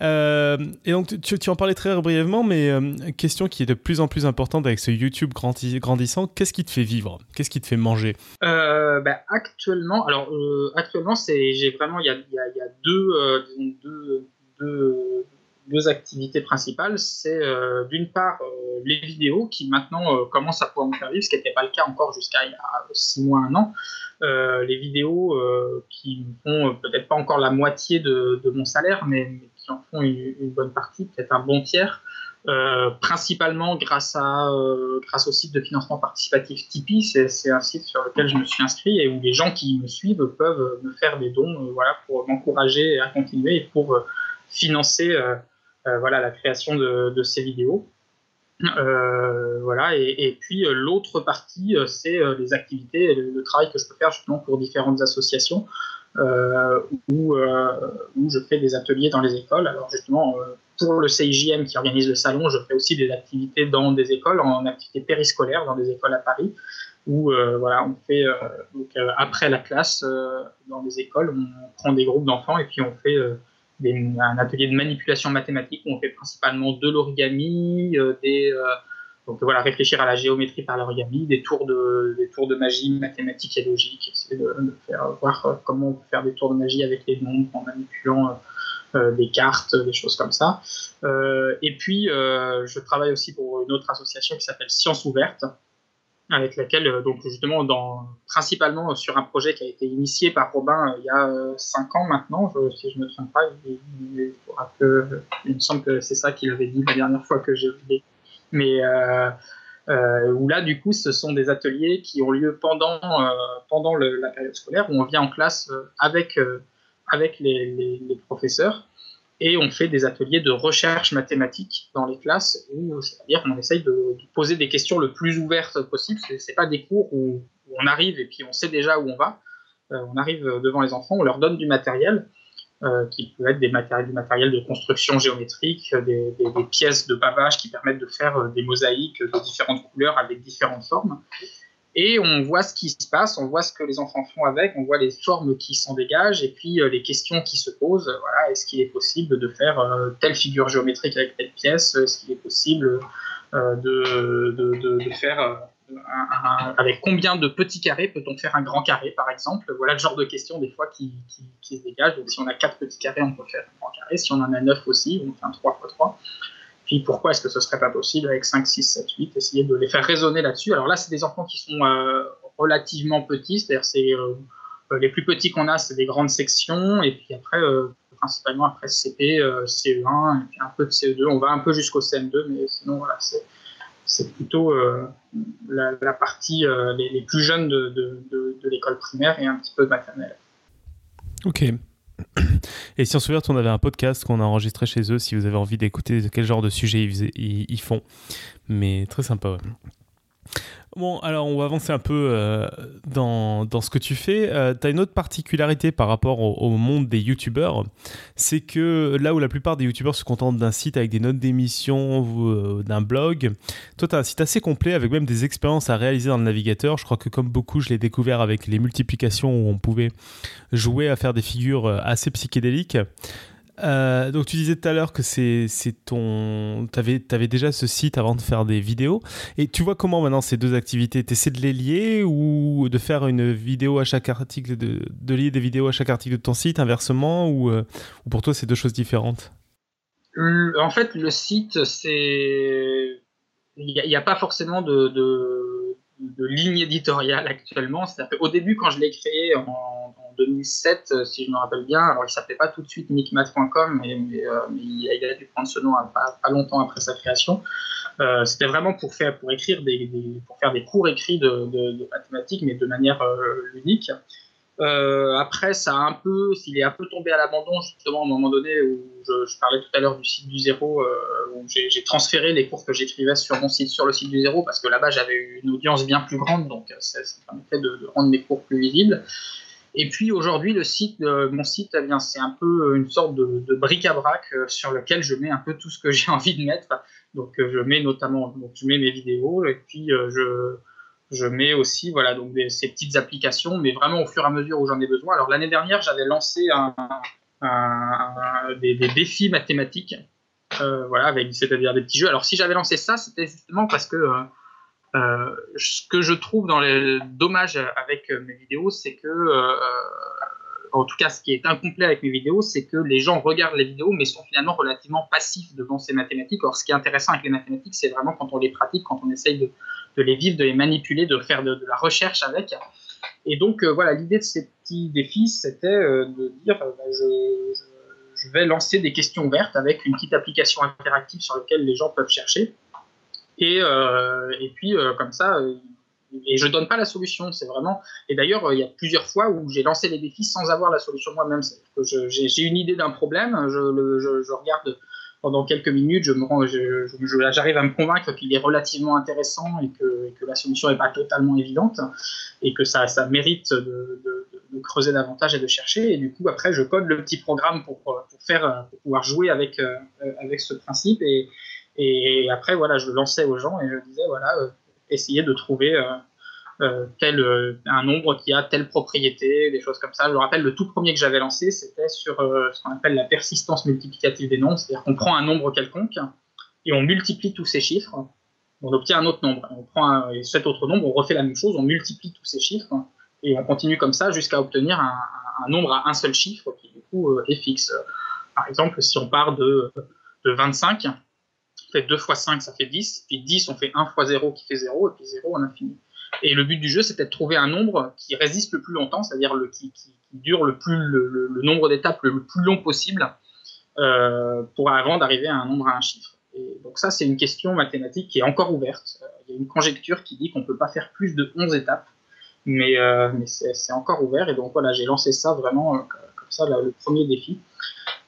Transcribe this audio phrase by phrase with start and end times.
[0.00, 2.72] Euh, et donc, tu, tu, en parlais très brièvement, mais
[3.16, 6.70] question qui est de plus en plus importante avec ce YouTube grandissant, qu'est-ce qui te
[6.70, 7.18] fait vivre?
[7.36, 8.16] Qu'est-ce qui te fait manger?
[8.40, 10.28] Ben, Actuellement, alors
[10.74, 13.44] actuellement, j'ai vraiment il y a, y a, deux,
[13.84, 14.28] deux,
[14.58, 15.26] deux
[15.66, 20.66] deux activités principales, c'est euh, d'une part euh, les vidéos qui maintenant euh, commencent à
[20.66, 22.86] pouvoir me faire vivre, ce qui n'était pas le cas encore jusqu'à il y a
[22.92, 23.72] six mois, un an.
[24.20, 25.36] les vidéos
[25.90, 30.50] qui font peut-être pas encore la moitié de, mon salaire, mais, qui en font une,
[30.50, 32.02] bonne partie, peut-être un bon tiers.
[33.00, 34.50] principalement grâce, à,
[35.06, 37.02] grâce au site de financement participatif Tipeee.
[37.02, 39.88] C'est un site sur lequel je me suis inscrit et où les gens qui me
[39.88, 44.06] suivent peuvent me faire des dons voilà, pour m'encourager à continuer et pour
[44.48, 45.16] financer
[45.84, 47.86] voilà la création de, ces vidéos.
[48.78, 53.88] Euh, voilà, et, puis euh, l'autre partie, c'est les activités et le, travail que je
[53.88, 55.66] peux faire justement pour différentes associations
[56.16, 59.66] où, où je fais des ateliers dans les écoles.
[59.66, 60.36] Alors justement,
[60.78, 64.40] pour le CIJM qui organise le salon, je fais aussi des activités dans des écoles,
[64.40, 66.54] en activités périscolaires dans des écoles à Paris,
[67.06, 68.24] où voilà, on fait
[68.74, 70.04] donc, après la classe
[70.68, 73.18] dans des écoles, on prend des groupes d'enfants et puis on fait
[73.82, 78.62] un atelier de manipulation mathématique où on fait principalement de l'origami, euh, des euh,
[79.26, 82.92] donc voilà, réfléchir à la géométrie par l'origami, des tours de des tours de magie
[82.92, 86.58] mathématique et logique, essayer de, faire voir euh, comment on peut faire des tours de
[86.58, 88.40] magie avec les nombres en manipulant
[89.16, 90.62] des cartes, des choses comme ça.
[91.02, 95.44] et puis je travaille aussi pour une autre association qui s'appelle Science Ouverte,
[96.30, 100.52] avec laquelle, euh, donc justement, dans, principalement sur un projet qui a été initié par
[100.52, 103.40] Robin euh, il y a euh, cinq ans maintenant, si je ne me trompe pas.
[103.66, 108.00] Il, me semble que c'est ça qu'il avait dit la dernière fois que j'ai vu.
[108.52, 108.80] Mais
[110.30, 113.00] où là, du coup, ce sont des ateliers qui ont lieu pendant,
[113.68, 116.38] pendant la période scolaire, où on vient en classe avec,
[117.08, 118.86] avec les, les professeurs
[119.44, 123.82] et on fait des ateliers de recherche mathématique dans les classes, où c'est-à-dire qu'on essaye
[123.82, 126.18] de, poser des questions le plus ouvertes possible.
[126.18, 127.44] Ce n'est pas des cours où,
[127.78, 129.40] on arrive et puis on sait déjà où on va.
[129.92, 132.28] Euh, on arrive devant les enfants, on leur donne du matériel,
[132.82, 137.68] euh, qui peut être du matériel de construction géométrique, des, des, pièces de pavage qui
[137.68, 141.20] permettent de faire euh, des mosaïques de différentes couleurs avec différentes formes
[141.96, 144.74] et on voit ce qui se passe, on voit ce que les enfants font avec,
[144.76, 148.12] on voit les formes qui s'en dégagent et puis euh, les questions qui se posent.
[148.20, 152.18] Voilà, est-ce qu'il est possible de faire euh, telle figure géométrique avec telle pièce Est-ce
[152.18, 152.98] qu'il est possible
[153.54, 155.68] euh, de, faire
[156.78, 159.72] avec combien de petits carrés peut-on faire un grand carré, par exemple?
[159.76, 161.12] Voilà le genre de questions des fois qui,
[161.62, 162.16] se dégagent.
[162.16, 164.16] Donc si on a quatre petits carrés, on peut faire un grand carré.
[164.16, 166.18] Si on en a neuf aussi, on fait un 3 x 3.
[166.84, 169.74] Puis pourquoi est-ce que ce serait pas possible avec 5, 6, 7, 8 Essayer de
[169.74, 170.72] les faire raisonner là-dessus?
[170.72, 172.24] Alors là, c'est des enfants qui sont euh,
[172.58, 174.34] relativement petits, c'est-à-dire c'est euh,
[174.92, 177.58] euh, les plus petits qu'on a, c'est des grandes sections, et puis après,
[178.18, 181.26] principalement après CP, CE1, et puis un peu de CE2.
[181.26, 183.16] On va un peu jusqu'au CM2, mais sinon voilà,
[184.04, 184.74] c'est plutôt
[185.68, 186.66] la, partie
[186.98, 187.88] les, plus jeunes de,
[188.30, 190.36] de l'école primaire et un petit peu de maternelle.
[191.46, 191.64] Ok.
[192.98, 195.56] Et Science Ouverte, on avait un podcast qu'on a enregistré chez eux, si vous avez
[195.56, 197.30] envie d'écouter quel genre de sujet ils,
[197.68, 198.02] ils, font.
[198.68, 199.58] Mais très sympa, ouais.
[200.96, 202.68] Bon, alors on va avancer un peu euh,
[203.04, 204.48] dans, ce que tu fais.
[204.52, 207.84] Euh, tu as une autre particularité par rapport au, monde des youtubeurs,
[208.36, 211.38] c'est que là où la plupart des youtubeurs se contentent d'un site avec des notes
[211.38, 213.52] d'émission euh, d'un blog,
[213.96, 216.44] toi tu as un site assez complet avec même des expériences à réaliser dans le
[216.44, 216.96] navigateur.
[216.96, 220.10] Je crois que comme beaucoup, je l'ai découvert avec les multiplications où on pouvait
[220.70, 222.98] jouer à faire des figures assez psychédéliques.
[223.82, 225.66] Euh, donc tu disais tout à l'heure que c'est
[226.04, 229.20] ton tu avais, déjà ce site avant de faire des vidéos
[229.58, 232.98] et tu vois comment maintenant ces deux activités tu essaies de les lier ou de
[232.98, 236.54] faire une vidéo à chaque article de, lier des vidéos à chaque article de ton
[236.54, 237.82] site inversement ou, euh,
[238.24, 239.52] ou pour toi c'est deux choses différentes?
[240.36, 243.24] En fait le site c'est
[243.76, 248.04] il n'y a, pas forcément de, de, de ligne éditoriale actuellement.
[248.40, 250.03] Au début, quand je l'ai créé en,
[250.36, 252.00] 2007, euh, si je me rappelle bien.
[252.00, 255.68] Alors, il s'appelait pas tout de suite micmat.com, mais, euh, mais, il a dû prendre
[255.68, 257.62] ce nom hein, pas, longtemps après sa création.
[258.20, 260.10] Euh, c'était vraiment pour faire, pour écrire des,
[260.46, 263.20] pour faire des cours écrits de, mathématiques, mais de manière
[263.72, 264.10] ludique.
[264.78, 268.28] après, ça a un peu, s'il est un peu tombé à l'abandon, justement, à un
[268.28, 271.04] moment donné où je, parlais tout à l'heure du site du zéro,
[271.66, 274.80] j'ai transféré les cours que j'écrivais sur mon site, sur le site du zéro, parce
[274.80, 278.30] que là-bas j'avais une audience bien plus grande, donc ça, ça permettait de, de, rendre
[278.30, 279.24] mes cours plus visibles.
[279.96, 283.74] Et puis aujourd'hui, le site, euh, mon site, eh c'est un peu une sorte de,
[283.76, 286.88] bric-à-brac euh, sur lequel je mets un peu tout ce que j'ai envie de mettre.
[287.34, 290.76] Donc euh, je mets notamment, donc je mets mes vidéos et puis je,
[291.30, 294.80] je mets aussi voilà donc ces petites applications, mais vraiment au fur et à mesure
[294.80, 295.34] où j'en ai besoin.
[295.34, 296.66] Alors l'année dernière, j'avais lancé
[298.80, 300.16] des, défis mathématiques,
[300.80, 302.28] voilà, c'est-à-dire des petits jeux.
[302.28, 304.16] Alors si j'avais lancé ça, c'était justement parce que
[305.14, 309.76] euh, ce que je trouve dans les dommages avec euh, mes vidéos, c'est que, euh,
[310.92, 313.76] en tout cas, ce qui est incomplet avec mes vidéos, c'est que les gens regardent
[313.76, 316.64] les vidéos, mais sont finalement relativement passifs devant ces mathématiques.
[316.64, 319.20] Or, ce qui est intéressant avec les mathématiques, c'est vraiment quand on les pratique, quand
[319.24, 319.70] on essaye de,
[320.22, 322.74] les vivre, de les manipuler, de faire de, la recherche avec.
[323.46, 327.72] Et donc, voilà, l'idée de ces petits défis, c'était de dire, bah, je,
[328.36, 332.10] je vais lancer des questions ouvertes avec une petite application interactive sur laquelle les gens
[332.10, 332.74] peuvent chercher.
[333.58, 335.74] Et, euh, et puis, euh, comme ça, euh,
[336.46, 338.02] et je donne pas la solution, c'est vraiment.
[338.28, 340.98] Et d'ailleurs, il y a plusieurs fois où j'ai lancé les défis sans avoir la
[340.98, 341.60] solution moi-même.
[342.02, 344.98] J'ai une idée d'un problème, je, je, regarde
[345.42, 346.32] pendant quelques minutes, je
[347.52, 351.10] j'arrive à me convaincre qu'il est relativement intéressant et que, que la solution n'est pas
[351.10, 352.00] totalement évidente
[352.62, 356.14] et que ça, ça mérite de, de, de, creuser davantage et de chercher.
[356.14, 359.50] Et du coup, après, je code le petit programme pour, pour faire, pour pouvoir jouer
[359.50, 359.80] avec,
[360.40, 361.48] avec ce principe et,
[361.96, 364.68] et après, voilà, je lançais aux gens et je disais, voilà, euh,
[365.10, 366.02] essayez de trouver euh,
[366.80, 370.28] euh, tel, un nombre qui a telle propriété, des choses comme ça.
[370.28, 373.24] Je me rappelle, le tout premier que j'avais lancé, c'était sur ce qu'on appelle la
[373.24, 376.18] persistance multiplicative des nombres, c'est-à-dire qu'on prend un nombre quelconque
[376.84, 378.26] et on multiplie tous ces chiffres,
[378.82, 379.66] on obtient un autre nombre.
[379.70, 382.58] On prend un, cet autre nombre, on refait la même chose, on multiplie tous ces
[382.58, 382.92] chiffres
[383.42, 385.14] et on continue comme ça jusqu'à obtenir un,
[385.64, 387.92] un, nombre à un seul chiffre qui du coup est fixe.
[388.56, 389.92] Par exemple, si on part de,
[390.44, 391.06] de 25,
[391.94, 393.24] fait 2 fois 5, ça fait 10.
[393.28, 395.96] Puis 10, on fait 1 fois 0 qui fait 0, et puis 0 en infini.
[396.42, 399.22] Et le but du jeu, c'était de trouver un nombre qui résiste le plus longtemps,
[399.22, 403.32] c'est-à-dire le, qui, qui, dure le, plus, le, nombre d'étapes le, plus long possible
[403.98, 406.36] euh, pour avant d'arriver à un nombre à un chiffre.
[406.54, 409.18] Et donc ça, c'est une question mathématique qui est encore ouverte.
[409.22, 411.52] Euh, il y a une conjecture qui dit qu'on ne peut pas faire plus de
[411.56, 412.06] 11 étapes,
[412.64, 414.48] mais, euh, mais c'est encore ouvert.
[414.48, 417.60] Et donc voilà, j'ai lancé ça vraiment comme ça, le premier défi.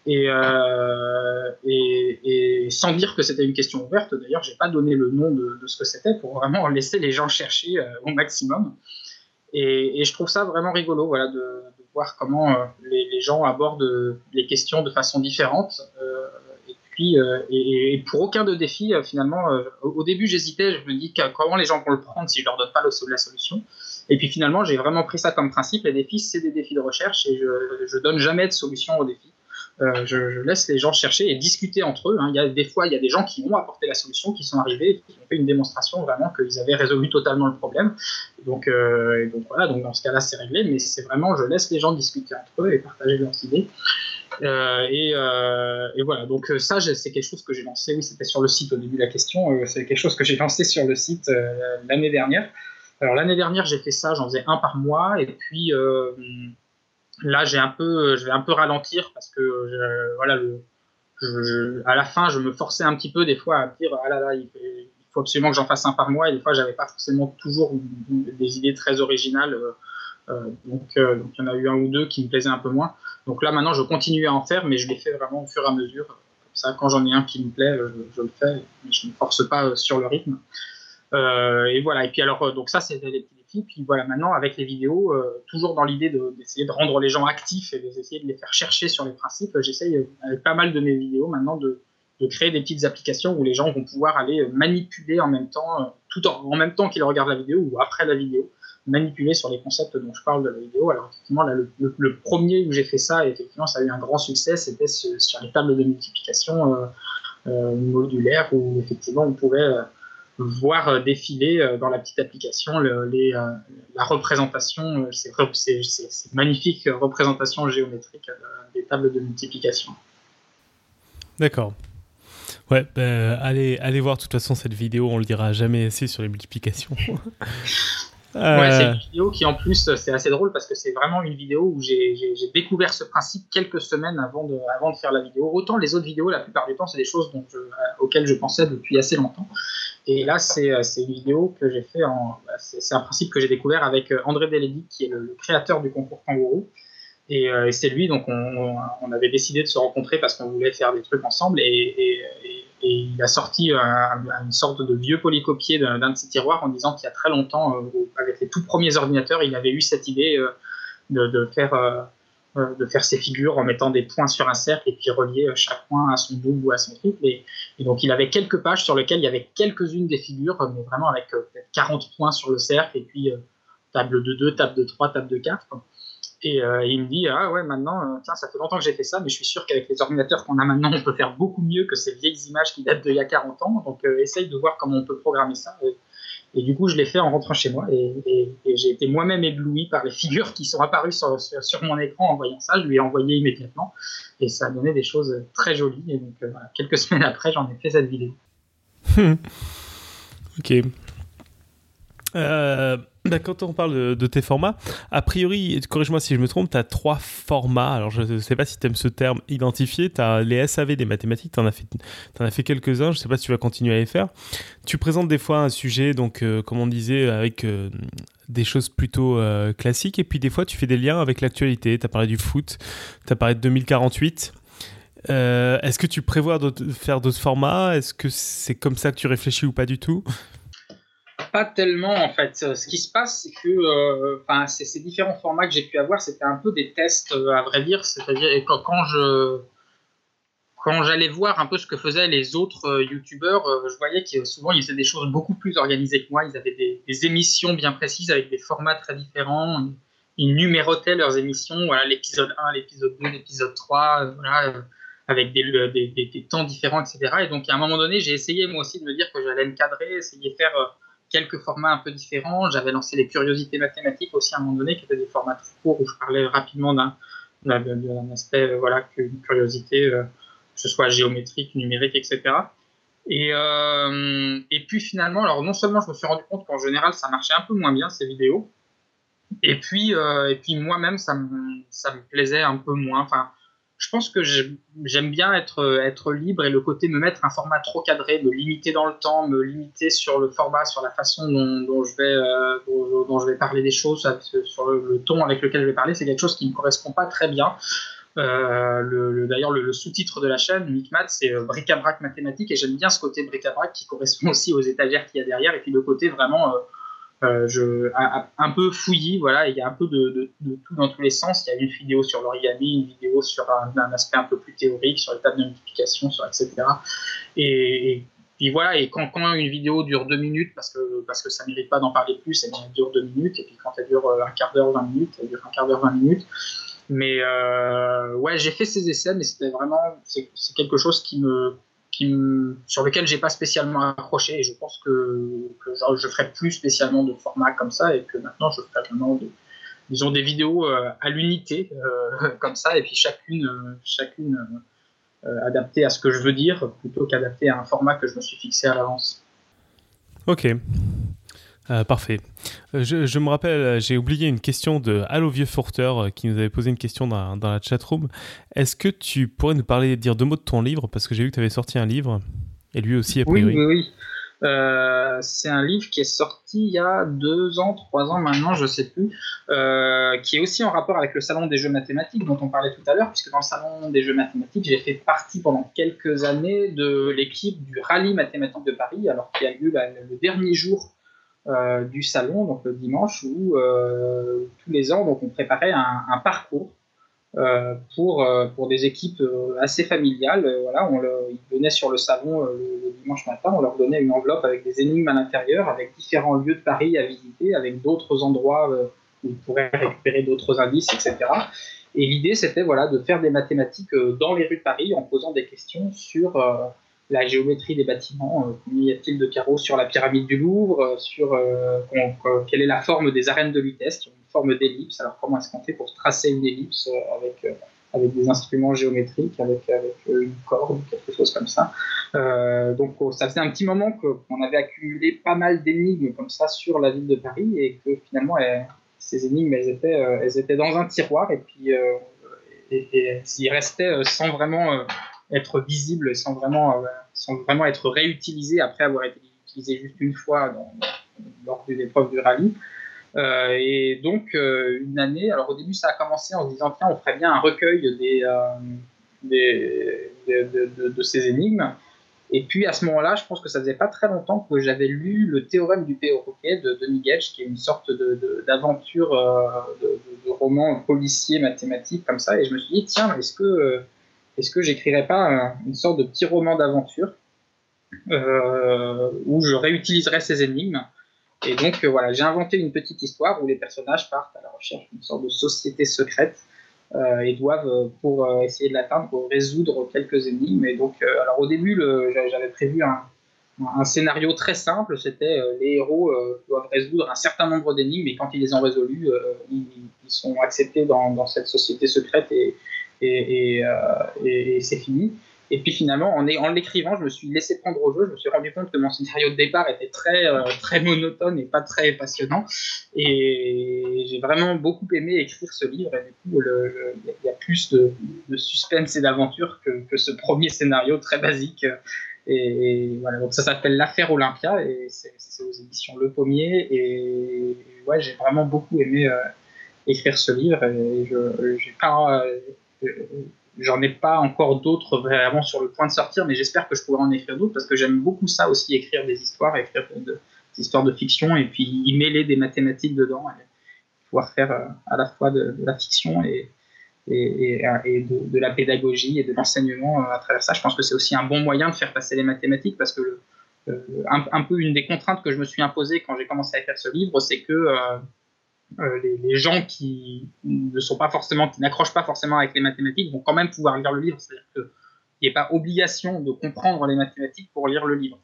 [0.09, 5.31] Euh, et, sans dire que c'était une question ouverte, d'ailleurs, j'ai pas donné le nom
[5.31, 8.75] de, ce que c'était pour vraiment laisser les gens chercher euh, au maximum.
[9.53, 11.63] Et, je trouve ça vraiment rigolo, voilà, de,
[11.95, 15.81] voir comment euh, les, gens abordent les questions de façon différente.
[16.69, 17.17] et puis,
[17.51, 19.45] et, pour aucun de défis, finalement,
[19.83, 22.57] au, début, j'hésitais, je me dis comment les gens vont le prendre si je leur
[22.57, 23.63] donne pas la solution.
[24.09, 25.85] Et puis finalement, j'ai vraiment pris ça comme principe.
[25.85, 29.05] Les défis, c'est des défis de recherche et je, je donne jamais de solution aux
[29.05, 29.33] défis.
[29.83, 32.17] Euh, je, laisse les gens chercher et discuter entre eux.
[32.19, 32.31] Hein.
[32.31, 34.33] Il y a, des fois, il y a des gens qui ont apporté la solution,
[34.33, 37.95] qui sont arrivés, qui ont fait une démonstration vraiment qu'ils avaient résolu totalement le problème.
[38.47, 41.79] Donc, euh, voilà, donc dans ce cas-là, c'est réglé, mais c'est vraiment, je laisse les
[41.79, 43.69] gens discuter entre eux et partager leurs idées.
[44.43, 48.49] Euh, et, voilà, donc ça, c'est quelque chose que j'ai lancé, oui, c'était sur le
[48.49, 51.31] site au début de la question, c'est quelque chose que j'ai lancé sur le site
[51.89, 52.49] l'année dernière.
[53.03, 55.73] Alors l'année dernière, j'ai fait ça, j'en faisais un par mois, et puis
[57.23, 60.39] Là, j'ai un peu, je vais un peu ralentir parce que euh, voilà,
[61.87, 64.21] à la fin, je me forçais un petit peu des fois à dire ah là
[64.21, 64.49] là, il,
[65.15, 66.29] faut absolument que j'en fasse un par mois.
[66.29, 67.73] Et des fois, j'avais pas forcément toujours
[68.09, 69.55] des idées très originales.
[69.55, 69.73] Euh,
[70.29, 72.59] euh donc, euh, il y en a eu un ou deux qui me plaisaient un
[72.59, 72.95] peu moins.
[73.27, 75.63] Donc là, maintenant, je continue à en faire, mais je les fais vraiment au fur
[75.63, 76.07] et à mesure.
[76.07, 76.17] Comme
[76.53, 77.79] ça, quand j'en ai un qui me plaît,
[78.15, 80.39] je, le fais, je ne force pas sur le rythme.
[81.15, 82.05] et voilà.
[82.05, 85.15] Et puis alors, donc ça, c'était les petits Puis voilà, maintenant, avec les vidéos,
[85.49, 88.89] toujours dans l'idée d'essayer de, rendre les gens actifs et d'essayer de les faire chercher
[88.89, 91.81] sur les principes, j'essaye avec pas mal de mes vidéos maintenant de
[92.29, 95.85] créer des petites applications où les gens vont pouvoir aller manipuler en même temps, euh,
[96.09, 98.51] tout en, en même temps qu'ils regardent la vidéo ou après la vidéo,
[98.87, 100.91] manipuler sur les concepts dont je parle de la vidéo.
[100.91, 103.99] Alors effectivement, là, le, premier où j'ai fait ça, et effectivement, ça a eu un
[103.99, 106.87] grand succès, c'était sur les tables de multiplication euh,
[107.49, 109.83] euh, modulaires où effectivement on pouvait euh,
[110.39, 115.33] voir défiler dans la petite application les, la représentation, ces,
[116.35, 118.31] magnifiques représentations géométriques
[118.75, 119.93] des tables de multiplication.
[121.39, 121.73] D'accord.
[122.71, 126.07] Ouais, bah, allez, allez voir de toute façon cette vidéo, on le dira jamais assez
[126.07, 126.97] sur les multiplications.
[128.37, 128.93] Ouais, c'est euh.
[128.93, 131.81] une vidéo qui en plus c'est assez drôle parce que c'est vraiment une vidéo où
[131.81, 132.15] j'ai
[132.53, 135.51] découvert ce principe quelques semaines avant de, avant de faire la vidéo.
[135.53, 138.35] Autant les autres vidéos, la plupart du temps, c'est des choses dont euh, auxquelles je
[138.35, 139.49] pensais depuis assez longtemps.
[140.07, 142.39] Et là, c'est une vidéo que j'ai fait en.
[142.47, 145.83] Bah, c'est un principe que j'ai découvert avec euh, André Delédy, qui est le, créateur
[145.83, 146.69] du concours Kangourou.
[147.29, 151.03] Et, c'est lui, donc on, avait décidé de se rencontrer parce qu'on voulait faire des
[151.03, 151.59] trucs ensemble.
[151.59, 152.23] et,
[152.83, 157.05] il a sorti une sorte de vieux polycopier d'un de ses tiroirs en disant qu'il
[157.05, 157.91] y a très longtemps, euh,
[158.21, 160.51] avec les tout premiers ordinateurs, il avait eu cette idée euh,
[161.11, 162.03] de, faire euh,
[162.57, 165.87] de faire ses figures en mettant des points sur un cercle et puis relier chaque
[165.89, 167.25] point à son double ou à son triple.
[167.25, 167.45] Et,
[167.81, 171.09] donc il avait quelques pages sur lesquelles il y avait quelques-unes des figures, mais vraiment
[171.09, 171.27] avec
[171.73, 173.33] 40 points sur le cercle et puis
[173.93, 175.67] table de 2, table de 3, table de 4.
[176.45, 178.93] Euh, et il me dit Ah ouais, maintenant, euh, tiens, ça fait longtemps que j'ai
[178.93, 181.35] fait ça, mais je suis sûr qu'avec les ordinateurs qu'on a maintenant, on peut faire
[181.37, 183.83] beaucoup mieux que ces vieilles images qui datent d'il y a 40 ans.
[183.85, 185.79] Donc euh, essaye de voir comment on peut programmer ça.
[186.63, 187.87] Du coup, je l'ai fait en rentrant chez moi.
[187.91, 188.15] Et,
[188.65, 191.39] j'ai été moi-même ébloui par les figures qui sont apparues sur,
[191.83, 192.81] mon écran en voyant ça.
[192.81, 193.95] Je lui ai envoyé immédiatement.
[194.41, 196.05] Et ça a donné des choses très jolies.
[196.09, 196.35] Et donc,
[196.75, 198.35] quelques semaines après, j'en ai fait cette vidéo.
[200.59, 200.73] ok.
[202.35, 202.97] Euh,
[203.43, 204.77] quand on parle de, tes formats,
[205.11, 207.95] a priori, corrige-moi si je me trompe, tu as trois formats.
[207.95, 210.11] Alors, je ne sais pas si tu aimes ce terme identifié.
[210.11, 211.87] Tu as les SAV des mathématiques, tu en as fait,
[212.51, 213.13] fait quelques-uns.
[213.13, 214.29] Je ne sais pas si tu vas continuer à les faire.
[214.87, 217.91] Tu présentes des fois un sujet, donc, euh, comme on disait, avec euh,
[218.49, 219.41] des choses plutôt
[219.79, 220.19] classiques.
[220.19, 221.99] Et puis, des fois, tu fais des liens avec l'actualité.
[221.99, 222.79] Tu as parlé du foot,
[223.27, 224.53] tu as parlé de 2048.
[225.29, 227.97] Est-ce que tu prévois de faire d'autres formats?
[227.97, 230.23] Est-ce que c'est comme ça que tu réfléchis ou pas du tout?
[231.57, 232.55] Pas tellement en fait.
[232.63, 235.97] Euh, ce qui se passe, c'est que euh, enfin, ces différents formats que j'ai pu
[235.97, 238.05] avoir, c'était un peu des tests, euh, à vrai dire.
[238.05, 239.61] C'est-à-dire quand, quand je
[240.85, 244.71] quand j'allais voir un peu ce que faisaient les autres youtubeurs, je voyais que souvent
[244.73, 246.45] ils faisaient des choses beaucoup plus organisées que moi.
[246.45, 246.77] Ils avaient
[247.09, 249.89] des, émissions bien précises avec des formats très différents.
[250.37, 254.85] Ils numérotaient leurs émissions, voilà, l'épisode 1, l'épisode 2, l'épisode 3, voilà,
[255.27, 257.19] avec des, des, des, temps différents, etc.
[257.41, 259.65] Et donc à un moment donné, j'ai essayé moi aussi de me dire que j'allais
[259.65, 260.97] me cadrer, essayer de faire
[261.31, 262.71] quelques formats un peu différents.
[262.71, 265.71] J'avais lancé les curiosités mathématiques aussi à un moment donné, qui étaient des formats tout
[265.83, 267.17] courts où je parlais rapidement d'un
[268.33, 272.43] aspect, euh, voilà, une curiosité, euh, que ce soit géométrique, numérique, etc.
[273.29, 277.13] Et, euh, et puis finalement, alors non seulement je me suis rendu compte qu'en général
[277.13, 278.71] ça marchait un peu moins bien ces vidéos,
[279.65, 280.15] et puis,
[280.63, 283.27] puis moi-même ça me, ça me plaisait un peu moins.
[283.99, 288.03] Je pense que j'aime bien être, libre et le côté me mettre un format trop
[288.03, 292.05] cadré, me limiter dans le temps, me limiter sur le format, sur la façon dont,
[292.05, 294.29] je, vais, euh, je vais parler des choses,
[294.65, 297.27] sur le, ton avec lequel je vais parler, c'est quelque chose qui ne correspond pas
[297.27, 297.75] très bien.
[298.37, 302.97] Euh, le, D'ailleurs, le, sous-titre de la chaîne, MicMath, c'est euh, bric-à-brac mathématique et j'aime
[302.97, 305.91] bien ce côté bric-à-brac qui correspond aussi aux étagères qu'il y a derrière et puis
[305.91, 306.75] le côté vraiment
[307.45, 308.11] euh, je,
[308.59, 310.51] un, peu fouillis, voilà, il y a un peu de,
[310.87, 311.67] tout dans tous les sens.
[311.67, 314.75] Il y a une vidéo sur l'origami, une vidéo sur un, aspect un peu plus
[314.75, 316.71] théorique, sur les tables de multiplication, etc.
[317.57, 318.25] Et,
[318.57, 321.75] puis voilà, et quand, une vidéo dure deux minutes, parce que, parce que ça ne
[321.75, 324.43] mérite pas d'en parler plus, elle dure deux minutes, et puis quand elle dure euh,
[324.43, 326.47] un quart d'heure, vingt minutes, elle dure un quart d'heure, vingt minutes.
[327.11, 331.77] Mais euh, ouais, j'ai fait ces essais, mais c'était vraiment, c'est quelque chose qui me,
[332.87, 337.25] sur lequel j'ai pas spécialement accroché et je pense que, genre, je ferai plus spécialement
[337.25, 339.39] de formats comme ça et que maintenant je ferai vraiment
[340.31, 344.59] des vidéos euh, à l'unité euh, comme ça et puis chacune euh, chacune
[345.65, 348.41] adaptée à ce que je veux dire plutôt qu'adaptée à un format que je me
[348.41, 349.45] suis fixé à l'avance.
[350.47, 350.67] Ok.
[351.91, 352.41] Euh, parfait.
[352.95, 356.59] Euh, je, me rappelle, euh, j'ai oublié une question de Allo Vieux Forteur qui nous
[356.59, 358.29] avait posé une question dans, dans la chatroom.
[358.75, 361.07] Est-ce que tu pourrais nous parler, dire deux mots de ton livre?
[361.07, 362.41] Parce que j'ai vu que tu avais sorti un livre,
[362.95, 363.77] et lui aussi, a priori.
[363.77, 364.13] Oui, oui, oui.
[364.63, 368.75] Euh, c'est un livre qui est sorti il y a deux ans, trois ans maintenant,
[368.75, 369.31] je sais plus,
[369.69, 372.95] euh, qui est aussi en rapport avec le salon des jeux mathématiques dont on parlait
[372.95, 376.45] tout à l'heure, puisque dans le salon des jeux mathématiques, j'ai fait partie pendant quelques
[376.45, 380.73] années de l'équipe du rallye mathématique de Paris, alors qu'il y a eu le dernier
[380.73, 381.13] jour
[381.69, 383.77] euh, du salon, donc le dimanche, où
[384.79, 386.91] tous les ans, donc on préparait un parcours
[387.59, 390.71] euh, pour, euh, pour des équipes euh, assez familiales.
[390.83, 394.31] voilà, on le, ils venaient sur le salon le, dimanche matin, on leur donnait une
[394.31, 398.43] enveloppe avec des énigmes à l'intérieur, avec différents lieux de Paris à visiter, avec d'autres
[398.43, 398.91] endroits
[399.43, 401.37] où ils pourraient récupérer d'autres indices, etc.
[402.15, 405.53] Et l'idée, c'était voilà, de faire des mathématiques dans les rues de Paris en posant
[405.53, 406.63] des questions sur
[407.29, 411.59] la géométrie des bâtiments, combien y a-t-il de carreaux sur la pyramide du Louvre, sur
[412.69, 415.21] quelle est la forme des arènes de Lutèce, qui ont une forme d'ellipse.
[415.21, 417.73] Alors comment est-ce qu'on fait pour tracer une ellipse avec, euh,
[418.13, 421.93] avec des instruments géométriques, avec, avec euh, une corde, quelque chose comme ça?
[422.35, 426.49] Euh, donc oh, ça faisait un petit moment qu'on avait accumulé pas mal d'énigmes comme
[426.49, 428.57] ça sur la ville de Paris et que finalement
[429.19, 430.13] ces énigmes elles étaient,
[430.43, 431.91] elles étaient dans un tiroir et puis
[432.91, 435.05] et, et, restaient sans vraiment
[435.53, 440.35] être visibles et sans vraiment, sans vraiment être réutilisées après avoir été utilisées juste une
[440.35, 440.75] fois
[441.65, 442.75] lors d'une épreuve du rallye.
[443.37, 446.95] Euh, et donc, euh, une année, alors au début, ça a commencé en se disant,
[446.97, 448.69] tiens, on ferait bien un recueil des, euh,
[449.43, 451.93] des de, ces énigmes.
[452.53, 455.09] Et puis à ce moment-là, je pense que ça faisait pas très longtemps que j'avais
[455.09, 458.11] lu le théorème du perroquet de Denis Gage, qui est une sorte
[458.67, 459.31] d'aventure,
[460.01, 460.19] de,
[460.49, 462.59] roman policier mathématique comme ça.
[462.59, 464.01] Et je me suis dit, tiens, est-ce que,
[464.59, 467.33] est-ce que j'écrirais pas une sorte de petit roman d'aventure
[468.29, 471.03] où je réutiliserais ces énigmes
[471.65, 474.71] et donc euh, voilà, j'ai inventé une petite histoire où les personnages partent à la
[474.71, 476.59] recherche d'une sorte de société secrète
[477.15, 480.85] euh, et doivent, euh, pour essayer de l'atteindre, résoudre quelques énigmes.
[480.85, 482.01] Et donc, alors au début,
[482.51, 483.23] j'avais prévu un,
[483.99, 486.33] un, scénario très simple, c'était les héros
[486.69, 489.29] doivent résoudre un certain nombre d'énigmes et quand ils les ont résolus,
[489.71, 489.87] ils,
[490.25, 492.77] ils, sont acceptés dans, dans, cette société secrète et,
[493.21, 493.83] et,
[494.45, 495.33] et, c'est fini.
[495.71, 498.27] Et puis finalement, en, l'écrivant, je me suis laissé prendre au jeu.
[498.29, 501.59] Je me suis rendu compte que mon scénario de départ était très, euh, très monotone
[501.59, 502.65] et pas très passionnant.
[503.17, 506.11] Et j'ai vraiment beaucoup aimé écrire ce livre.
[506.15, 506.63] Et du coup,
[507.25, 508.13] il y a plus de,
[508.57, 511.85] suspense et d'aventure que, que, ce premier scénario très basique.
[512.47, 515.33] Et, voilà, donc ça s'appelle L'affaire Olympia et c'est
[515.65, 516.87] aux éditions Le Pommier.
[516.93, 519.37] Et, ouais, j'ai vraiment beaucoup aimé euh,
[520.07, 520.85] écrire ce livre.
[520.85, 522.45] Et je, j'ai pas.
[522.45, 522.61] Euh,
[523.79, 527.05] J'en ai pas encore d'autres vraiment sur le point de sortir, mais j'espère que je
[527.05, 530.33] pourrai en écrire d'autres parce que j'aime beaucoup ça aussi, écrire des histoires, écrire des
[530.79, 533.63] histoires de fiction et puis y mêler des mathématiques dedans et
[534.31, 536.71] pouvoir faire euh, à la fois de, la fiction et,
[537.29, 540.73] de, la pédagogie et de l'enseignement euh, à travers ça.
[540.73, 543.41] Je pense que c'est aussi un bon moyen de faire passer les mathématiques parce que
[543.89, 546.81] euh, un, peu une des contraintes que je me suis imposée quand j'ai commencé à
[546.81, 547.89] écrire ce livre, c'est que
[548.99, 553.33] euh, les, gens qui ne sont pas forcément, qui n'accrochent pas forcément avec les mathématiques
[553.33, 554.41] vont quand même pouvoir lire le livre.
[554.41, 554.89] C'est-à-dire qu'il
[555.43, 558.39] n'y a pas obligation de comprendre les mathématiques pour lire le livre.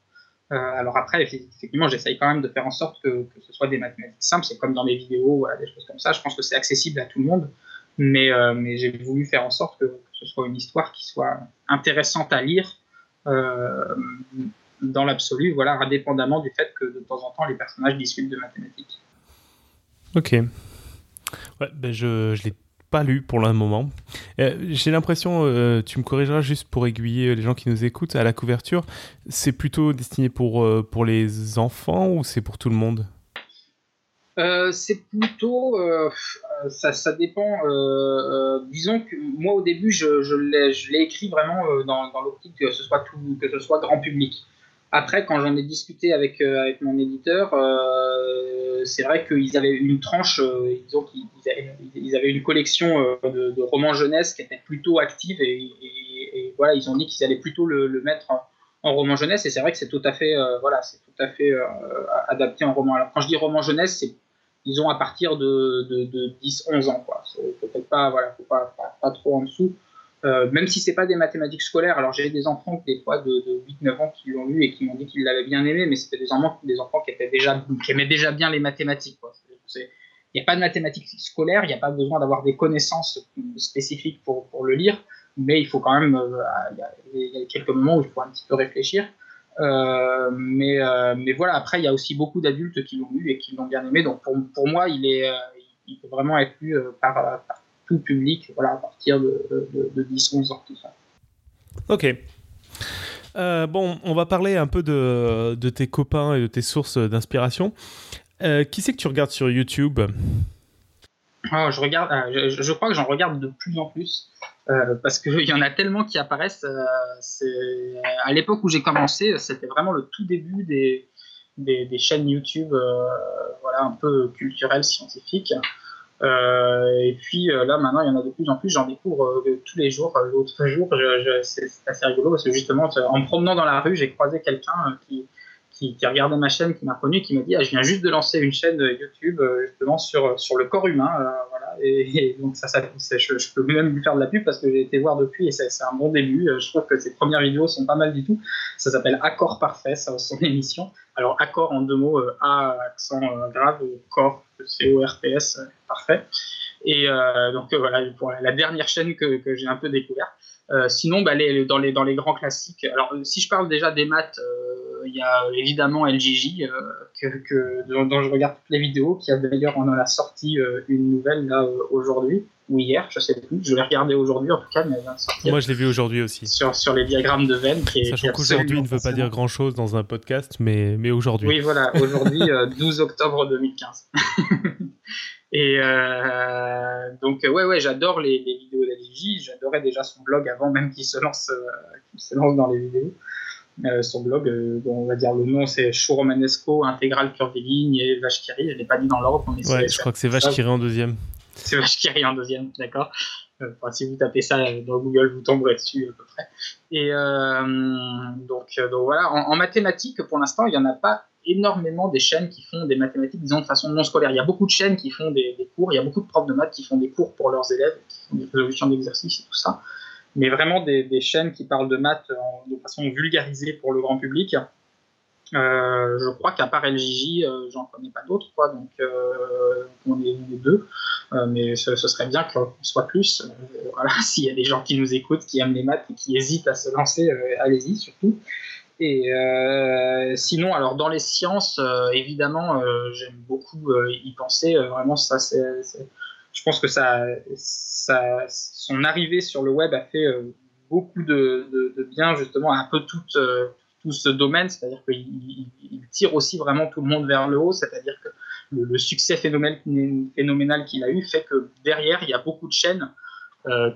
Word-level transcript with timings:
Euh, 0.53 0.57
alors 0.57 0.97
après, 0.99 1.23
effectivement, 1.23 1.89
j'essaye 1.89 2.19
quand 2.19 2.29
même 2.29 2.43
de 2.43 2.49
faire 2.49 2.67
en 2.67 2.71
sorte 2.71 3.01
que, 3.03 3.27
ce 3.41 3.53
soit 3.53 3.69
des 3.69 3.79
mathématiques 3.79 4.17
simples. 4.19 4.45
C'est 4.45 4.59
comme 4.59 4.75
dans 4.75 4.85
mes 4.85 4.97
vidéos, 4.97 5.39
voilà, 5.39 5.57
des 5.57 5.67
choses 5.67 5.87
comme 5.87 5.99
ça. 5.99 6.13
Je 6.13 6.21
pense 6.21 6.37
que 6.37 6.43
c'est 6.43 6.57
accessible 6.57 7.01
à 7.01 7.07
tout 7.07 7.21
le 7.21 7.25
monde, 7.25 7.51
mais, 7.97 8.31
euh, 8.31 8.53
mais 8.53 8.77
j'ai 8.77 8.91
voulu 8.99 9.25
faire 9.25 9.45
en 9.45 9.51
sorte 9.51 9.81
que, 9.81 10.01
ce 10.13 10.27
soit 10.27 10.47
une 10.47 10.55
histoire 10.55 10.93
qui 10.93 11.05
soit 11.05 11.41
intéressante 11.69 12.33
à 12.33 12.43
lire 12.43 12.79
dans 14.83 15.05
l'absolu, 15.05 15.53
voilà, 15.53 15.79
indépendamment 15.81 16.41
du 16.41 16.53
fait 16.57 16.73
que 16.79 16.85
de 16.85 17.01
temps 17.01 17.25
en 17.27 17.31
temps 17.33 17.45
les 17.47 17.57
personnages 17.57 17.97
discutent 17.97 18.31
de 18.31 18.37
mathématiques. 18.37 19.02
Ok. 20.15 20.33
Ouais, 21.61 21.69
ben 21.75 21.93
je 21.93 22.33
ne 22.33 22.45
l'ai 22.45 22.55
pas 22.93 23.03
lu 23.03 23.23
pour 23.23 23.41
le 23.41 23.53
moment. 23.53 23.89
Euh, 24.39 24.57
j'ai 24.69 24.91
l'impression, 24.93 25.45
euh, 25.45 25.83
tu 25.83 25.99
me 25.99 26.05
corrigeras 26.05 26.43
juste 26.43 26.69
pour 26.69 26.87
aiguiller 26.87 27.35
les 27.35 27.43
gens 27.43 27.55
qui 27.55 27.71
nous 27.71 27.85
écoutent, 27.85 28.15
à 28.15 28.23
la 28.23 28.33
couverture, 28.33 28.85
c'est 29.29 29.53
plutôt 29.53 29.93
destiné 29.93 30.29
pour, 30.29 30.63
euh, 30.63 30.87
pour 30.89 31.05
les 31.05 31.59
enfants 31.59 32.09
ou 32.09 32.23
c'est 32.23 32.43
pour 32.43 32.59
tout 32.59 32.69
le 32.69 32.77
monde? 32.77 33.07
C'est 34.73 35.05
plutôt, 35.11 35.79
ça, 36.69 36.93
ça, 36.95 37.13
dépend. 37.13 37.51
disons 38.71 39.01
que 39.01 39.15
moi 39.39 39.53
au 39.53 39.61
début, 39.61 39.91
je, 39.91 40.23
je 40.23 40.91
l'ai 40.91 41.03
écrit 41.03 41.29
vraiment 41.29 41.63
dans, 41.85 42.11
dans 42.11 42.23
l'optique 42.23 42.55
que 42.59 42.65
que 42.65 42.73
ce 42.73 43.61
soit 43.61 43.81
grand 43.81 44.01
public. 44.01 44.47
Après, 44.95 45.25
quand 45.25 45.41
j'en 45.41 45.57
ai 45.57 45.63
discuté 45.63 46.13
avec, 46.13 46.43
euh, 46.43 46.61
avec 46.61 46.83
mon 46.83 46.99
éditeur, 46.99 47.55
euh, 47.55 48.85
c'est 48.85 49.03
vrai 49.03 49.27
qu'ils 49.27 49.57
avaient 49.57 49.73
une 49.73 50.01
tranche, 50.01 50.39
euh, 50.39 50.77
ils 51.95 52.15
avaient 52.15 52.29
une 52.29 52.43
collection 52.43 53.19
de, 53.25 53.63
romans 53.63 53.95
jeunesse 53.95 54.35
qui 54.35 54.43
était 54.43 54.61
plutôt 54.63 54.99
active 54.99 55.41
et, 55.41 56.55
voilà, 56.59 56.75
ils 56.75 56.91
ont 56.91 56.97
dit 56.97 57.07
qu'ils 57.07 57.25
allaient 57.25 57.41
plutôt 57.41 57.65
le, 57.65 58.03
mettre 58.03 58.31
en, 58.31 58.95
roman 58.95 59.17
jeunesse 59.17 59.47
et 59.47 59.51
c'est 59.51 59.61
vrai 59.61 59.73
que 59.73 59.79
c'est 59.79 59.89
tout 59.89 60.03
à 60.05 60.13
fait, 60.13 60.35
voilà, 60.61 60.83
c'est 60.83 60.99
tout 60.99 61.23
à 61.23 61.29
fait 61.29 61.53
adapté 62.29 62.65
en 62.67 62.75
roman. 62.75 62.95
Alors 62.97 63.11
quand 63.15 63.23
je 63.23 63.29
dis 63.29 63.37
roman 63.37 63.63
jeunesse, 63.63 63.99
c'est 63.99 64.15
disons 64.67 64.91
à 64.91 64.97
partir 64.97 65.37
de, 65.37 65.87
de, 65.89 66.35
10-11 66.45 66.91
ans, 66.91 67.01
quoi. 67.07 67.23
Peut-être 67.61 67.89
pas, 67.89 68.11
voilà, 68.11 68.33
faut 68.37 68.43
pas, 68.45 68.75
pas, 69.01 69.11
trop 69.11 69.37
en 69.37 69.43
dessous. 69.43 69.75
Euh, 70.25 70.49
même 70.53 70.69
si 70.69 70.79
c'est 70.79 70.95
pas 70.95 71.07
des 71.07 71.17
mathématiques 71.17 71.63
scolaires, 71.63 71.99
alors 71.99 72.13
j'ai 72.13 72.31
des 72.31 72.47
enfants 72.47 72.83
des 72.87 73.01
fois 73.03 73.19
de, 73.19 73.25
de 73.25 73.63
8-9 73.83 73.99
ans 73.99 74.13
qui 74.15 74.31
l'ont 74.31 74.47
lu 74.47 74.63
et 74.63 74.73
qui 74.73 74.85
m'ont 74.85 74.95
dit 74.95 75.07
qu'ils 75.07 75.25
l'avaient 75.25 75.45
bien 75.45 75.65
aimé, 75.65 75.87
mais 75.87 75.97
c'était 75.97 76.19
des 76.19 76.31
enfants, 76.33 76.61
qui, 76.65 77.91
aimaient 77.91 78.07
déjà 78.07 78.31
bien 78.31 78.51
les 78.51 78.61
mathématiques. 78.61 79.19
Il 79.75 80.39
n'y 80.39 80.41
a 80.41 80.45
pas 80.45 80.55
de 80.55 80.61
mathématiques 80.61 81.09
scolaires, 81.19 81.65
il 81.65 81.69
n'y 81.69 81.75
a 81.75 81.79
pas 81.79 81.91
besoin 81.91 82.21
d'avoir 82.21 82.45
des 82.45 82.57
connaissances 82.57 83.29
spécifiques 83.57 84.23
pour, 84.25 84.65
le 84.65 84.77
lire, 84.77 85.03
mais 85.37 85.61
il 85.61 85.67
faut 85.67 85.81
quand 85.81 85.99
même, 85.99 86.15
euh, 86.15 86.39
il 87.13 87.41
y, 87.41 87.43
a 87.43 87.47
quelques 87.47 87.71
moments 87.71 87.97
où 87.97 88.03
il 88.03 88.09
faut 88.09 88.21
un 88.21 88.31
petit 88.31 88.45
peu 88.49 88.55
réfléchir. 88.55 89.05
Euh, 89.59 90.31
mais, 90.31 90.79
voilà, 91.33 91.57
après, 91.57 91.81
il 91.81 91.85
y 91.85 91.89
a 91.89 91.93
aussi 91.93 92.15
beaucoup 92.15 92.41
d'adultes 92.41 92.85
qui 92.85 92.97
l'ont 92.97 93.11
lu 93.13 93.33
et 93.33 93.39
qui 93.39 93.57
l'ont 93.57 93.67
bien 93.67 93.85
aimé, 93.85 94.05
donc 94.05 94.23
pour, 94.23 94.69
moi, 94.69 94.89
il 94.89 95.99
peut 96.01 96.09
vraiment 96.09 96.39
être 96.39 96.55
lu 96.61 96.77
par, 97.01 97.15
par 97.49 97.62
tout 97.93 97.99
public, 98.03 98.51
voilà, 98.55 98.73
à 98.73 98.77
partir 98.77 99.21
de, 99.21 99.69
de, 99.95 100.03
10-11 100.05 100.53
ans, 100.53 100.65
tout 100.67 100.77
ça. 100.77 100.95
Ok. 101.89 102.07
Euh, 103.37 103.67
bon, 103.67 103.99
on 104.03 104.15
va 104.15 104.25
parler 104.27 104.57
un 104.57 104.67
peu 104.67 104.83
de, 104.83 105.55
de, 105.55 105.71
tes 105.71 105.87
copains 105.87 106.35
et 106.35 106.41
de 106.41 106.47
tes 106.47 106.63
sources 106.63 106.97
d'inspiration. 106.97 107.73
Euh, 108.43 108.65
qui 108.65 108.81
c'est 108.81 108.93
que 108.93 108.99
tu 108.99 109.09
regardes 109.09 109.31
sur 109.31 109.51
YouTube? 109.51 110.01
Oh, 111.53 111.69
je, 111.71 111.81
regarde, 111.81 112.11
euh, 112.13 112.51
je, 112.51 112.73
crois 112.73 112.89
que 112.89 112.95
j'en 112.95 113.05
regarde 113.05 113.41
de 113.41 113.53
plus 113.59 113.79
en 113.79 113.87
plus. 113.87 114.31
parce 115.03 115.19
qu'il 115.19 115.41
y 115.49 115.53
en 115.53 115.61
a 115.61 115.71
tellement 115.71 116.05
qui 116.05 116.19
apparaissent. 116.19 116.65
à 118.25 118.33
l'époque 118.33 118.65
où 118.65 118.69
j'ai 118.69 118.83
commencé, 118.83 119.37
c'était 119.39 119.67
vraiment 119.67 119.93
le 119.93 120.09
tout 120.13 120.25
début 120.25 120.65
des, 120.65 121.09
des, 121.59 121.85
des 121.87 121.99
chaînes 121.99 122.29
YouTube 122.29 122.71
voilà, 123.61 123.83
un 123.83 123.99
peu 124.01 124.29
culturelles, 124.29 124.85
scientifiques. 124.85 125.53
Euh, 126.23 127.01
et 127.01 127.15
puis 127.21 127.51
euh, 127.51 127.65
là, 127.65 127.79
maintenant, 127.79 128.01
il 128.03 128.07
y 128.07 128.11
en 128.11 128.17
a 128.19 128.23
de 128.23 128.31
plus 128.31 128.49
en 128.49 128.57
plus. 128.57 128.71
J'en 128.71 128.87
découvre 128.87 129.43
euh, 129.47 129.61
tous 129.65 129.79
les 129.79 129.91
jours. 129.91 130.17
L'autre 130.33 130.67
jour, 130.67 130.89
c'est 131.43 131.67
assez 131.87 132.07
rigolo 132.07 132.31
parce 132.31 132.45
que 132.45 132.53
justement, 132.53 132.89
en 133.09 133.19
me 133.19 133.27
promenant 133.27 133.55
dans 133.55 133.65
la 133.65 133.81
rue, 133.81 133.97
j'ai 133.97 134.11
croisé 134.13 134.41
quelqu'un 134.41 134.99
qui, 135.09 135.27
regardait 136.05 136.37
ma 136.37 136.49
chaîne, 136.49 136.75
qui 136.75 136.85
m'a 136.85 136.95
connu, 136.95 137.23
qui 137.23 137.37
m'a 137.37 137.43
dit 137.43 137.57
ah, 137.57 137.63
Je 137.63 137.71
viens 137.71 137.83
juste 137.83 138.05
de 138.05 138.11
lancer 138.11 138.39
une 138.39 138.53
chaîne 138.53 138.81
YouTube 139.01 139.41
justement 139.67 139.99
sur, 139.99 140.39
sur 140.39 140.57
le 140.57 140.67
corps 140.67 140.87
humain. 140.87 141.11
Et, 141.83 142.37
donc, 142.39 142.55
ça, 142.55 142.69
ça 142.69 142.83
je, 143.01 143.39
je, 143.39 143.53
peux 143.53 143.65
même 143.65 143.89
lui 143.89 144.03
faire 144.03 144.15
de 144.15 144.21
la 144.21 144.27
pub 144.27 144.45
parce 144.45 144.61
que 144.61 144.71
j'ai 144.71 144.83
été 144.83 145.01
voir 145.01 145.17
depuis 145.17 145.49
et 145.49 145.51
c'est 145.51 145.67
un 145.83 145.97
bon 145.97 146.11
début. 146.11 146.49
Je 146.57 146.69
trouve 146.69 146.87
que 146.87 146.97
ses 147.01 147.17
premières 147.17 147.41
vidéos 147.41 147.67
sont 147.67 147.85
pas 147.85 147.97
mal 147.97 148.13
du 148.13 148.23
tout. 148.23 148.41
Ça 148.77 148.93
s'appelle 148.93 149.19
Accord 149.23 149.59
Parfait, 149.59 149.97
ça, 149.97 150.17
son 150.19 150.39
émission. 150.41 150.93
Alors, 151.17 151.37
accord 151.41 151.73
en 151.73 151.81
deux 151.81 151.97
mots, 151.97 152.23
A 152.41 152.77
accent 152.87 153.21
grave, 153.53 153.81
corps 154.09 154.45
C-O-R-P-S, 154.67 155.59
parfait. 155.93 156.27
Et 156.85 157.09
euh, 157.09 157.53
donc 157.53 157.73
euh, 157.73 157.79
voilà, 157.79 158.03
pour 158.19 158.33
la 158.33 158.53
dernière 158.53 158.89
chaîne 158.89 159.15
que, 159.15 159.39
que 159.39 159.55
j'ai 159.55 159.67
un 159.67 159.77
peu 159.77 159.89
découverte. 159.89 160.31
Euh, 160.71 160.89
sinon, 160.89 161.23
bah, 161.23 161.35
les, 161.35 161.65
dans, 161.65 161.79
les, 161.79 161.93
dans 161.93 162.05
les 162.05 162.15
grands 162.15 162.35
classiques, 162.35 162.85
alors 162.85 163.15
si 163.25 163.41
je 163.41 163.49
parle 163.49 163.69
déjà 163.69 163.91
des 163.91 164.07
maths, 164.07 164.41
il 165.05 165.15
y 165.15 165.21
a 165.21 165.45
évidemment 165.59 166.07
LGJ, 166.07 166.69
que, 167.21 167.27
que, 167.49 167.89
dont, 167.89 168.23
je 168.23 168.31
regarde 168.31 168.55
toutes 168.55 168.71
les 168.71 168.79
vidéos, 168.79 169.17
qui 169.17 169.33
a 169.33 169.37
d'ailleurs, 169.37 169.75
on 169.77 169.83
en 169.83 169.99
a 169.99 170.07
sorti 170.07 170.59
une 170.89 171.11
nouvelle 171.11 171.47
là 171.47 171.67
aujourd'hui, 171.91 172.47
ou 172.69 172.79
hier, 172.79 173.07
je 173.11 173.19
sais 173.19 173.39
plus, 173.41 173.59
je 173.63 173.75
l'ai 173.75 173.83
regardé 173.83 174.15
aujourd'hui 174.15 174.53
en 174.53 174.59
tout 174.59 174.69
cas, 174.73 174.85
mais 174.85 174.97
elle. 175.45 175.51
Moi 175.51 175.61
je 175.61 175.69
l'ai 175.69 175.75
vu 175.75 175.85
aujourd'hui 175.85 176.23
aussi. 176.23 176.47
Sur, 176.47 176.75
sur 176.75 176.95
les 176.95 177.05
diagrammes 177.05 177.47
de 177.47 177.57
veine. 177.57 177.83
Qui 177.85 178.07
Sachant 178.07 178.29
qu'aujourd'hui 178.33 178.81
ne 178.81 178.87
veut 178.87 179.01
pas 179.03 179.13
dire 179.13 179.29
grand 179.29 179.49
chose 179.49 179.75
dans 179.75 179.97
un 179.97 180.05
podcast, 180.05 180.57
mais, 180.61 180.97
mais 180.97 181.11
aujourd'hui. 181.11 181.49
Oui, 181.49 181.61
voilà, 181.61 181.93
aujourd'hui, 181.97 182.49
12 182.79 183.01
octobre 183.01 183.47
2015. 183.49 184.09
Et 185.53 185.79
euh, 185.79 187.11
donc, 187.21 187.41
ouais, 187.43 187.65
ouais, 187.65 187.79
j'adore 187.79 188.21
les, 188.21 188.39
les, 188.39 188.57
vidéos 188.57 188.87
d'Aligi. 188.87 189.39
J'adorais 189.41 189.83
déjà 189.83 190.03
son 190.03 190.23
blog 190.23 190.49
avant 190.49 190.71
même 190.71 190.91
qu'il 190.91 191.05
se 191.05 191.21
lance, 191.21 191.51
euh, 191.51 191.67
se 192.17 192.35
lance 192.35 192.57
dans 192.57 192.69
les 192.69 192.79
vidéos. 192.79 193.15
Euh, 193.85 194.03
son 194.03 194.23
blog, 194.23 194.49
euh, 194.49 194.81
dont 194.83 194.95
on 194.95 195.07
va 195.07 195.17
dire 195.17 195.35
le 195.35 195.45
nom, 195.45 195.67
c'est 195.67 195.93
Chou 195.93 196.15
Romanesco, 196.15 196.85
Intégral 196.85 197.35
Curviligne 197.35 197.97
et 197.97 198.19
Vache. 198.21 198.43
Je 198.47 198.63
l'ai 198.63 198.85
pas 198.85 198.97
dit 198.97 199.09
dans 199.09 199.21
l'ordre. 199.21 199.45
Mais 199.55 199.67
ouais, 199.71 199.89
je 199.89 199.99
crois 199.99 200.13
que 200.13 200.19
c'est 200.19 200.29
Vache 200.29 200.49
Kiri 200.49 200.69
en 200.69 200.79
deuxième. 200.79 201.17
C'est 201.55 201.77
Vache 201.77 201.99
Kiri 201.99 202.25
en 202.25 202.33
deuxième, 202.33 202.71
d'accord. 202.79 203.13
Enfin, 203.61 203.93
si 203.93 204.09
vous 204.09 204.17
tapez 204.17 204.41
ça 204.41 204.59
dans 204.87 204.99
Google, 204.99 205.35
vous 205.35 205.43
tomberez 205.43 205.75
dessus 205.75 206.09
à 206.09 206.13
peu 206.17 206.25
près. 206.25 206.49
Et 206.91 207.11
donc, 208.49 208.69
donc 208.91 209.05
voilà, 209.05 209.31
en, 209.31 209.53
en 209.53 209.57
mathématiques, 209.57 210.23
pour 210.29 210.39
l'instant, 210.39 210.67
il 210.67 210.71
n'y 210.71 210.77
en 210.79 210.85
a 210.87 210.95
pas 210.95 211.27
énormément 211.47 212.09
des 212.09 212.19
chaînes 212.19 212.49
qui 212.49 212.63
font 212.63 212.87
des 212.87 212.97
mathématiques, 212.97 213.41
disons, 213.41 213.61
de 213.61 213.67
façon 213.67 213.91
non 213.91 214.05
scolaire. 214.05 214.31
Il 214.31 214.37
y 214.37 214.41
a 214.41 214.45
beaucoup 214.45 214.67
de 214.67 214.71
chaînes 214.71 214.97
qui 214.97 215.11
font 215.11 215.31
des, 215.31 215.69
cours, 215.75 215.93
il 215.93 215.97
y 215.97 215.99
a 215.99 216.03
beaucoup 216.03 216.21
de 216.21 216.27
profs 216.27 216.47
de 216.47 216.53
maths 216.53 216.73
qui 216.73 216.85
font 216.85 216.97
des 216.97 217.11
cours 217.11 217.35
pour 217.35 217.51
leurs 217.51 217.71
élèves, 217.73 217.97
qui 218.09 218.19
font 218.29 218.37
des 218.37 218.45
résolutions 218.45 218.87
d'exercices 218.89 219.41
et 219.41 219.43
tout 219.45 219.55
ça. 219.55 219.83
Mais 220.37 220.49
vraiment 220.49 220.83
des, 220.83 221.21
chaînes 221.21 221.53
qui 221.53 221.65
parlent 221.65 221.89
de 221.89 221.97
maths 221.97 222.29
de 222.71 222.77
façon 222.77 223.03
vulgarisée 223.11 223.75
pour 223.75 223.93
le 223.93 224.01
grand 224.01 224.19
public. 224.19 224.57
Euh, 225.55 226.19
je 226.19 226.31
crois 226.39 226.53
qu'à 226.53 226.67
part 226.67 226.87
LJJ, 226.87 227.45
euh, 227.45 227.69
j'en 227.71 227.85
connais 227.85 228.11
pas 228.11 228.23
d'autres, 228.27 228.47
quoi. 228.55 228.71
Donc, 228.71 228.89
euh, 229.01 229.85
on, 230.09 230.19
est, 230.23 230.35
deux. 230.51 230.87
mais 231.49 231.77
ce, 231.77 231.95
serait 231.97 232.27
bien 232.27 232.45
qu'on 232.45 232.73
soit 232.81 233.07
plus. 233.07 233.43
voilà, 233.93 234.11
s'il 234.23 234.45
y 234.45 234.51
a 234.51 234.55
des 234.55 234.65
gens 234.65 234.83
qui 234.83 234.99
nous 234.99 235.13
écoutent, 235.13 235.45
qui 235.45 235.61
aiment 235.61 235.75
les 235.75 235.83
maths 235.83 236.07
et 236.11 236.15
qui 236.15 236.37
hésitent 236.37 236.69
à 236.69 236.75
se 236.75 236.91
lancer, 236.95 237.31
allez-y 237.61 237.97
surtout. 237.97 238.39
Et 239.01 239.33
euh, 239.33 240.37
sinon, 240.37 240.75
alors 240.75 240.97
dans 240.97 241.09
les 241.09 241.19
sciences, 241.19 241.79
euh, 241.79 242.11
évidemment, 242.13 242.81
euh, 242.83 243.13
j'aime 243.13 243.37
beaucoup 243.49 243.93
y 244.09 244.33
penser. 244.35 244.75
vraiment, 244.75 245.17
ça, 245.17 245.39
c'est, 245.39 245.63
je 246.53 246.63
pense 246.63 246.79
que 246.81 246.89
ça, 246.89 247.25
ça, 247.57 248.45
son 248.49 249.05
arrivée 249.05 249.41
sur 249.41 249.63
le 249.63 249.71
web 249.71 249.93
a 249.95 250.03
fait 250.03 250.27
beaucoup 250.91 251.23
de, 251.23 251.67
de, 251.97 252.05
bien 252.05 252.35
justement 252.37 252.73
à 252.73 252.77
un 252.77 252.89
peu 252.91 253.01
tout, 253.01 253.23
tout 254.03 254.13
ce 254.13 254.29
domaine. 254.29 254.69
C'est-à-dire 254.69 255.03
qu'il 255.05 255.67
tire 256.11 256.35
aussi 256.35 256.59
vraiment 256.59 256.87
tout 256.87 257.01
le 257.01 257.09
monde 257.09 257.27
vers 257.27 257.49
le 257.49 257.59
haut. 257.59 257.73
C'est-à-dire 257.73 258.15
que 258.23 258.29
le, 258.71 258.99
succès 258.99 259.37
phénoménal, 259.37 259.81
phénoménal 260.37 260.85
qu'il 260.85 261.03
a 261.03 261.09
eu 261.09 261.23
fait 261.23 261.45
que 261.45 261.71
derrière, 261.85 262.23
il 262.23 262.29
y 262.29 262.35
a 262.35 262.39
beaucoup 262.39 262.69
de 262.69 262.73
chaînes 262.73 263.11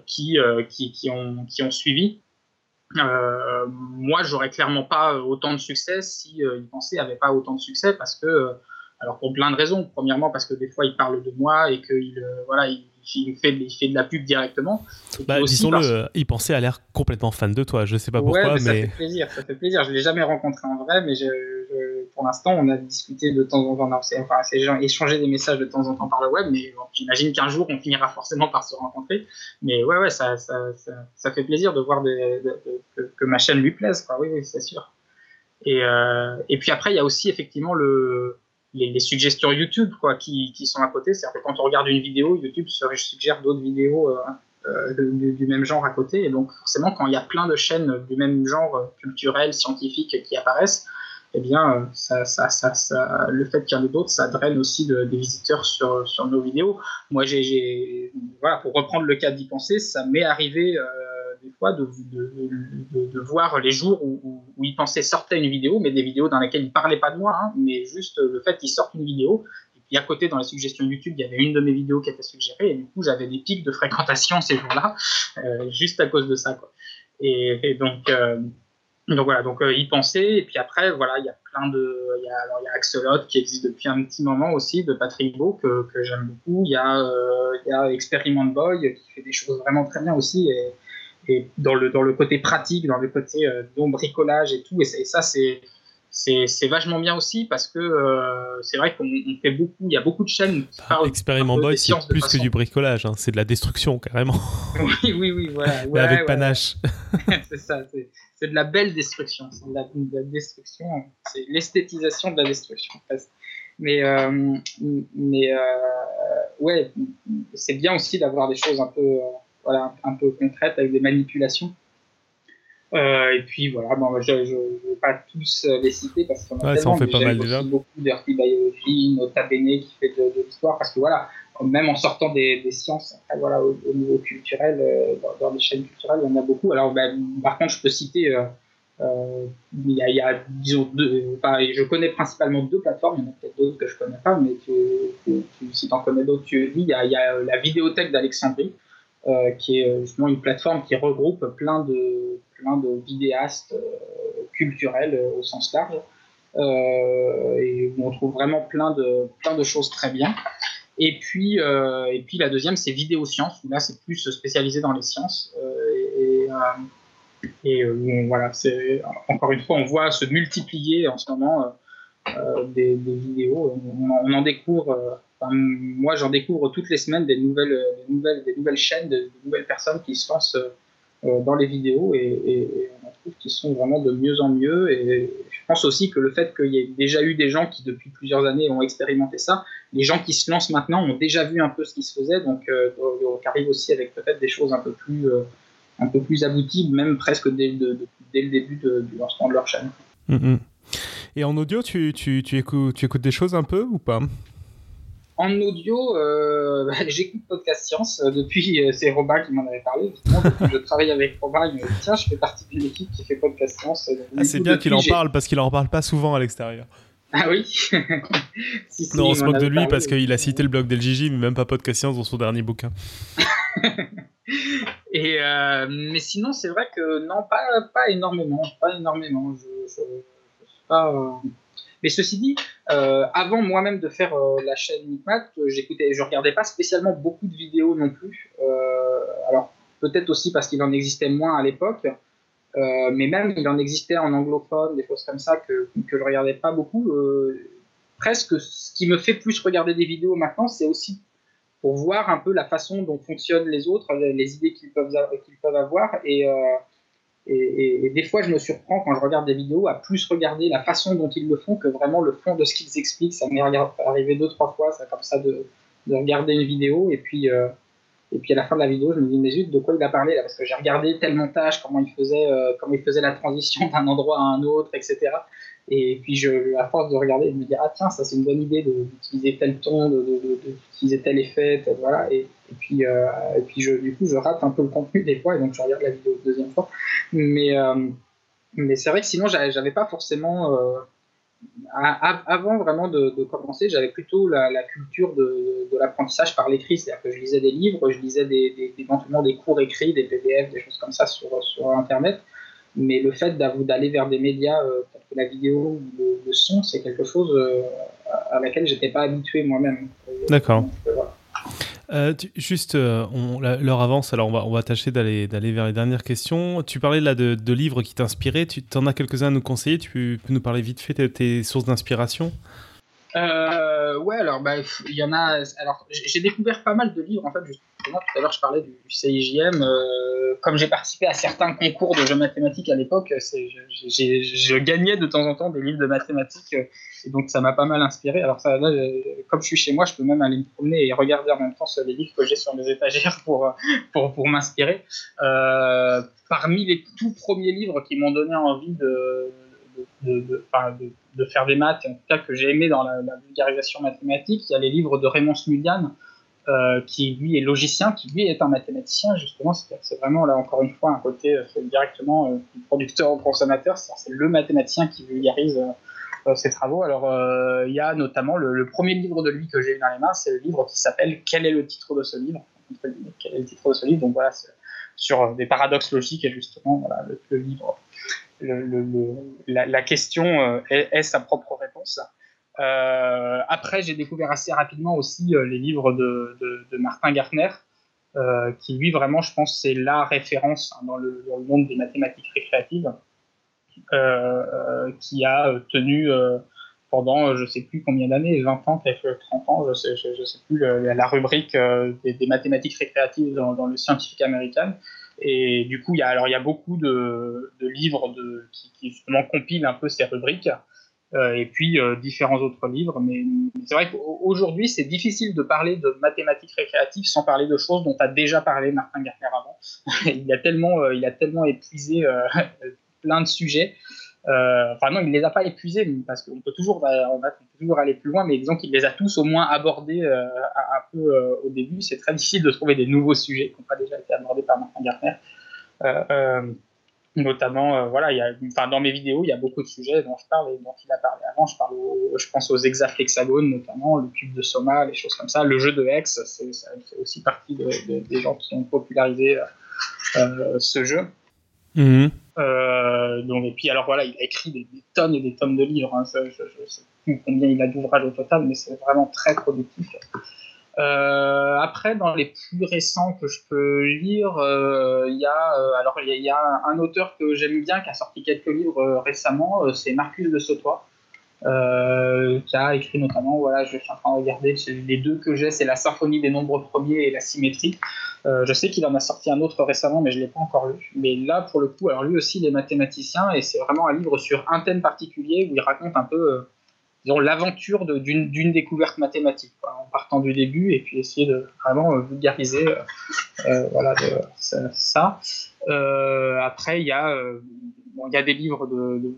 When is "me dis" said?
269.20-269.38, 277.56-277.74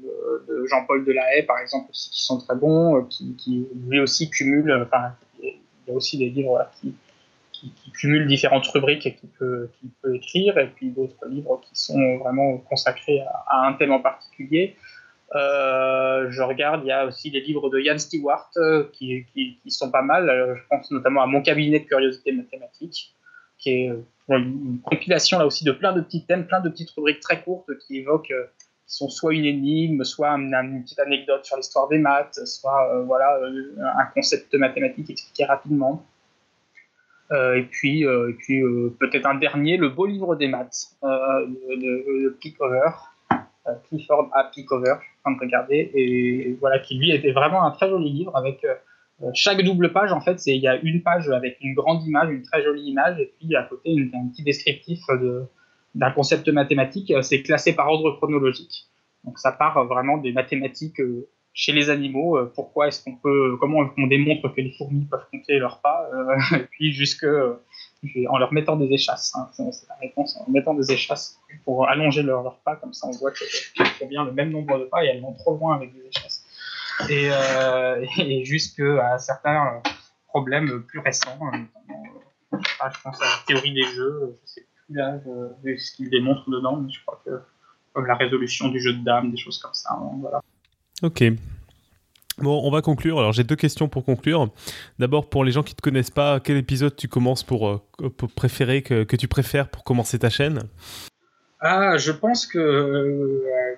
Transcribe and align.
Jean-Paul 0.66 1.05
Delahaye, 1.05 1.45
par 1.45 1.59
exemple, 1.59 1.91
aussi, 1.91 2.11
qui 2.11 2.22
sont 2.22 2.39
très 2.39 2.57
bons, 2.57 3.05
qui, 3.05 3.66
lui 3.89 4.01
aussi 4.01 4.31
cumulent, 4.31 4.87
enfin, 4.87 5.12
il 5.43 5.55
y 5.89 5.91
a 5.91 5.95
aussi 5.95 6.18
des 6.18 6.31
livres 6.31 6.66
qui, 6.81 6.95
cumulent 7.93 8.29
différentes 8.29 8.66
rubriques 8.68 9.16
qu'il 9.18 9.29
peut, 9.31 9.68
peut, 10.01 10.14
écrire, 10.14 10.57
et 10.59 10.68
puis 10.68 10.91
d'autres 10.91 11.26
livres 11.26 11.61
qui 11.62 11.70
sont 11.74 12.18
vraiment 12.18 12.59
consacrés 12.59 13.20
à, 13.49 13.66
un 13.66 13.72
thème 13.72 13.91
en 13.91 14.01
particulier. 14.01 14.76
Euh, 15.35 16.31
je 16.31 16.41
regarde, 16.41 16.83
il 16.85 16.89
y 16.89 16.93
a 16.93 17.05
aussi 17.05 17.31
des 17.31 17.41
livres 17.41 17.68
de 17.68 17.81
Ian 17.81 17.99
Stewart 17.99 18.49
euh, 18.57 18.85
qui, 18.93 19.26
qui, 19.35 19.59
sont 19.70 19.91
pas 19.91 20.03
mal. 20.03 20.31
Euh, 20.31 20.55
je 20.57 20.62
pense 20.70 20.91
notamment 20.91 21.22
à 21.22 21.26
Mon 21.26 21.43
cabinet 21.43 21.81
de 21.81 21.85
curiosité 21.85 22.33
mathématique, 22.33 23.14
qui 23.59 23.70
est 23.70 23.93
une 24.29 24.79
compilation 24.85 25.39
là 25.39 25.47
aussi 25.47 25.64
de 25.64 25.72
plein 25.72 25.93
de 25.93 26.01
petits 26.01 26.24
thèmes, 26.24 26.47
plein 26.47 26.61
de 26.61 26.68
petites 26.68 26.91
rubriques 26.91 27.20
très 27.20 27.43
courtes 27.43 27.70
qui 27.87 27.99
évoquent, 27.99 28.33
qui 28.89 28.97
sont 28.97 29.09
soit 29.09 29.34
une 29.34 29.45
énigme, 29.45 30.03
soit 30.03 30.30
une, 30.30 30.82
petite 30.82 30.99
anecdote 30.99 31.45
sur 31.45 31.57
l'histoire 31.57 31.89
des 31.89 31.99
maths, 31.99 32.41
soit 32.47 33.03
voilà 33.05 33.39
un 33.99 34.07
concept 34.14 34.55
mathématique 34.55 35.11
expliqué 35.11 35.45
rapidement. 35.45 36.05
et 37.30 37.66
puis, 37.70 38.03
et 38.03 38.32
puis 38.39 38.62
peut-être 38.99 39.26
un 39.26 39.34
dernier, 39.34 39.76
le 39.76 39.91
beau 39.91 40.07
livre 40.07 40.34
des 40.36 40.49
maths 40.49 40.97
de, 41.03 41.74
de, 41.76 42.24
de 42.24 42.28
Pickover, 42.41 42.91
euh, 43.68 43.74
Clifford 43.89 44.30
Happy 44.34 44.64
Cover, 44.64 44.95
je 45.01 45.05
suis 45.05 45.14
en 45.24 45.34
train 45.34 45.34
de 45.34 45.41
regarder, 45.41 45.91
et 45.95 46.57
voilà, 46.61 46.78
qui 46.78 46.99
lui 46.99 47.11
était 47.11 47.32
vraiment 47.32 47.64
un 47.64 47.70
très 47.70 47.89
joli 47.89 48.11
livre 48.11 48.36
avec 48.36 48.64
euh, 48.64 48.74
euh, 49.22 49.30
chaque 49.34 49.62
double 49.62 49.93
page, 49.93 50.12
en 50.12 50.20
fait, 50.20 50.41
il 50.47 50.62
y 50.62 50.68
a 50.68 50.76
une 50.76 51.03
page 51.03 51.28
avec 51.28 51.59
une 51.61 51.74
grande 51.74 52.05
image, 52.07 52.30
une 52.30 52.43
très 52.43 52.62
jolie 52.62 52.82
image, 52.82 53.18
et 53.18 53.32
puis 53.39 53.55
à 53.57 53.64
côté 53.64 53.97
un 54.14 54.28
petit 54.28 54.43
descriptif 54.43 55.01
d'un 55.95 56.11
concept 56.11 56.49
mathématique. 56.49 57.12
C'est 57.22 57.43
classé 57.43 57.74
par 57.74 57.89
ordre 57.89 58.12
chronologique. 58.12 58.89
Donc 59.24 59.39
ça 59.39 59.53
part 59.53 59.84
vraiment 59.86 60.18
des 60.18 60.32
mathématiques 60.32 61.01
chez 61.53 61.72
les 61.72 61.91
animaux. 61.91 62.39
pourquoi 62.55 62.89
est-ce 62.89 63.03
qu'on 63.03 63.16
peut, 63.16 63.57
comment 63.59 63.91
on 63.97 64.07
démontre 64.07 64.49
que 64.55 64.61
les 64.61 64.72
fourmis 64.72 65.07
peuvent 65.07 65.26
compter 65.32 65.59
leurs 65.59 65.80
pas, 65.80 66.09
et 66.57 66.64
puis 66.70 66.93
jusque 66.93 67.26
en 68.28 68.39
leur 68.39 68.53
mettant 68.53 68.76
des 68.76 68.93
échasses. 68.93 69.34
Hein. 69.36 69.49
C'est 69.53 69.89
la 69.89 69.97
réponse, 70.01 70.36
en 70.36 70.51
mettant 70.51 70.74
des 70.74 70.93
échasses 70.93 71.41
pour 71.64 71.89
allonger 71.89 72.22
leur, 72.22 72.59
pas, 72.59 72.76
comme 72.76 72.93
ça 72.93 73.09
on 73.09 73.12
voit 73.12 73.32
qu'elles 73.32 73.86
font 73.86 74.07
bien 74.07 74.24
le 74.24 74.32
même 74.32 74.51
nombre 74.51 74.78
de 74.78 74.84
pas 74.84 75.05
et 75.05 75.09
elles 75.09 75.20
vont 75.20 75.34
trop 75.34 75.57
loin 75.57 75.76
avec 75.76 75.93
des 75.93 76.07
échasses. 76.07 76.45
Et, 77.09 77.28
euh, 77.30 78.05
et 78.18 78.45
jusqu'à 78.45 79.18
certains 79.18 79.82
problèmes 80.26 80.82
plus 80.82 81.01
récents, 81.01 81.39
hein, 81.41 81.66
euh, 82.53 82.57
je 82.93 83.01
pense 83.03 83.20
à 83.20 83.24
la 83.24 83.30
théorie 83.47 83.72
des 83.72 83.84
jeux, 83.84 84.39
je 84.43 84.51
sais 84.53 84.66
plus 84.89 84.97
là 84.97 85.20
ce 85.64 85.93
qu'ils 85.93 86.11
démontrent 86.11 86.51
dedans, 86.51 86.76
mais 86.76 86.91
je 86.91 87.01
crois 87.05 87.20
que 87.24 87.30
comme 87.93 88.07
la 88.07 88.16
résolution 88.16 88.68
du 88.68 88.80
jeu 88.80 88.93
de 88.93 89.05
dames, 89.05 89.30
des 89.30 89.36
choses 89.36 89.59
comme 89.59 89.74
ça. 89.74 89.91
Hein, 89.93 90.18
voilà. 90.20 90.41
Ok, 91.03 91.22
Bon, 92.41 92.61
on 92.64 92.70
va 92.70 92.82
conclure. 92.82 93.18
Alors 93.18 93.32
j'ai 93.32 93.45
deux 93.45 93.57
questions 93.57 93.89
pour 93.89 94.05
conclure. 94.05 94.49
D'abord, 94.99 95.28
pour 95.28 95.45
les 95.45 95.51
gens 95.51 95.62
qui 95.62 95.72
ne 95.72 95.76
te 95.76 95.82
connaissent 95.82 96.11
pas, 96.11 96.39
quel 96.41 96.57
épisode 96.57 96.95
tu 96.95 97.09
commences 97.09 97.43
pour, 97.43 97.68
euh, 97.68 97.80
préférer 98.36 98.82
que, 98.82 99.16
tu 99.16 99.26
préfères 99.26 99.68
pour 99.68 99.82
commencer 99.82 100.18
ta 100.20 100.30
chaîne? 100.30 100.62
Ah, 101.61 101.97
je 101.99 102.12
pense 102.12 102.47
que 102.47 102.59
euh, 102.59 103.74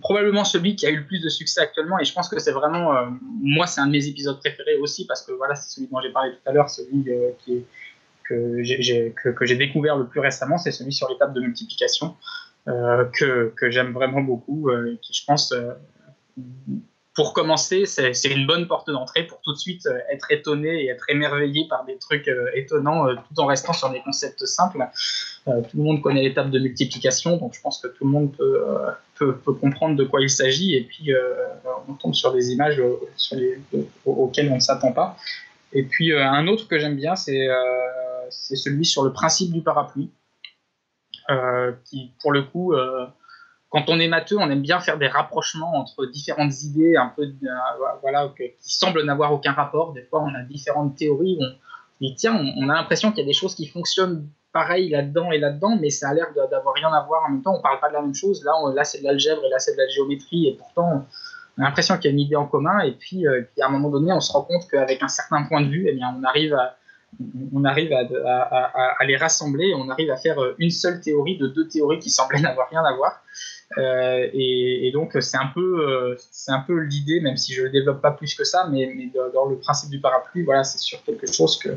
probablement 0.00 0.44
celui 0.44 0.76
qui 0.76 0.86
a 0.86 0.90
eu 0.90 0.98
le 0.98 1.06
plus 1.06 1.20
de 1.20 1.28
succès 1.28 1.60
actuellement, 1.60 1.98
et 1.98 2.04
je 2.04 2.12
pense 2.12 2.28
que 2.28 2.38
c'est 2.38 2.52
vraiment, 2.52 2.96
euh, 2.96 3.06
moi, 3.42 3.66
c'est 3.66 3.80
un 3.80 3.88
de 3.88 3.92
mes 3.92 4.06
épisodes 4.06 4.38
préférés 4.38 4.76
aussi 4.76 5.06
parce 5.06 5.26
que 5.26 5.32
voilà, 5.32 5.56
c'est 5.56 5.74
celui 5.74 5.88
dont 5.88 6.00
j'ai 6.00 6.12
parlé 6.12 6.30
tout 6.30 6.48
à 6.48 6.52
l'heure, 6.52 6.70
celui 6.70 7.04
qui 7.44 7.64
que 8.28 8.62
j'ai 8.62 9.56
découvert 9.56 9.96
le 9.96 10.06
plus 10.06 10.20
récemment, 10.20 10.58
c'est 10.58 10.72
celui 10.72 10.92
sur 10.92 11.08
l'étape 11.08 11.32
de 11.34 11.40
multiplication 11.40 12.14
que, 12.66 13.52
que 13.56 13.70
j'aime 13.70 13.92
vraiment 13.92 14.20
beaucoup, 14.22 14.70
et 14.70 14.98
qui 15.00 15.12
je 15.14 15.24
pense 15.24 15.54
pour 17.16 17.32
commencer, 17.32 17.86
c'est 17.86 18.30
une 18.30 18.46
bonne 18.46 18.68
porte 18.68 18.90
d'entrée 18.90 19.22
pour 19.22 19.40
tout 19.40 19.54
de 19.54 19.58
suite 19.58 19.86
euh, 19.86 19.98
être 20.12 20.30
étonné 20.30 20.84
et 20.84 20.88
être 20.88 21.08
émerveillé 21.08 21.66
par 21.66 21.86
des 21.86 21.96
trucs 21.96 22.28
euh, 22.28 22.50
étonnants 22.54 23.08
euh, 23.08 23.14
tout 23.14 23.40
en 23.40 23.46
restant 23.46 23.72
sur 23.72 23.88
des 23.88 24.02
concepts 24.02 24.44
simples. 24.44 24.86
tout 25.46 25.78
le 25.78 25.82
monde 25.82 26.02
connaît 26.02 26.22
l'étape 26.22 26.50
de 26.50 26.58
multiplication, 26.58 27.38
donc 27.38 27.54
je 27.54 27.60
pense 27.62 27.78
que 27.78 27.88
tout 27.88 28.04
le 28.04 28.10
monde 28.10 28.36
peut, 29.14 29.32
comprendre 29.60 29.96
de 29.96 30.04
quoi 30.04 30.20
il 30.20 30.28
s'agit 30.28 30.74
et 30.74 30.82
puis 30.82 31.10
on 31.88 31.94
tombe 31.94 32.14
sur 32.14 32.34
des 32.34 32.52
images 32.52 32.82
auxquelles 34.04 34.50
on 34.50 34.56
ne 34.56 34.60
s'attend 34.60 34.92
pas. 34.92 35.16
Et 35.76 35.84
puis 35.84 36.12
un 36.12 36.46
autre 36.48 36.66
que 36.68 36.78
j'aime 36.78 36.96
bien, 36.96 37.14
c'est 37.16 37.46
celui 38.30 38.84
sur 38.84 39.04
le 39.04 39.12
principe 39.12 39.52
du 39.52 39.62
parapluie, 39.62 40.10
qui 41.84 42.12
pour 42.20 42.32
le 42.32 42.42
coup 42.42 42.74
quand 43.76 43.88
on 43.88 43.98
est 43.98 44.08
matheux, 44.08 44.38
on 44.38 44.48
aime 44.48 44.62
bien 44.62 44.80
faire 44.80 44.96
des 44.96 45.08
rapprochements 45.08 45.74
entre 45.74 46.06
différentes 46.06 46.62
idées, 46.62 46.96
un 46.96 47.12
peu, 47.14 47.24
euh, 47.24 47.48
voilà, 48.00 48.32
qui 48.38 48.74
semblent 48.74 49.02
n'avoir 49.04 49.32
aucun 49.32 49.52
rapport. 49.52 49.92
Des 49.92 50.02
fois, 50.02 50.22
on 50.22 50.34
a 50.34 50.42
différentes 50.42 50.96
théories. 50.96 51.38
On, 51.40 52.04
dit 52.04 52.14
tiens, 52.14 52.40
on, 52.56 52.68
a 52.68 52.74
l'impression 52.74 53.10
qu'il 53.10 53.20
y 53.20 53.22
a 53.22 53.26
des 53.26 53.32
choses 53.32 53.54
qui 53.54 53.66
fonctionnent 53.66 54.28
pareil 54.52 54.88
là-dedans 54.88 55.32
et 55.32 55.38
là-dedans, 55.38 55.76
mais 55.80 55.90
ça 55.90 56.08
a 56.08 56.14
l'air 56.14 56.28
d'avoir 56.50 56.74
rien 56.74 56.92
à 56.92 57.04
voir 57.04 57.24
en 57.26 57.32
même 57.32 57.42
temps. 57.42 57.56
On 57.58 57.60
parle 57.60 57.80
pas 57.80 57.88
de 57.88 57.94
la 57.94 58.02
même 58.02 58.14
chose. 58.14 58.44
Là, 58.44 58.52
là, 58.74 58.84
c'est 58.84 59.00
de 59.00 59.04
l'algèbre 59.04 59.44
et 59.44 59.50
là, 59.50 59.58
c'est 59.58 59.72
de 59.72 59.78
la 59.78 59.88
géométrie, 59.88 60.46
et 60.48 60.52
pourtant, 60.56 61.04
on 61.56 61.62
a 61.62 61.66
l'impression 61.66 61.96
qu'il 61.96 62.06
y 62.06 62.08
a 62.08 62.12
une 62.12 62.20
idée 62.20 62.36
en 62.36 62.46
commun. 62.46 62.80
Et 62.80 62.92
puis, 62.92 63.26
euh, 63.26 63.42
à 63.60 63.66
un 63.66 63.70
moment 63.70 63.90
donné, 63.90 64.12
on 64.12 64.20
se 64.20 64.32
rend 64.32 64.42
compte 64.42 64.68
qu'avec 64.70 65.02
un 65.02 65.08
certain 65.08 65.44
point 65.44 65.62
de 65.62 65.68
vue, 65.68 65.86
eh 65.88 65.92
bien, 65.92 66.14
on 66.18 66.24
arrive 66.24 66.54
à 66.54 66.76
on 67.54 67.64
arrive 67.64 67.92
à, 67.94 68.02
à, 68.98 69.04
les 69.06 69.16
rassembler, 69.16 69.72
on 69.74 69.88
arrive 69.88 70.10
à 70.10 70.16
faire 70.16 70.36
une 70.58 70.70
seule 70.70 71.00
théorie 71.00 71.38
de 71.38 71.46
deux 71.46 71.66
théories 71.66 71.98
qui 71.98 72.10
semblaient 72.10 72.40
n'avoir 72.42 72.68
rien 72.68 72.84
à 72.84 72.94
voir. 72.94 73.22
Euh, 73.78 74.28
et, 74.32 74.90
donc 74.92 75.16
c'est 75.20 75.36
un 75.36 75.50
peu, 75.52 75.88
euh, 75.88 76.16
c'est 76.30 76.52
un 76.52 76.60
peu 76.60 76.78
l'idée, 76.78 77.20
même 77.20 77.36
si 77.36 77.52
je 77.52 77.62
le 77.62 77.70
développe 77.70 78.00
pas 78.00 78.12
plus 78.12 78.34
que 78.34 78.44
ça, 78.44 78.68
mais, 78.70 78.92
mais 78.94 79.10
dans 79.34 79.46
le 79.46 79.56
principe 79.56 79.90
du 79.90 80.00
parapluie, 80.00 80.42
voilà, 80.42 80.64
c'est 80.64 80.78
sur 80.78 81.02
quelque 81.04 81.30
chose 81.30 81.58
que, 81.58 81.70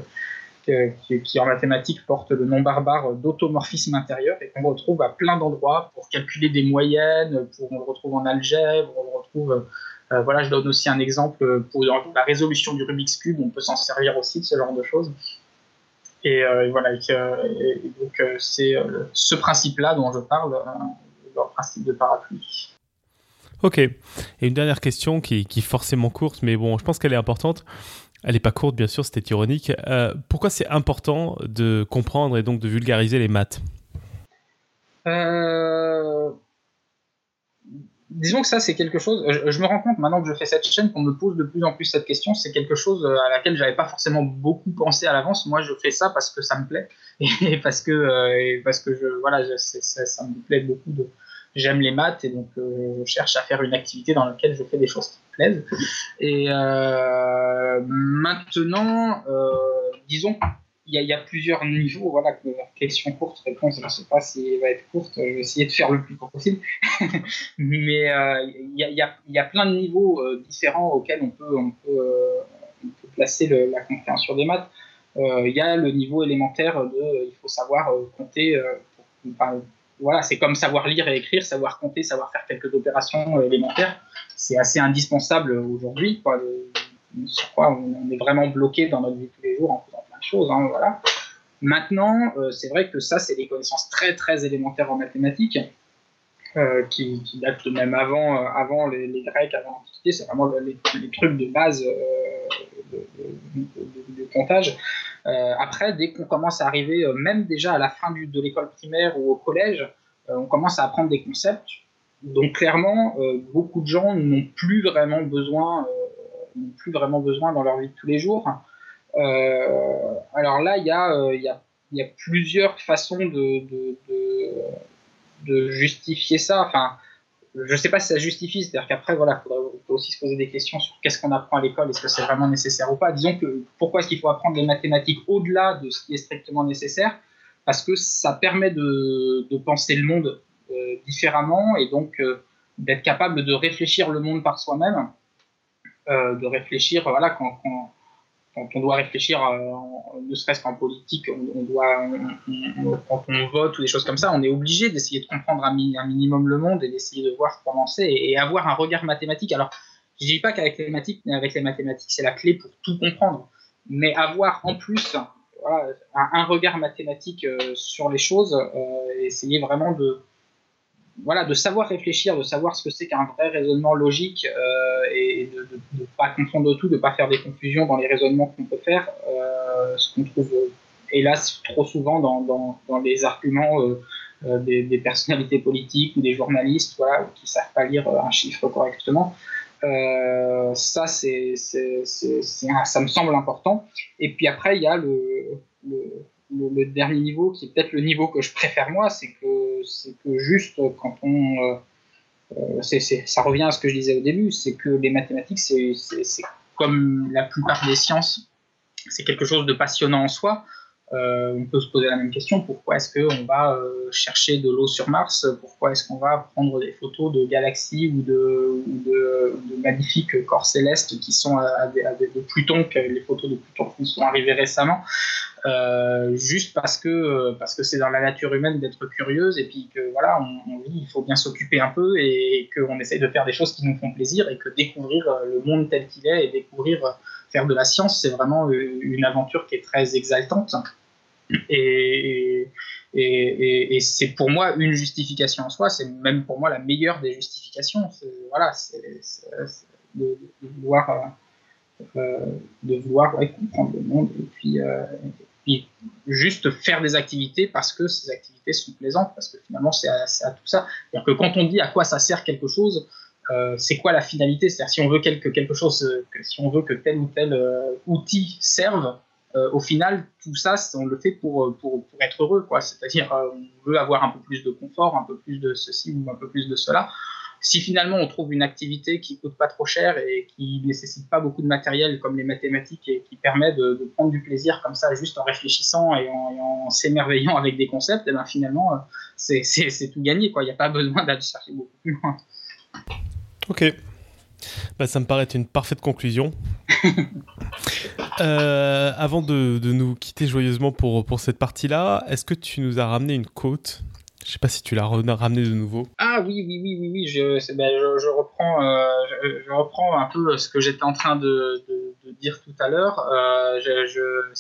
qui, 0.64 1.40
en 1.40 1.45
mathématiques 1.45 2.06
porte 2.06 2.31
le 2.31 2.45
nom 2.45 2.61
barbare 2.61 3.14
d'automorphisme 3.14 3.95
intérieur 3.95 4.38
et 4.41 4.49
qu'on 4.49 4.69
retrouve 4.69 5.02
à 5.02 5.10
plein 5.10 5.38
d'endroits 5.38 5.91
pour 5.95 6.10
calculer 6.10 6.49
des 6.49 6.64
moyennes, 6.64 7.48
pour, 7.57 7.72
on 7.72 7.80
le 7.80 7.84
retrouve 7.84 8.15
en 8.15 8.26
algèbre, 8.26 8.94
on 8.98 9.03
le 9.03 9.18
retrouve. 9.18 9.65
Euh, 10.11 10.22
voilà, 10.22 10.44
je 10.44 10.49
donne 10.49 10.68
aussi 10.68 10.90
un 10.90 10.99
exemple 10.99 11.64
pour 11.72 11.86
la 11.86 12.23
résolution 12.23 12.73
du 12.73 12.84
Rubik's 12.84 13.18
cube, 13.18 13.40
on 13.40 13.49
peut 13.49 13.61
s'en 13.61 13.76
servir 13.76 14.18
aussi 14.18 14.40
de 14.40 14.45
ce 14.45 14.57
genre 14.57 14.73
de 14.73 14.84
choses. 14.84 15.11
Et, 16.23 16.44
voilà, 16.72 16.94
et, 16.94 17.91
donc 17.99 18.22
c'est 18.40 18.73
ce 19.14 19.36
principe-là 19.36 19.95
dont 19.95 20.11
je 20.11 20.19
parle 20.19 20.57
principe 21.60 21.86
de 21.86 21.94
parapluie. 21.94 22.73
Ok. 23.61 23.77
Et 23.77 23.91
une 24.41 24.53
dernière 24.53 24.80
question 24.80 25.19
qui, 25.19 25.45
qui 25.45 25.60
est 25.60 25.64
forcément 25.64 26.10
courte, 26.10 26.41
mais 26.44 26.56
bon, 26.56 26.77
je 26.77 26.84
pense 26.84 26.98
qu'elle 26.98 27.14
est 27.14 27.18
importante. 27.18 27.65
Elle 28.24 28.34
n'est 28.34 28.40
pas 28.40 28.52
courte, 28.52 28.76
bien 28.76 28.88
sûr, 28.88 29.06
c'était 29.06 29.22
ironique. 29.30 29.72
Euh, 29.88 30.14
pourquoi 30.28 30.50
c'est 30.50 30.68
important 30.68 31.38
de 31.41 31.86
comprendre 31.90 32.38
et 32.38 32.44
donc 32.44 32.60
de 32.60 32.68
vulgariser 32.68 33.18
les 33.20 33.28
maths? 33.28 33.62
Euh, 35.08 36.32
Disons 38.10 38.41
que 38.41 38.48
ça, 38.48 38.60
c'est 38.60 38.76
quelque 38.76 39.00
chose. 39.00 39.24
Je, 39.28 39.62
me 39.62 39.68
rends 39.68 39.80
compte 39.82 40.00
maintenant 40.00 40.22
que 40.22 40.28
je 40.28 40.34
fais 40.34 40.46
cette 40.46 40.66
chaîne 40.66 40.91
qu'on 40.91 41.02
me 41.02 41.14
pose 41.14 41.38
de 41.38 41.44
plus 41.44 41.64
en 41.64 41.74
plus 41.74 41.86
cette 41.86 42.06
question. 42.06 42.34
C'est 42.34 42.52
quelque 42.52 42.76
chose 42.76 43.06
à 43.06 43.30
laquelle 43.30 43.56
j'avais 43.56 43.76
pas 43.76 43.86
forcément 43.86 44.24
beaucoup 44.24 44.72
pensé 44.72 45.06
à 45.06 45.14
l'avance. 45.14 45.46
Moi, 45.46 45.62
je 45.62 45.74
fais 45.82 45.91
ça 45.91 46.10
parce 46.10 46.32
que 46.32 46.41
ça 46.41 46.60
me 46.60 46.68
plaît 46.68 46.90
et 47.20 47.58
parce 47.58 47.82
que, 47.82 47.91
euh, 47.91 48.62
parce 48.66 48.80
que 48.80 48.96
je, 48.96 49.08
voilà, 49.22 49.46
ça, 49.58 50.24
me 50.26 50.41
plaît 50.41 50.62
beaucoup 50.62 50.91
j'aime 51.56 51.82
les 51.82 51.91
maths 51.91 52.24
et 52.24 52.30
donc 52.30 52.48
je 52.56 53.04
cherche 53.06 53.36
à 53.36 53.41
faire 53.41 53.64
une 53.64 53.74
activité 53.74 54.14
dans 54.14 54.24
laquelle 54.24 54.56
je 54.56 54.64
fais 54.64 54.78
des 54.78 54.86
choses 54.86 55.20
Et 56.20 56.48
maintenant, 57.88 59.24
disons 60.07 60.38
il 60.91 61.03
y, 61.03 61.14
a 61.14 61.18
plusieurs 61.20 61.64
niveaux. 61.66 62.10
Voilà, 62.10 62.38
question 62.76 63.11
courte, 63.11 63.41
réponse, 63.45 63.80
je 63.80 63.84
ne 63.84 63.90
sais 63.90 64.06
pas 64.10 64.20
si 64.20 64.53
elle 64.53 64.60
va 64.60 64.72
être 64.72 64.90
courte, 64.91 65.14
je 65.18 65.22
vais 65.22 65.40
essayer 65.40 65.66
de 65.66 65.72
faire 65.72 65.91
le 65.91 66.02
plus 66.02 66.16
court 66.16 66.32
possible. 66.32 66.60
Mais 67.57 68.10
euh, 68.10 68.52
il 68.76 68.76
y, 68.76 69.38
a, 69.38 69.44
plein 69.44 69.66
de 69.68 69.76
niveaux 69.76 70.22
euh, 70.22 70.44
différents 70.48 70.91
auxquels 70.91 71.22
on 71.22 71.30
peut, 71.30 71.57
euh, 71.90 72.90
placer 73.16 73.48
la 73.48 73.82
compréhension 73.82 74.36
des 74.36 74.45
maths. 74.45 74.70
Il 75.16 75.53
y 75.53 75.60
a 75.60 75.76
le 75.76 75.91
niveau 75.91 76.24
élémentaire 76.24 76.82
de 76.86 77.26
il 77.28 77.34
faut 77.41 77.48
savoir 77.48 77.91
compter. 78.16 78.61
voilà, 79.99 80.22
c'est 80.22 80.38
comme 80.38 80.56
savoir 80.56 80.88
lire 80.88 81.07
et 81.10 81.18
écrire, 81.18 81.44
savoir 81.44 81.80
compter, 81.80 82.03
savoir 82.03 82.32
faire 82.32 82.45
quelques 82.48 82.74
opérations 82.74 83.41
élémentaires. 83.41 84.02
C'est 84.41 84.57
assez 84.57 84.80
indispensable 84.80 85.52
aujourd'hui. 85.52 86.24
On 87.57 88.10
est 88.10 88.18
vraiment 88.18 88.48
bloqué 88.48 88.88
dans 88.88 89.02
notre 89.02 89.18
vie 89.18 89.26
de 89.26 89.32
tous 89.32 89.41
les 89.44 89.57
jours 89.57 89.72
en 89.72 89.84
faisant 89.86 89.99
chose. 90.22 90.49
Hein, 90.52 90.68
voilà. 90.70 91.02
Maintenant, 91.61 92.32
euh, 92.38 92.52
c'est 92.52 92.70
vrai 92.70 92.90
que 92.90 92.99
ça, 92.99 93.20
c'est 93.20 93.36
des 93.36 93.48
connaissances 93.48 93.90
très 93.90 94.16
très 94.16 94.45
élémentaires 94.45 94.91
en 94.91 94.95
mathématiques, 94.95 95.60
euh, 96.56 96.84
qui, 96.90 97.22
datent 97.41 97.66
même 97.68 97.94
avant, 97.94 98.38
euh, 98.38 98.48
avant 98.56 98.88
les, 98.88 99.24
Grecs, 99.24 99.53
avant 99.53 99.72
l'Antiquité. 99.72 100.11
C'est 100.14 100.26
vraiment 100.26 100.49
les, 100.61 100.78
trucs 101.11 101.38
de 101.38 101.52
base 101.52 101.84
de, 102.91 103.03
comptage. 104.34 104.78
après, 105.26 105.94
dès 105.94 106.14
qu'on 106.14 106.26
commence 106.26 106.61
à 106.61 106.68
arriver, 106.68 107.06
même 107.16 107.45
déjà 107.45 107.74
à 107.74 107.78
la 107.78 107.90
fin 107.90 108.11
de 108.11 108.41
l'école 108.41 108.72
primaire 108.72 109.20
ou 109.20 109.32
au 109.32 109.36
collège, 109.36 109.86
on 110.28 110.45
commence 110.45 110.80
à 110.80 110.86
apprendre 110.86 111.10
des 111.10 111.24
concepts. 111.24 111.70
Donc 112.22 112.54
clairement, 112.54 113.16
beaucoup 113.54 113.82
de 113.82 113.88
gens 113.88 114.14
n'ont 114.16 114.46
plus 114.56 114.82
vraiment 114.82 115.22
besoin, 115.22 115.88
n'ont 116.56 116.72
plus 116.78 116.91
vraiment 116.91 117.20
besoin 117.20 117.54
dans 117.54 117.64
leur 117.64 117.78
vie 117.80 117.88
de 117.88 117.94
tous 117.94 118.08
les 118.08 118.20
jours 118.20 118.46
euh, 119.18 120.14
alors 120.34 120.62
là, 120.62 120.78
il 120.78 120.86
y, 120.86 120.91
a, 120.91 121.62
plusieurs 122.18 122.80
façons 122.80 123.18
de, 123.18 123.98
justifier 125.72 126.38
ça. 126.38 126.66
Enfin, 126.68 126.98
je 127.56 127.72
ne 127.72 127.78
sais 127.78 127.90
pas 127.90 128.00
si 128.00 128.08
ça 128.08 128.20
justifie, 128.20 128.64
c'est-à-dire 128.64 128.88
qu'après, 128.88 129.16
voilà, 129.16 129.44
il 129.46 129.80
faut 129.88 129.94
aussi 129.96 130.12
se 130.12 130.20
poser 130.20 130.36
des 130.36 130.50
questions 130.50 130.80
sur 130.80 130.96
qu'est-ce 131.02 131.20
qu'on 131.20 131.32
apprend 131.32 131.58
à 131.58 131.62
l'école, 131.62 131.90
est-ce 131.90 132.02
que 132.02 132.08
c'est 132.08 132.22
vraiment 132.22 132.48
nécessaire 132.48 132.91
ou 132.91 132.96
pas. 132.96 133.12
Disons 133.12 133.38
que 133.38 133.64
pourquoi 133.78 134.02
est-ce 134.02 134.10
qu'il 134.10 134.20
faut 134.20 134.30
apprendre 134.30 134.56
les 134.56 134.66
mathématiques 134.66 135.20
au-delà 135.28 135.80
de 135.84 135.90
ce 135.90 136.06
qui 136.06 136.14
est 136.14 136.18
strictement 136.18 136.64
nécessaire? 136.64 137.18
Parce 137.66 137.84
que 137.84 137.96
ça 137.96 138.34
permet 138.34 138.72
de, 138.72 139.58
penser 139.66 139.96
le 139.96 140.04
monde 140.04 140.28
euh, 140.28 140.41
différemment 141.06 141.76
et 141.76 141.90
donc 141.90 142.20
euh, 142.20 142.44
d'être 142.78 143.04
capable 143.04 143.44
de 143.46 143.54
réfléchir 143.54 144.10
le 144.10 144.20
monde 144.20 144.44
par 144.44 144.60
soi-même, 144.60 145.10
euh, 146.08 146.36
de 146.36 146.46
réfléchir, 146.46 147.04
voilà, 147.04 147.32
quand, 147.32 147.60
quand 148.56 148.70
on 148.74 148.80
doit 148.80 148.96
réfléchir, 148.96 149.44
euh, 149.44 150.22
ne 150.28 150.36
serait-ce 150.36 150.64
qu'en 150.64 150.76
politique, 150.76 151.30
on, 151.30 151.64
doit, 151.64 152.08
quand 153.08 153.26
on 153.28 153.48
vote 153.48 153.78
ou 153.78 153.82
des 153.82 153.88
choses 153.88 154.06
comme 154.06 154.18
ça, 154.18 154.32
on 154.34 154.41
est 154.41 154.50
obligé 154.50 154.90
d'essayer 154.90 155.22
de 155.22 155.28
comprendre 155.28 155.64
un, 155.64 155.74
minimum 155.74 156.48
le 156.48 156.58
monde 156.58 156.84
et 156.84 156.90
d'essayer 156.90 157.24
de 157.24 157.36
voir 157.36 157.62
comment 157.66 157.86
c'est 157.86 158.12
et, 158.12 158.38
avoir 158.38 158.68
un 158.68 158.76
regard 158.76 159.04
mathématique. 159.04 159.52
Alors, 159.52 159.70
je 160.20 160.26
dis 160.26 160.40
pas 160.40 160.52
qu'avec 160.52 160.78
les 160.78 160.90
mathématiques, 160.90 161.22
avec 161.32 161.54
les 161.54 161.62
mathématiques, 161.62 162.12
c'est 162.12 162.24
la 162.24 162.32
clé 162.32 162.56
pour 162.56 162.72
tout 162.84 162.98
comprendre, 162.98 163.50
mais 163.90 164.14
avoir 164.16 164.62
en 164.64 164.76
plus 164.76 165.16
un, 166.16 166.44
regard 166.46 166.78
mathématique 166.78 167.44
euh, 167.44 167.76
sur 167.76 168.10
les 168.10 168.18
choses, 168.18 168.54
euh, 168.54 169.22
essayer 169.22 169.60
vraiment 169.60 169.91
de, 169.91 170.22
voilà, 171.24 171.46
de 171.46 171.54
savoir 171.54 171.90
réfléchir, 171.90 172.38
de 172.38 172.44
savoir 172.44 172.76
ce 172.76 172.84
que 172.84 172.90
c'est 172.90 173.08
qu'un 173.08 173.28
vrai 173.38 173.50
raisonnement 173.50 173.94
logique 173.94 174.46
euh, 174.46 175.16
et 175.16 175.50
de 175.54 175.68
ne 176.00 176.06
pas 176.18 176.30
confondre 176.30 176.78
tout, 176.78 176.88
de 176.88 176.96
ne 176.96 177.00
pas 177.00 177.14
faire 177.14 177.28
des 177.28 177.41
confusions 177.41 177.86
dans 177.86 177.98
les 177.98 178.08
raisonnements 178.08 178.48
qu'on 178.48 178.64
peut 178.64 178.80
faire, 178.84 179.08
euh, 179.28 179.96
ce 179.98 180.14
qu'on 180.14 180.24
trouve 180.24 180.52
hélas 181.12 181.62
trop 181.64 181.86
souvent 181.86 182.20
dans, 182.20 182.41
dans, 182.41 182.80
dans 182.88 183.00
les 183.00 183.26
arguments 183.26 183.82
euh, 183.82 184.60
des, 184.60 184.84
des, 184.84 185.00
personnalités 185.00 185.60
politiques 185.60 186.16
ou 186.16 186.22
des 186.22 186.34
journalistes 186.34 186.96
voilà, 186.98 187.30
qui 187.36 187.44
ne 187.44 187.48
savent 187.48 187.74
pas 187.74 187.86
lire 187.86 188.08
un 188.08 188.32
chiffre 188.32 188.68
correctement. 188.70 189.36
ça, 189.82 191.08
c'est, 191.08 191.56
ça 191.56 193.02
me 193.02 193.08
semble 193.08 193.36
important. 193.36 193.88
Et 194.20 194.34
puis 194.34 194.48
après, 194.48 194.78
il 194.78 194.84
y 194.84 194.88
a 194.88 194.96
le, 194.96 195.20
le 195.86 196.26
le, 196.52 196.86
dernier 196.86 197.20
niveau, 197.20 197.52
qui 197.52 197.66
est 197.66 197.68
peut-être 197.70 197.91
le 197.91 198.02
niveau 198.02 198.28
que 198.28 198.41
je 198.41 198.54
préfère 198.54 198.90
moi, 198.90 199.10
c'est 199.10 199.34
c'est 199.86 200.16
que 200.24 200.38
juste 200.40 200.80
quand 200.98 201.18
on. 201.22 201.58
Euh, 201.64 201.76
euh 202.58 202.82
ça 202.82 203.42
revient 203.42 203.64
à 203.64 203.72
ce 203.72 203.80
que 203.80 203.90
je 203.90 203.94
disais 203.94 204.18
au 204.18 204.22
début, 204.22 204.52
c'est 204.52 204.74
que 204.74 204.90
les 204.90 205.10
mathématiques, 205.10 205.60
c'est 205.60 205.94
comme 206.76 207.32
la 207.34 207.44
plupart 207.44 207.86
des 207.86 207.96
sciences, 207.96 208.50
c'est 209.10 209.24
quelque 209.24 209.46
chose 209.46 209.66
de 209.66 209.74
passionnant 209.74 210.24
en 210.24 210.28
soi. 210.28 210.66
Euh, 211.11 211.53
on 211.57 211.65
peut 211.65 211.80
se 211.80 211.88
poser 211.90 212.07
la 212.07 212.18
même 212.18 212.30
question. 212.30 212.61
Pourquoi 212.61 212.98
est-ce 212.98 213.11
qu'on 213.11 213.45
va 213.45 213.73
euh, 213.73 214.11
chercher 214.11 214.60
de 214.60 214.69
l'eau 214.69 214.86
sur 214.86 215.10
Mars? 215.10 215.48
Pourquoi 215.60 215.91
est-ce 215.91 216.07
qu'on 216.07 216.18
va 216.18 216.49
prendre 216.53 216.80
des 216.80 216.91
photos 216.91 217.34
de 217.34 217.45
galaxies 217.45 218.14
ou 218.15 218.22
de, 218.22 218.84
de, 218.86 219.56
magnifiques 219.84 220.45
corps 220.45 220.68
célestes 220.68 221.19
qui 221.19 221.31
sont 221.31 221.57
à, 221.57 221.88
de 221.88 222.41
Pluton, 222.41 222.84
que 222.84 222.99
les 222.99 223.22
photos 223.22 223.49
de 223.49 223.56
Pluton 223.56 223.91
qui 223.98 224.06
sont 224.06 224.22
arrivées 224.22 224.53
récemment? 224.53 225.02
Euh, 225.65 226.36
Juste 226.36 226.73
parce 226.73 226.98
que 226.98 227.53
parce 227.53 227.76
que 227.76 227.84
c'est 227.84 227.98
dans 227.98 228.10
la 228.10 228.22
nature 228.22 228.53
humaine 228.53 228.80
d'être 228.80 229.06
curieuse 229.07 229.57
et 229.57 229.65
puis 229.65 229.90
que 229.94 230.11
voilà, 230.11 230.40
on, 230.40 230.72
on 230.72 230.84
il 230.88 231.07
faut 231.11 231.23
bien 231.23 231.36
s'occuper 231.36 231.81
un 231.81 231.90
peu 231.90 232.18
et, 232.18 232.60
et 232.60 232.69
qu'on 232.73 232.99
essaye 232.99 233.19
de 233.19 233.27
faire 233.27 233.45
des 233.45 233.52
choses 233.52 233.73
qui 233.73 233.86
nous 233.86 233.98
font 233.98 234.14
plaisir 234.14 234.48
et 234.48 234.57
que 234.57 234.69
découvrir 234.69 235.26
le 235.45 235.61
monde 235.65 235.90
tel 235.90 236.07
qu'il 236.07 236.27
est 236.27 236.45
et 236.45 236.52
découvrir 236.52 237.19
faire 237.52 237.66
de 237.66 237.74
la 237.74 237.84
science, 237.84 238.22
c'est 238.22 238.30
vraiment 238.30 238.70
une 238.72 239.26
aventure 239.26 239.66
qui 239.68 239.76
est 239.76 239.84
très 239.84 240.16
exaltante. 240.16 240.76
Et, 241.70 242.68
c'est 244.02 244.30
pour 244.30 244.50
moi 244.50 244.76
une 244.76 244.94
justification 244.94 245.66
en 245.66 245.70
soi, 245.70 245.90
c'est 245.90 246.06
même 246.06 246.46
pour 246.46 246.60
moi 246.60 246.70
la 246.70 246.80
meilleure 246.80 247.22
des 247.22 247.34
justifications. 247.34 248.10
Voilà, 248.50 248.72
c'est 248.74 249.02
de, 250.16 250.38
vouloir, 250.62 251.36
euh, 252.16 252.46
de 252.84 252.96
vouloir 252.96 253.36
comprendre 253.60 253.92
le 253.96 254.02
monde 254.02 254.30
et 254.40 254.44
puis, 254.44 254.80
euh, 254.80 255.04
juste 256.28 256.72
faire 256.72 257.02
des 257.02 257.16
activités 257.16 257.68
parce 257.68 257.94
que 257.94 258.08
ces 258.08 258.32
activités 258.32 258.74
sont 258.74 258.92
plaisantes, 258.94 259.32
parce 259.36 259.50
que 259.50 259.58
finalement 259.68 259.92
c'est 259.92 260.08
à, 260.08 260.52
tout 260.52 260.66
ça. 260.66 260.88
C'est-à-dire 261.12 261.26
que 261.26 261.32
quand 261.38 261.58
on 261.58 261.66
dit 261.66 261.80
à 261.80 261.88
quoi 261.88 262.04
ça 262.04 262.18
sert 262.18 262.44
quelque 262.44 262.68
chose, 262.68 263.08
euh, 263.52 263.76
c'est 263.78 263.98
quoi 263.98 264.12
la 264.12 264.22
finalité? 264.22 264.70
C'est-à-dire 264.70 264.92
si 264.92 265.02
on 265.02 265.10
veut 265.10 265.20
quelque, 265.20 265.50
quelque 265.50 265.74
chose, 265.74 266.24
que, 266.32 266.44
si 266.44 266.62
on 266.62 266.70
veut 266.70 266.82
que 266.82 266.94
tel 266.94 267.18
ou 267.18 267.32
tel 267.34 267.58
outil 268.08 268.58
serve, 268.62 269.16
euh, 269.56 269.72
au 269.72 269.80
final, 269.80 270.28
tout 270.44 270.56
ça, 270.56 270.76
on 270.96 271.06
le 271.06 271.18
fait 271.18 271.32
pour, 271.32 271.66
euh, 271.66 271.78
pour, 271.80 272.06
pour 272.06 272.22
être 272.22 272.44
heureux. 272.44 272.68
C'est-à-dire, 272.82 273.34
euh, 273.34 273.50
on 273.54 273.90
veut 273.90 274.00
avoir 274.00 274.24
un 274.24 274.30
peu 274.30 274.40
plus 274.40 274.64
de 274.64 274.70
confort, 274.70 275.18
un 275.18 275.24
peu 275.24 275.38
plus 275.38 275.60
de 275.60 275.74
ceci 275.74 276.14
ou 276.14 276.30
un 276.30 276.36
peu 276.36 276.50
plus 276.50 276.70
de 276.70 276.76
cela. 276.76 277.10
Si 277.62 277.82
finalement 277.82 278.16
on 278.16 278.28
trouve 278.28 278.54
une 278.54 278.62
activité 278.62 279.20
qui 279.20 279.38
coûte 279.38 279.58
pas 279.58 279.68
trop 279.68 279.86
cher 279.86 280.18
et 280.18 280.48
qui 280.56 280.82
nécessite 280.86 281.30
pas 281.30 281.42
beaucoup 281.42 281.62
de 281.62 281.68
matériel 281.68 282.22
comme 282.22 282.38
les 282.38 282.46
mathématiques 282.46 283.10
et 283.10 283.22
qui 283.28 283.36
permet 283.36 283.74
de, 283.74 284.10
prendre 284.16 284.32
du 284.32 284.42
plaisir 284.42 284.82
comme 284.82 284.96
ça 284.96 285.14
juste 285.14 285.38
en 285.38 285.44
réfléchissant 285.44 286.16
et 286.16 286.30
en, 286.30 286.90
s'émerveillant 286.90 287.58
avec 287.58 287.76
des 287.76 287.88
concepts, 287.88 288.24
eh 288.28 288.32
ben 288.32 288.46
finalement 288.46 288.92
c'est 289.36 289.62
tout 290.14 290.22
gagné 290.22 290.54
quoi. 290.54 290.64
Il 290.64 290.68
n'y 290.68 290.72
a 290.72 290.76
pas 290.76 290.88
besoin 290.88 291.26
d'aller 291.26 291.42
chercher 291.42 291.74
beaucoup 291.74 291.98
plus 292.02 292.18
loin. 292.24 292.38
Ok, 293.70 293.84
bah, 294.98 295.08
ça 295.08 295.20
me 295.20 295.26
paraît 295.26 295.44
être 295.44 295.56
une 295.56 295.68
parfaite 295.68 296.02
conclusion. 296.02 296.52
Euh, 298.41 299.12
avant 299.18 299.41
de, 299.41 299.80
nous 299.84 300.16
quitter 300.16 300.48
joyeusement 300.48 300.94
pour, 300.94 301.26
pour 301.26 301.41
cette 301.41 301.58
partie-là, 301.58 302.24
est-ce 302.30 302.46
que 302.46 302.54
tu 302.54 302.80
nous 302.80 302.98
as 302.98 303.06
ramené 303.06 303.34
une 303.34 303.46
côte? 303.46 304.02
Je 304.46 304.52
sais 304.54 304.60
pas 304.60 304.70
si 304.70 304.82
tu 304.82 304.96
l'as 304.96 305.06
ramené 305.06 305.64
de 305.64 305.74
nouveau. 305.74 306.08
Ah 306.18 306.41
oui, 306.46 306.64
oui, 306.66 306.80
oui, 306.82 306.98
oui, 307.02 307.10
oui. 307.12 307.28
Je, 307.28 307.74
ben, 307.74 307.90
je, 307.91 308.30
reprends, 308.30 308.82
euh, 308.82 309.10
je, 309.66 309.72
reprends 309.74 310.18
un 310.18 310.30
peu 310.32 310.58
ce 310.58 310.70
que 310.70 310.80
j'étais 310.80 311.04
en 311.04 311.12
train 311.12 311.36
de, 311.36 311.84
de, 311.90 312.32
dire 312.40 312.62
tout 312.64 312.74
à 312.80 312.88
l'heure. 312.88 313.20
Euh, 313.20 313.82
je, 313.82 314.54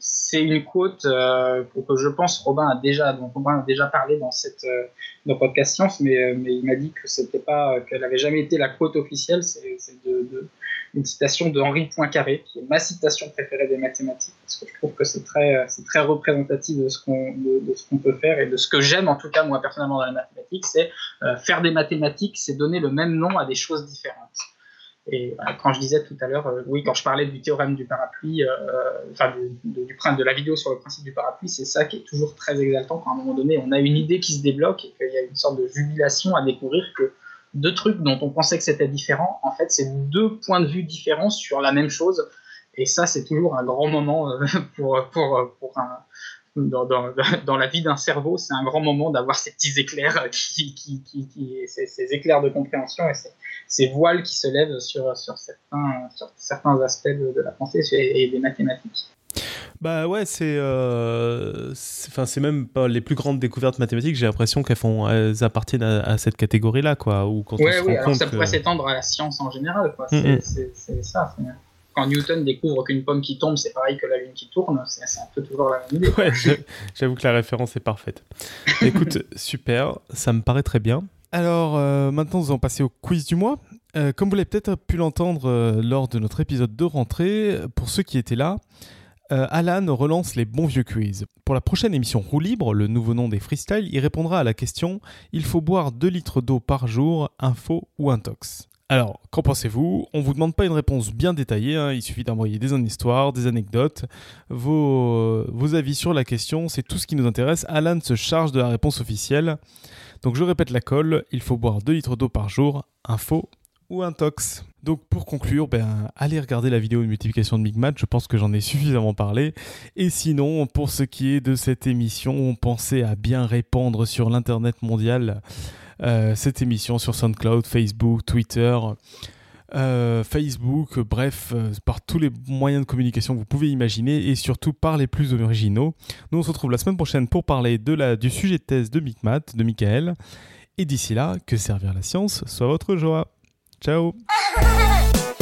c'est 0.00 0.42
une 0.42 0.64
quote 0.64 1.04
euh, 1.06 1.64
que 1.64 1.96
je 1.96 2.08
pense 2.08 2.38
Robin 2.38 2.68
a 2.68 2.76
déjà, 2.80 3.12
dont 3.12 3.30
Robin 3.34 3.58
a 3.58 3.64
déjà 3.66 3.86
parlé 3.86 4.18
dans 4.18 4.30
cette 4.30 4.62
euh, 4.64 4.84
dans 5.26 5.36
podcast 5.36 5.74
science, 5.74 6.00
mais, 6.00 6.16
euh, 6.16 6.34
mais 6.38 6.54
il 6.54 6.64
m'a 6.64 6.76
dit 6.76 6.92
que 6.92 7.08
c'était 7.08 7.40
pas, 7.40 7.80
qu'elle 7.80 8.00
n'avait 8.00 8.18
jamais 8.18 8.40
été 8.40 8.58
la 8.58 8.68
quote 8.68 8.94
officielle. 8.96 9.42
C'est 9.42 9.78
de, 10.06 10.48
une 10.94 11.04
citation 11.04 11.50
de 11.50 11.60
Henri 11.60 11.90
Poincaré, 11.94 12.44
qui 12.46 12.60
est 12.60 12.68
ma 12.68 12.78
citation 12.78 13.28
préférée 13.30 13.66
des 13.66 13.76
mathématiques, 13.76 14.34
parce 14.42 14.56
que 14.56 14.66
je 14.68 14.74
trouve 14.78 14.94
que 14.94 15.04
c'est 15.04 15.24
très, 15.24 15.64
c'est 15.68 15.84
très 15.84 16.00
représentatif 16.00 16.78
de 16.78 16.88
ce 16.88 17.04
qu'on 17.04 17.32
de, 17.36 17.74
ce 17.74 17.88
qu'on 17.88 17.98
peut 17.98 18.14
faire 18.14 18.38
et 18.38 18.46
de 18.46 18.56
ce 18.56 18.68
que 18.68 18.80
j'aime 18.80 19.08
en 19.08 19.16
tout 19.16 19.30
cas 19.30 19.44
moi 19.44 19.60
personnellement 19.60 19.98
dans 19.98 20.06
les 20.06 20.12
mathématiques, 20.12 20.64
c'est 20.64 20.90
faire 21.44 21.60
des 21.60 21.72
mathématiques, 21.72 22.38
c'est 22.38 22.54
donner 22.54 22.80
le 22.80 22.90
même 22.90 23.14
nom 23.14 23.36
à 23.36 23.44
des 23.44 23.54
choses 23.54 23.86
différentes. 23.86 24.27
Et 25.10 25.36
quand 25.62 25.72
je 25.72 25.80
disais 25.80 26.04
tout 26.04 26.16
à 26.20 26.26
l'heure, 26.26 26.52
oui, 26.66 26.82
quand 26.84 26.94
je 26.94 27.02
parlais 27.02 27.26
du 27.26 27.40
théorème 27.40 27.74
du 27.74 27.86
parapluie, 27.86 28.42
enfin 29.12 29.34
du, 29.64 29.84
du, 29.84 29.96
de 29.96 30.24
la 30.24 30.34
vidéo 30.34 30.54
sur 30.54 30.70
le 30.70 30.78
principe 30.78 31.04
du 31.04 31.12
parapluie, 31.12 31.48
c'est 31.48 31.64
ça 31.64 31.86
qui 31.86 31.96
est 31.96 32.04
toujours 32.04 32.34
très 32.34 32.60
exaltant 32.60 32.98
quand 32.98 33.10
à 33.10 33.14
un 33.14 33.16
moment 33.16 33.34
donné 33.34 33.58
on 33.58 33.72
a 33.72 33.78
une 33.78 33.96
idée 33.96 34.20
qui 34.20 34.34
se 34.34 34.42
débloque 34.42 34.84
et 34.84 34.92
qu'il 34.98 35.14
y 35.14 35.16
a 35.16 35.22
une 35.22 35.36
sorte 35.36 35.58
de 35.58 35.66
jubilation 35.66 36.36
à 36.36 36.42
découvrir 36.42 36.84
que 36.96 37.12
deux 37.54 37.74
trucs 37.74 38.00
dont 38.02 38.18
on 38.20 38.30
pensait 38.30 38.58
que 38.58 38.64
c'était 38.64 38.88
différent, 38.88 39.40
en 39.42 39.52
fait, 39.52 39.70
c'est 39.70 40.08
deux 40.10 40.36
points 40.38 40.60
de 40.60 40.66
vue 40.66 40.82
différents 40.82 41.30
sur 41.30 41.60
la 41.60 41.72
même 41.72 41.88
chose. 41.88 42.28
Et 42.74 42.86
ça, 42.86 43.06
c'est 43.06 43.24
toujours 43.24 43.56
un 43.56 43.64
grand 43.64 43.88
moment 43.88 44.30
euh, 44.30 44.44
pour, 44.76 45.08
pour, 45.10 45.56
pour 45.58 45.78
un, 45.78 45.98
dans, 46.66 46.84
dans, 46.84 47.12
dans, 47.46 47.56
la 47.56 47.66
vie 47.66 47.82
d'un 47.82 47.96
cerveau, 47.96 48.36
c'est 48.36 48.54
un 48.54 48.64
grand 48.64 48.80
moment 48.80 49.10
d'avoir 49.10 49.36
ces 49.36 49.52
petits 49.52 49.78
éclairs, 49.78 50.28
qui, 50.32 50.74
qui, 50.74 51.02
qui, 51.02 51.56
ces, 51.66 51.86
ces, 51.86 52.12
éclairs 52.12 52.42
de 52.42 52.48
compréhension 52.48 53.08
et 53.08 53.14
ces, 53.14 53.30
ces, 53.66 53.88
voiles 53.88 54.22
qui 54.22 54.36
se 54.36 54.48
lèvent 54.48 54.78
sur, 54.78 55.16
sur, 55.16 55.38
certains, 55.38 56.08
sur 56.14 56.30
certains 56.36 56.80
aspects 56.82 57.08
de, 57.08 57.32
de 57.34 57.40
la 57.42 57.52
pensée 57.52 57.82
et 57.92 58.28
des 58.30 58.38
mathématiques. 58.38 59.08
Bah 59.80 60.08
ouais, 60.08 60.24
c'est 60.24 60.56
euh, 60.58 61.70
enfin 62.08 62.26
c'est 62.26 62.40
même 62.40 62.66
pas 62.66 62.88
les 62.88 63.00
plus 63.00 63.14
grandes 63.14 63.38
découvertes 63.38 63.78
mathématiques. 63.78 64.16
J'ai 64.16 64.26
l'impression 64.26 64.64
qu'elles 64.64 64.76
font, 64.76 65.08
elles 65.08 65.44
appartiennent 65.44 65.84
à, 65.84 66.18
cette 66.18 66.36
catégorie-là, 66.36 66.96
quoi. 66.96 67.26
Ou 67.28 67.44
quand 67.44 67.60
ouais, 67.60 67.78
oui, 67.86 67.96
alors 67.96 68.16
ça 68.16 68.26
pourrait 68.26 68.46
s'étendre 68.46 68.88
à 68.88 68.94
la 68.94 69.02
science 69.02 69.40
en 69.40 69.50
général, 69.52 69.94
quoi. 69.94 70.08
Mm, 70.10 70.16
mm. 70.16 70.38
C'est 70.40 71.04
ça. 71.04 71.36
Quand 71.98 72.06
Newton 72.06 72.44
découvre 72.44 72.84
qu'une 72.84 73.04
pomme 73.04 73.20
qui 73.20 73.38
tombe, 73.38 73.56
c'est 73.56 73.72
pareil 73.72 73.96
que 73.96 74.06
la 74.06 74.18
lune 74.18 74.32
qui 74.34 74.48
tourne, 74.48 74.80
c'est 74.86 75.02
un 75.18 75.26
peu 75.34 75.42
toujours 75.42 75.70
la 75.70 75.80
même 75.80 76.02
idée. 76.02 76.12
Ouais, 76.16 76.32
j'avoue 76.94 77.14
que 77.14 77.24
la 77.24 77.32
référence 77.32 77.76
est 77.76 77.80
parfaite. 77.80 78.22
Écoute, 78.82 79.18
super, 79.36 79.98
ça 80.12 80.32
me 80.32 80.42
paraît 80.42 80.62
très 80.62 80.78
bien. 80.78 81.04
Alors 81.32 81.76
euh, 81.76 82.10
maintenant, 82.10 82.40
nous 82.40 82.46
allons 82.46 82.58
passer 82.58 82.82
au 82.82 82.88
quiz 82.88 83.26
du 83.26 83.34
mois. 83.34 83.58
Euh, 83.96 84.12
comme 84.12 84.30
vous 84.30 84.36
l'avez 84.36 84.44
peut-être 84.44 84.76
pu 84.76 84.96
l'entendre 84.96 85.80
lors 85.82 86.08
de 86.08 86.18
notre 86.18 86.40
épisode 86.40 86.76
de 86.76 86.84
rentrée, 86.84 87.58
pour 87.74 87.88
ceux 87.88 88.02
qui 88.02 88.16
étaient 88.16 88.36
là, 88.36 88.58
euh, 89.30 89.46
Alan 89.50 89.94
relance 89.94 90.36
les 90.36 90.46
bons 90.46 90.66
vieux 90.66 90.84
quiz. 90.84 91.26
Pour 91.44 91.54
la 91.54 91.60
prochaine 91.60 91.94
émission 91.94 92.20
Roue 92.20 92.40
Libre, 92.40 92.72
le 92.72 92.86
nouveau 92.86 93.12
nom 93.12 93.28
des 93.28 93.40
freestyles, 93.40 93.88
il 93.92 93.98
répondra 93.98 94.40
à 94.40 94.44
la 94.44 94.54
question 94.54 95.00
Il 95.32 95.44
faut 95.44 95.60
boire 95.60 95.92
2 95.92 96.08
litres 96.08 96.40
d'eau 96.40 96.60
par 96.60 96.86
jour, 96.86 97.30
un 97.38 97.52
faux 97.52 97.88
ou 97.98 98.10
un 98.10 98.18
tox? 98.18 98.67
Alors, 98.90 99.20
qu'en 99.30 99.42
pensez-vous? 99.42 100.06
On 100.14 100.22
vous 100.22 100.32
demande 100.32 100.54
pas 100.54 100.64
une 100.64 100.72
réponse 100.72 101.12
bien 101.12 101.34
détaillée, 101.34 101.76
hein. 101.76 101.92
il 101.92 102.00
suffit 102.00 102.24
d'envoyer 102.24 102.58
des 102.58 102.72
histoires, 102.72 103.34
des 103.34 103.46
anecdotes, 103.46 104.06
vos, 104.48 105.44
avis 105.74 105.94
sur 105.94 106.14
la 106.14 106.24
question, 106.24 106.70
c'est 106.70 106.82
tout 106.82 106.96
ce 106.96 107.06
qui 107.06 107.14
nous 107.14 107.26
intéresse. 107.26 107.66
Alan 107.68 108.00
se 108.00 108.14
charge 108.14 108.50
de 108.50 108.60
la 108.60 108.68
réponse 108.68 109.02
officielle. 109.02 109.58
Donc 110.22 110.36
je 110.36 110.42
répète 110.42 110.70
la 110.70 110.80
colle, 110.80 111.24
il 111.32 111.42
faut 111.42 111.58
boire 111.58 111.80
2 111.82 111.92
litres 111.92 112.16
d'eau 112.16 112.30
par 112.30 112.48
jour, 112.48 112.86
un 113.04 113.18
faux 113.18 113.50
ou 113.90 114.02
un 114.02 114.12
tox. 114.12 114.64
Donc 114.82 115.02
pour 115.10 115.26
conclure, 115.26 115.68
ben, 115.68 116.08
allez 116.16 116.40
regarder 116.40 116.70
la 116.70 116.78
vidéo 116.78 117.02
de 117.02 117.06
multiplication 117.06 117.58
de 117.58 117.64
Migmat, 117.64 117.92
je 117.96 118.06
pense 118.06 118.26
que 118.26 118.38
j'en 118.38 118.54
ai 118.54 118.62
suffisamment 118.62 119.12
parlé. 119.12 119.52
Et 119.96 120.08
sinon, 120.08 120.66
pour 120.66 120.88
ce 120.88 121.02
qui 121.02 121.34
est 121.34 121.40
de 121.42 121.56
cette 121.56 121.86
émission, 121.86 122.54
pensez 122.54 123.02
à 123.02 123.16
bien 123.16 123.44
répandre 123.44 124.06
sur 124.06 124.30
l'internet 124.30 124.80
mondial 124.80 125.42
cette 126.00 126.62
émission 126.62 126.98
sur 126.98 127.14
SoundCloud, 127.14 127.66
Facebook, 127.66 128.24
Twitter. 128.24 128.78
Euh, 129.74 130.24
Facebook, 130.24 130.98
bref, 131.00 131.52
euh, 131.54 131.72
par 131.84 132.00
tous 132.00 132.18
les 132.18 132.30
moyens 132.46 132.82
de 132.82 132.86
communication 132.86 133.34
que 133.34 133.40
vous 133.40 133.44
pouvez 133.44 133.68
imaginer 133.68 134.28
et 134.28 134.34
surtout 134.34 134.72
par 134.72 134.96
les 134.96 135.06
plus 135.06 135.34
originaux. 135.34 135.94
Nous 136.32 136.38
on 136.38 136.42
se 136.42 136.48
retrouve 136.48 136.70
la 136.70 136.78
semaine 136.78 136.96
prochaine 136.96 137.28
pour 137.28 137.44
parler 137.44 137.76
de 137.76 137.92
la, 137.92 138.16
du 138.16 138.30
sujet 138.30 138.56
de 138.56 138.62
thèse 138.62 138.90
de 138.90 139.00
Micmat, 139.00 139.40
de 139.54 139.64
Michael. 139.64 140.14
Et 140.78 140.84
d'ici 140.84 141.12
là, 141.12 141.36
que 141.44 141.56
servir 141.56 141.92
la 141.92 142.02
science 142.02 142.44
soit 142.46 142.66
votre 142.66 142.96
joie. 142.96 143.28
Ciao 143.82 144.14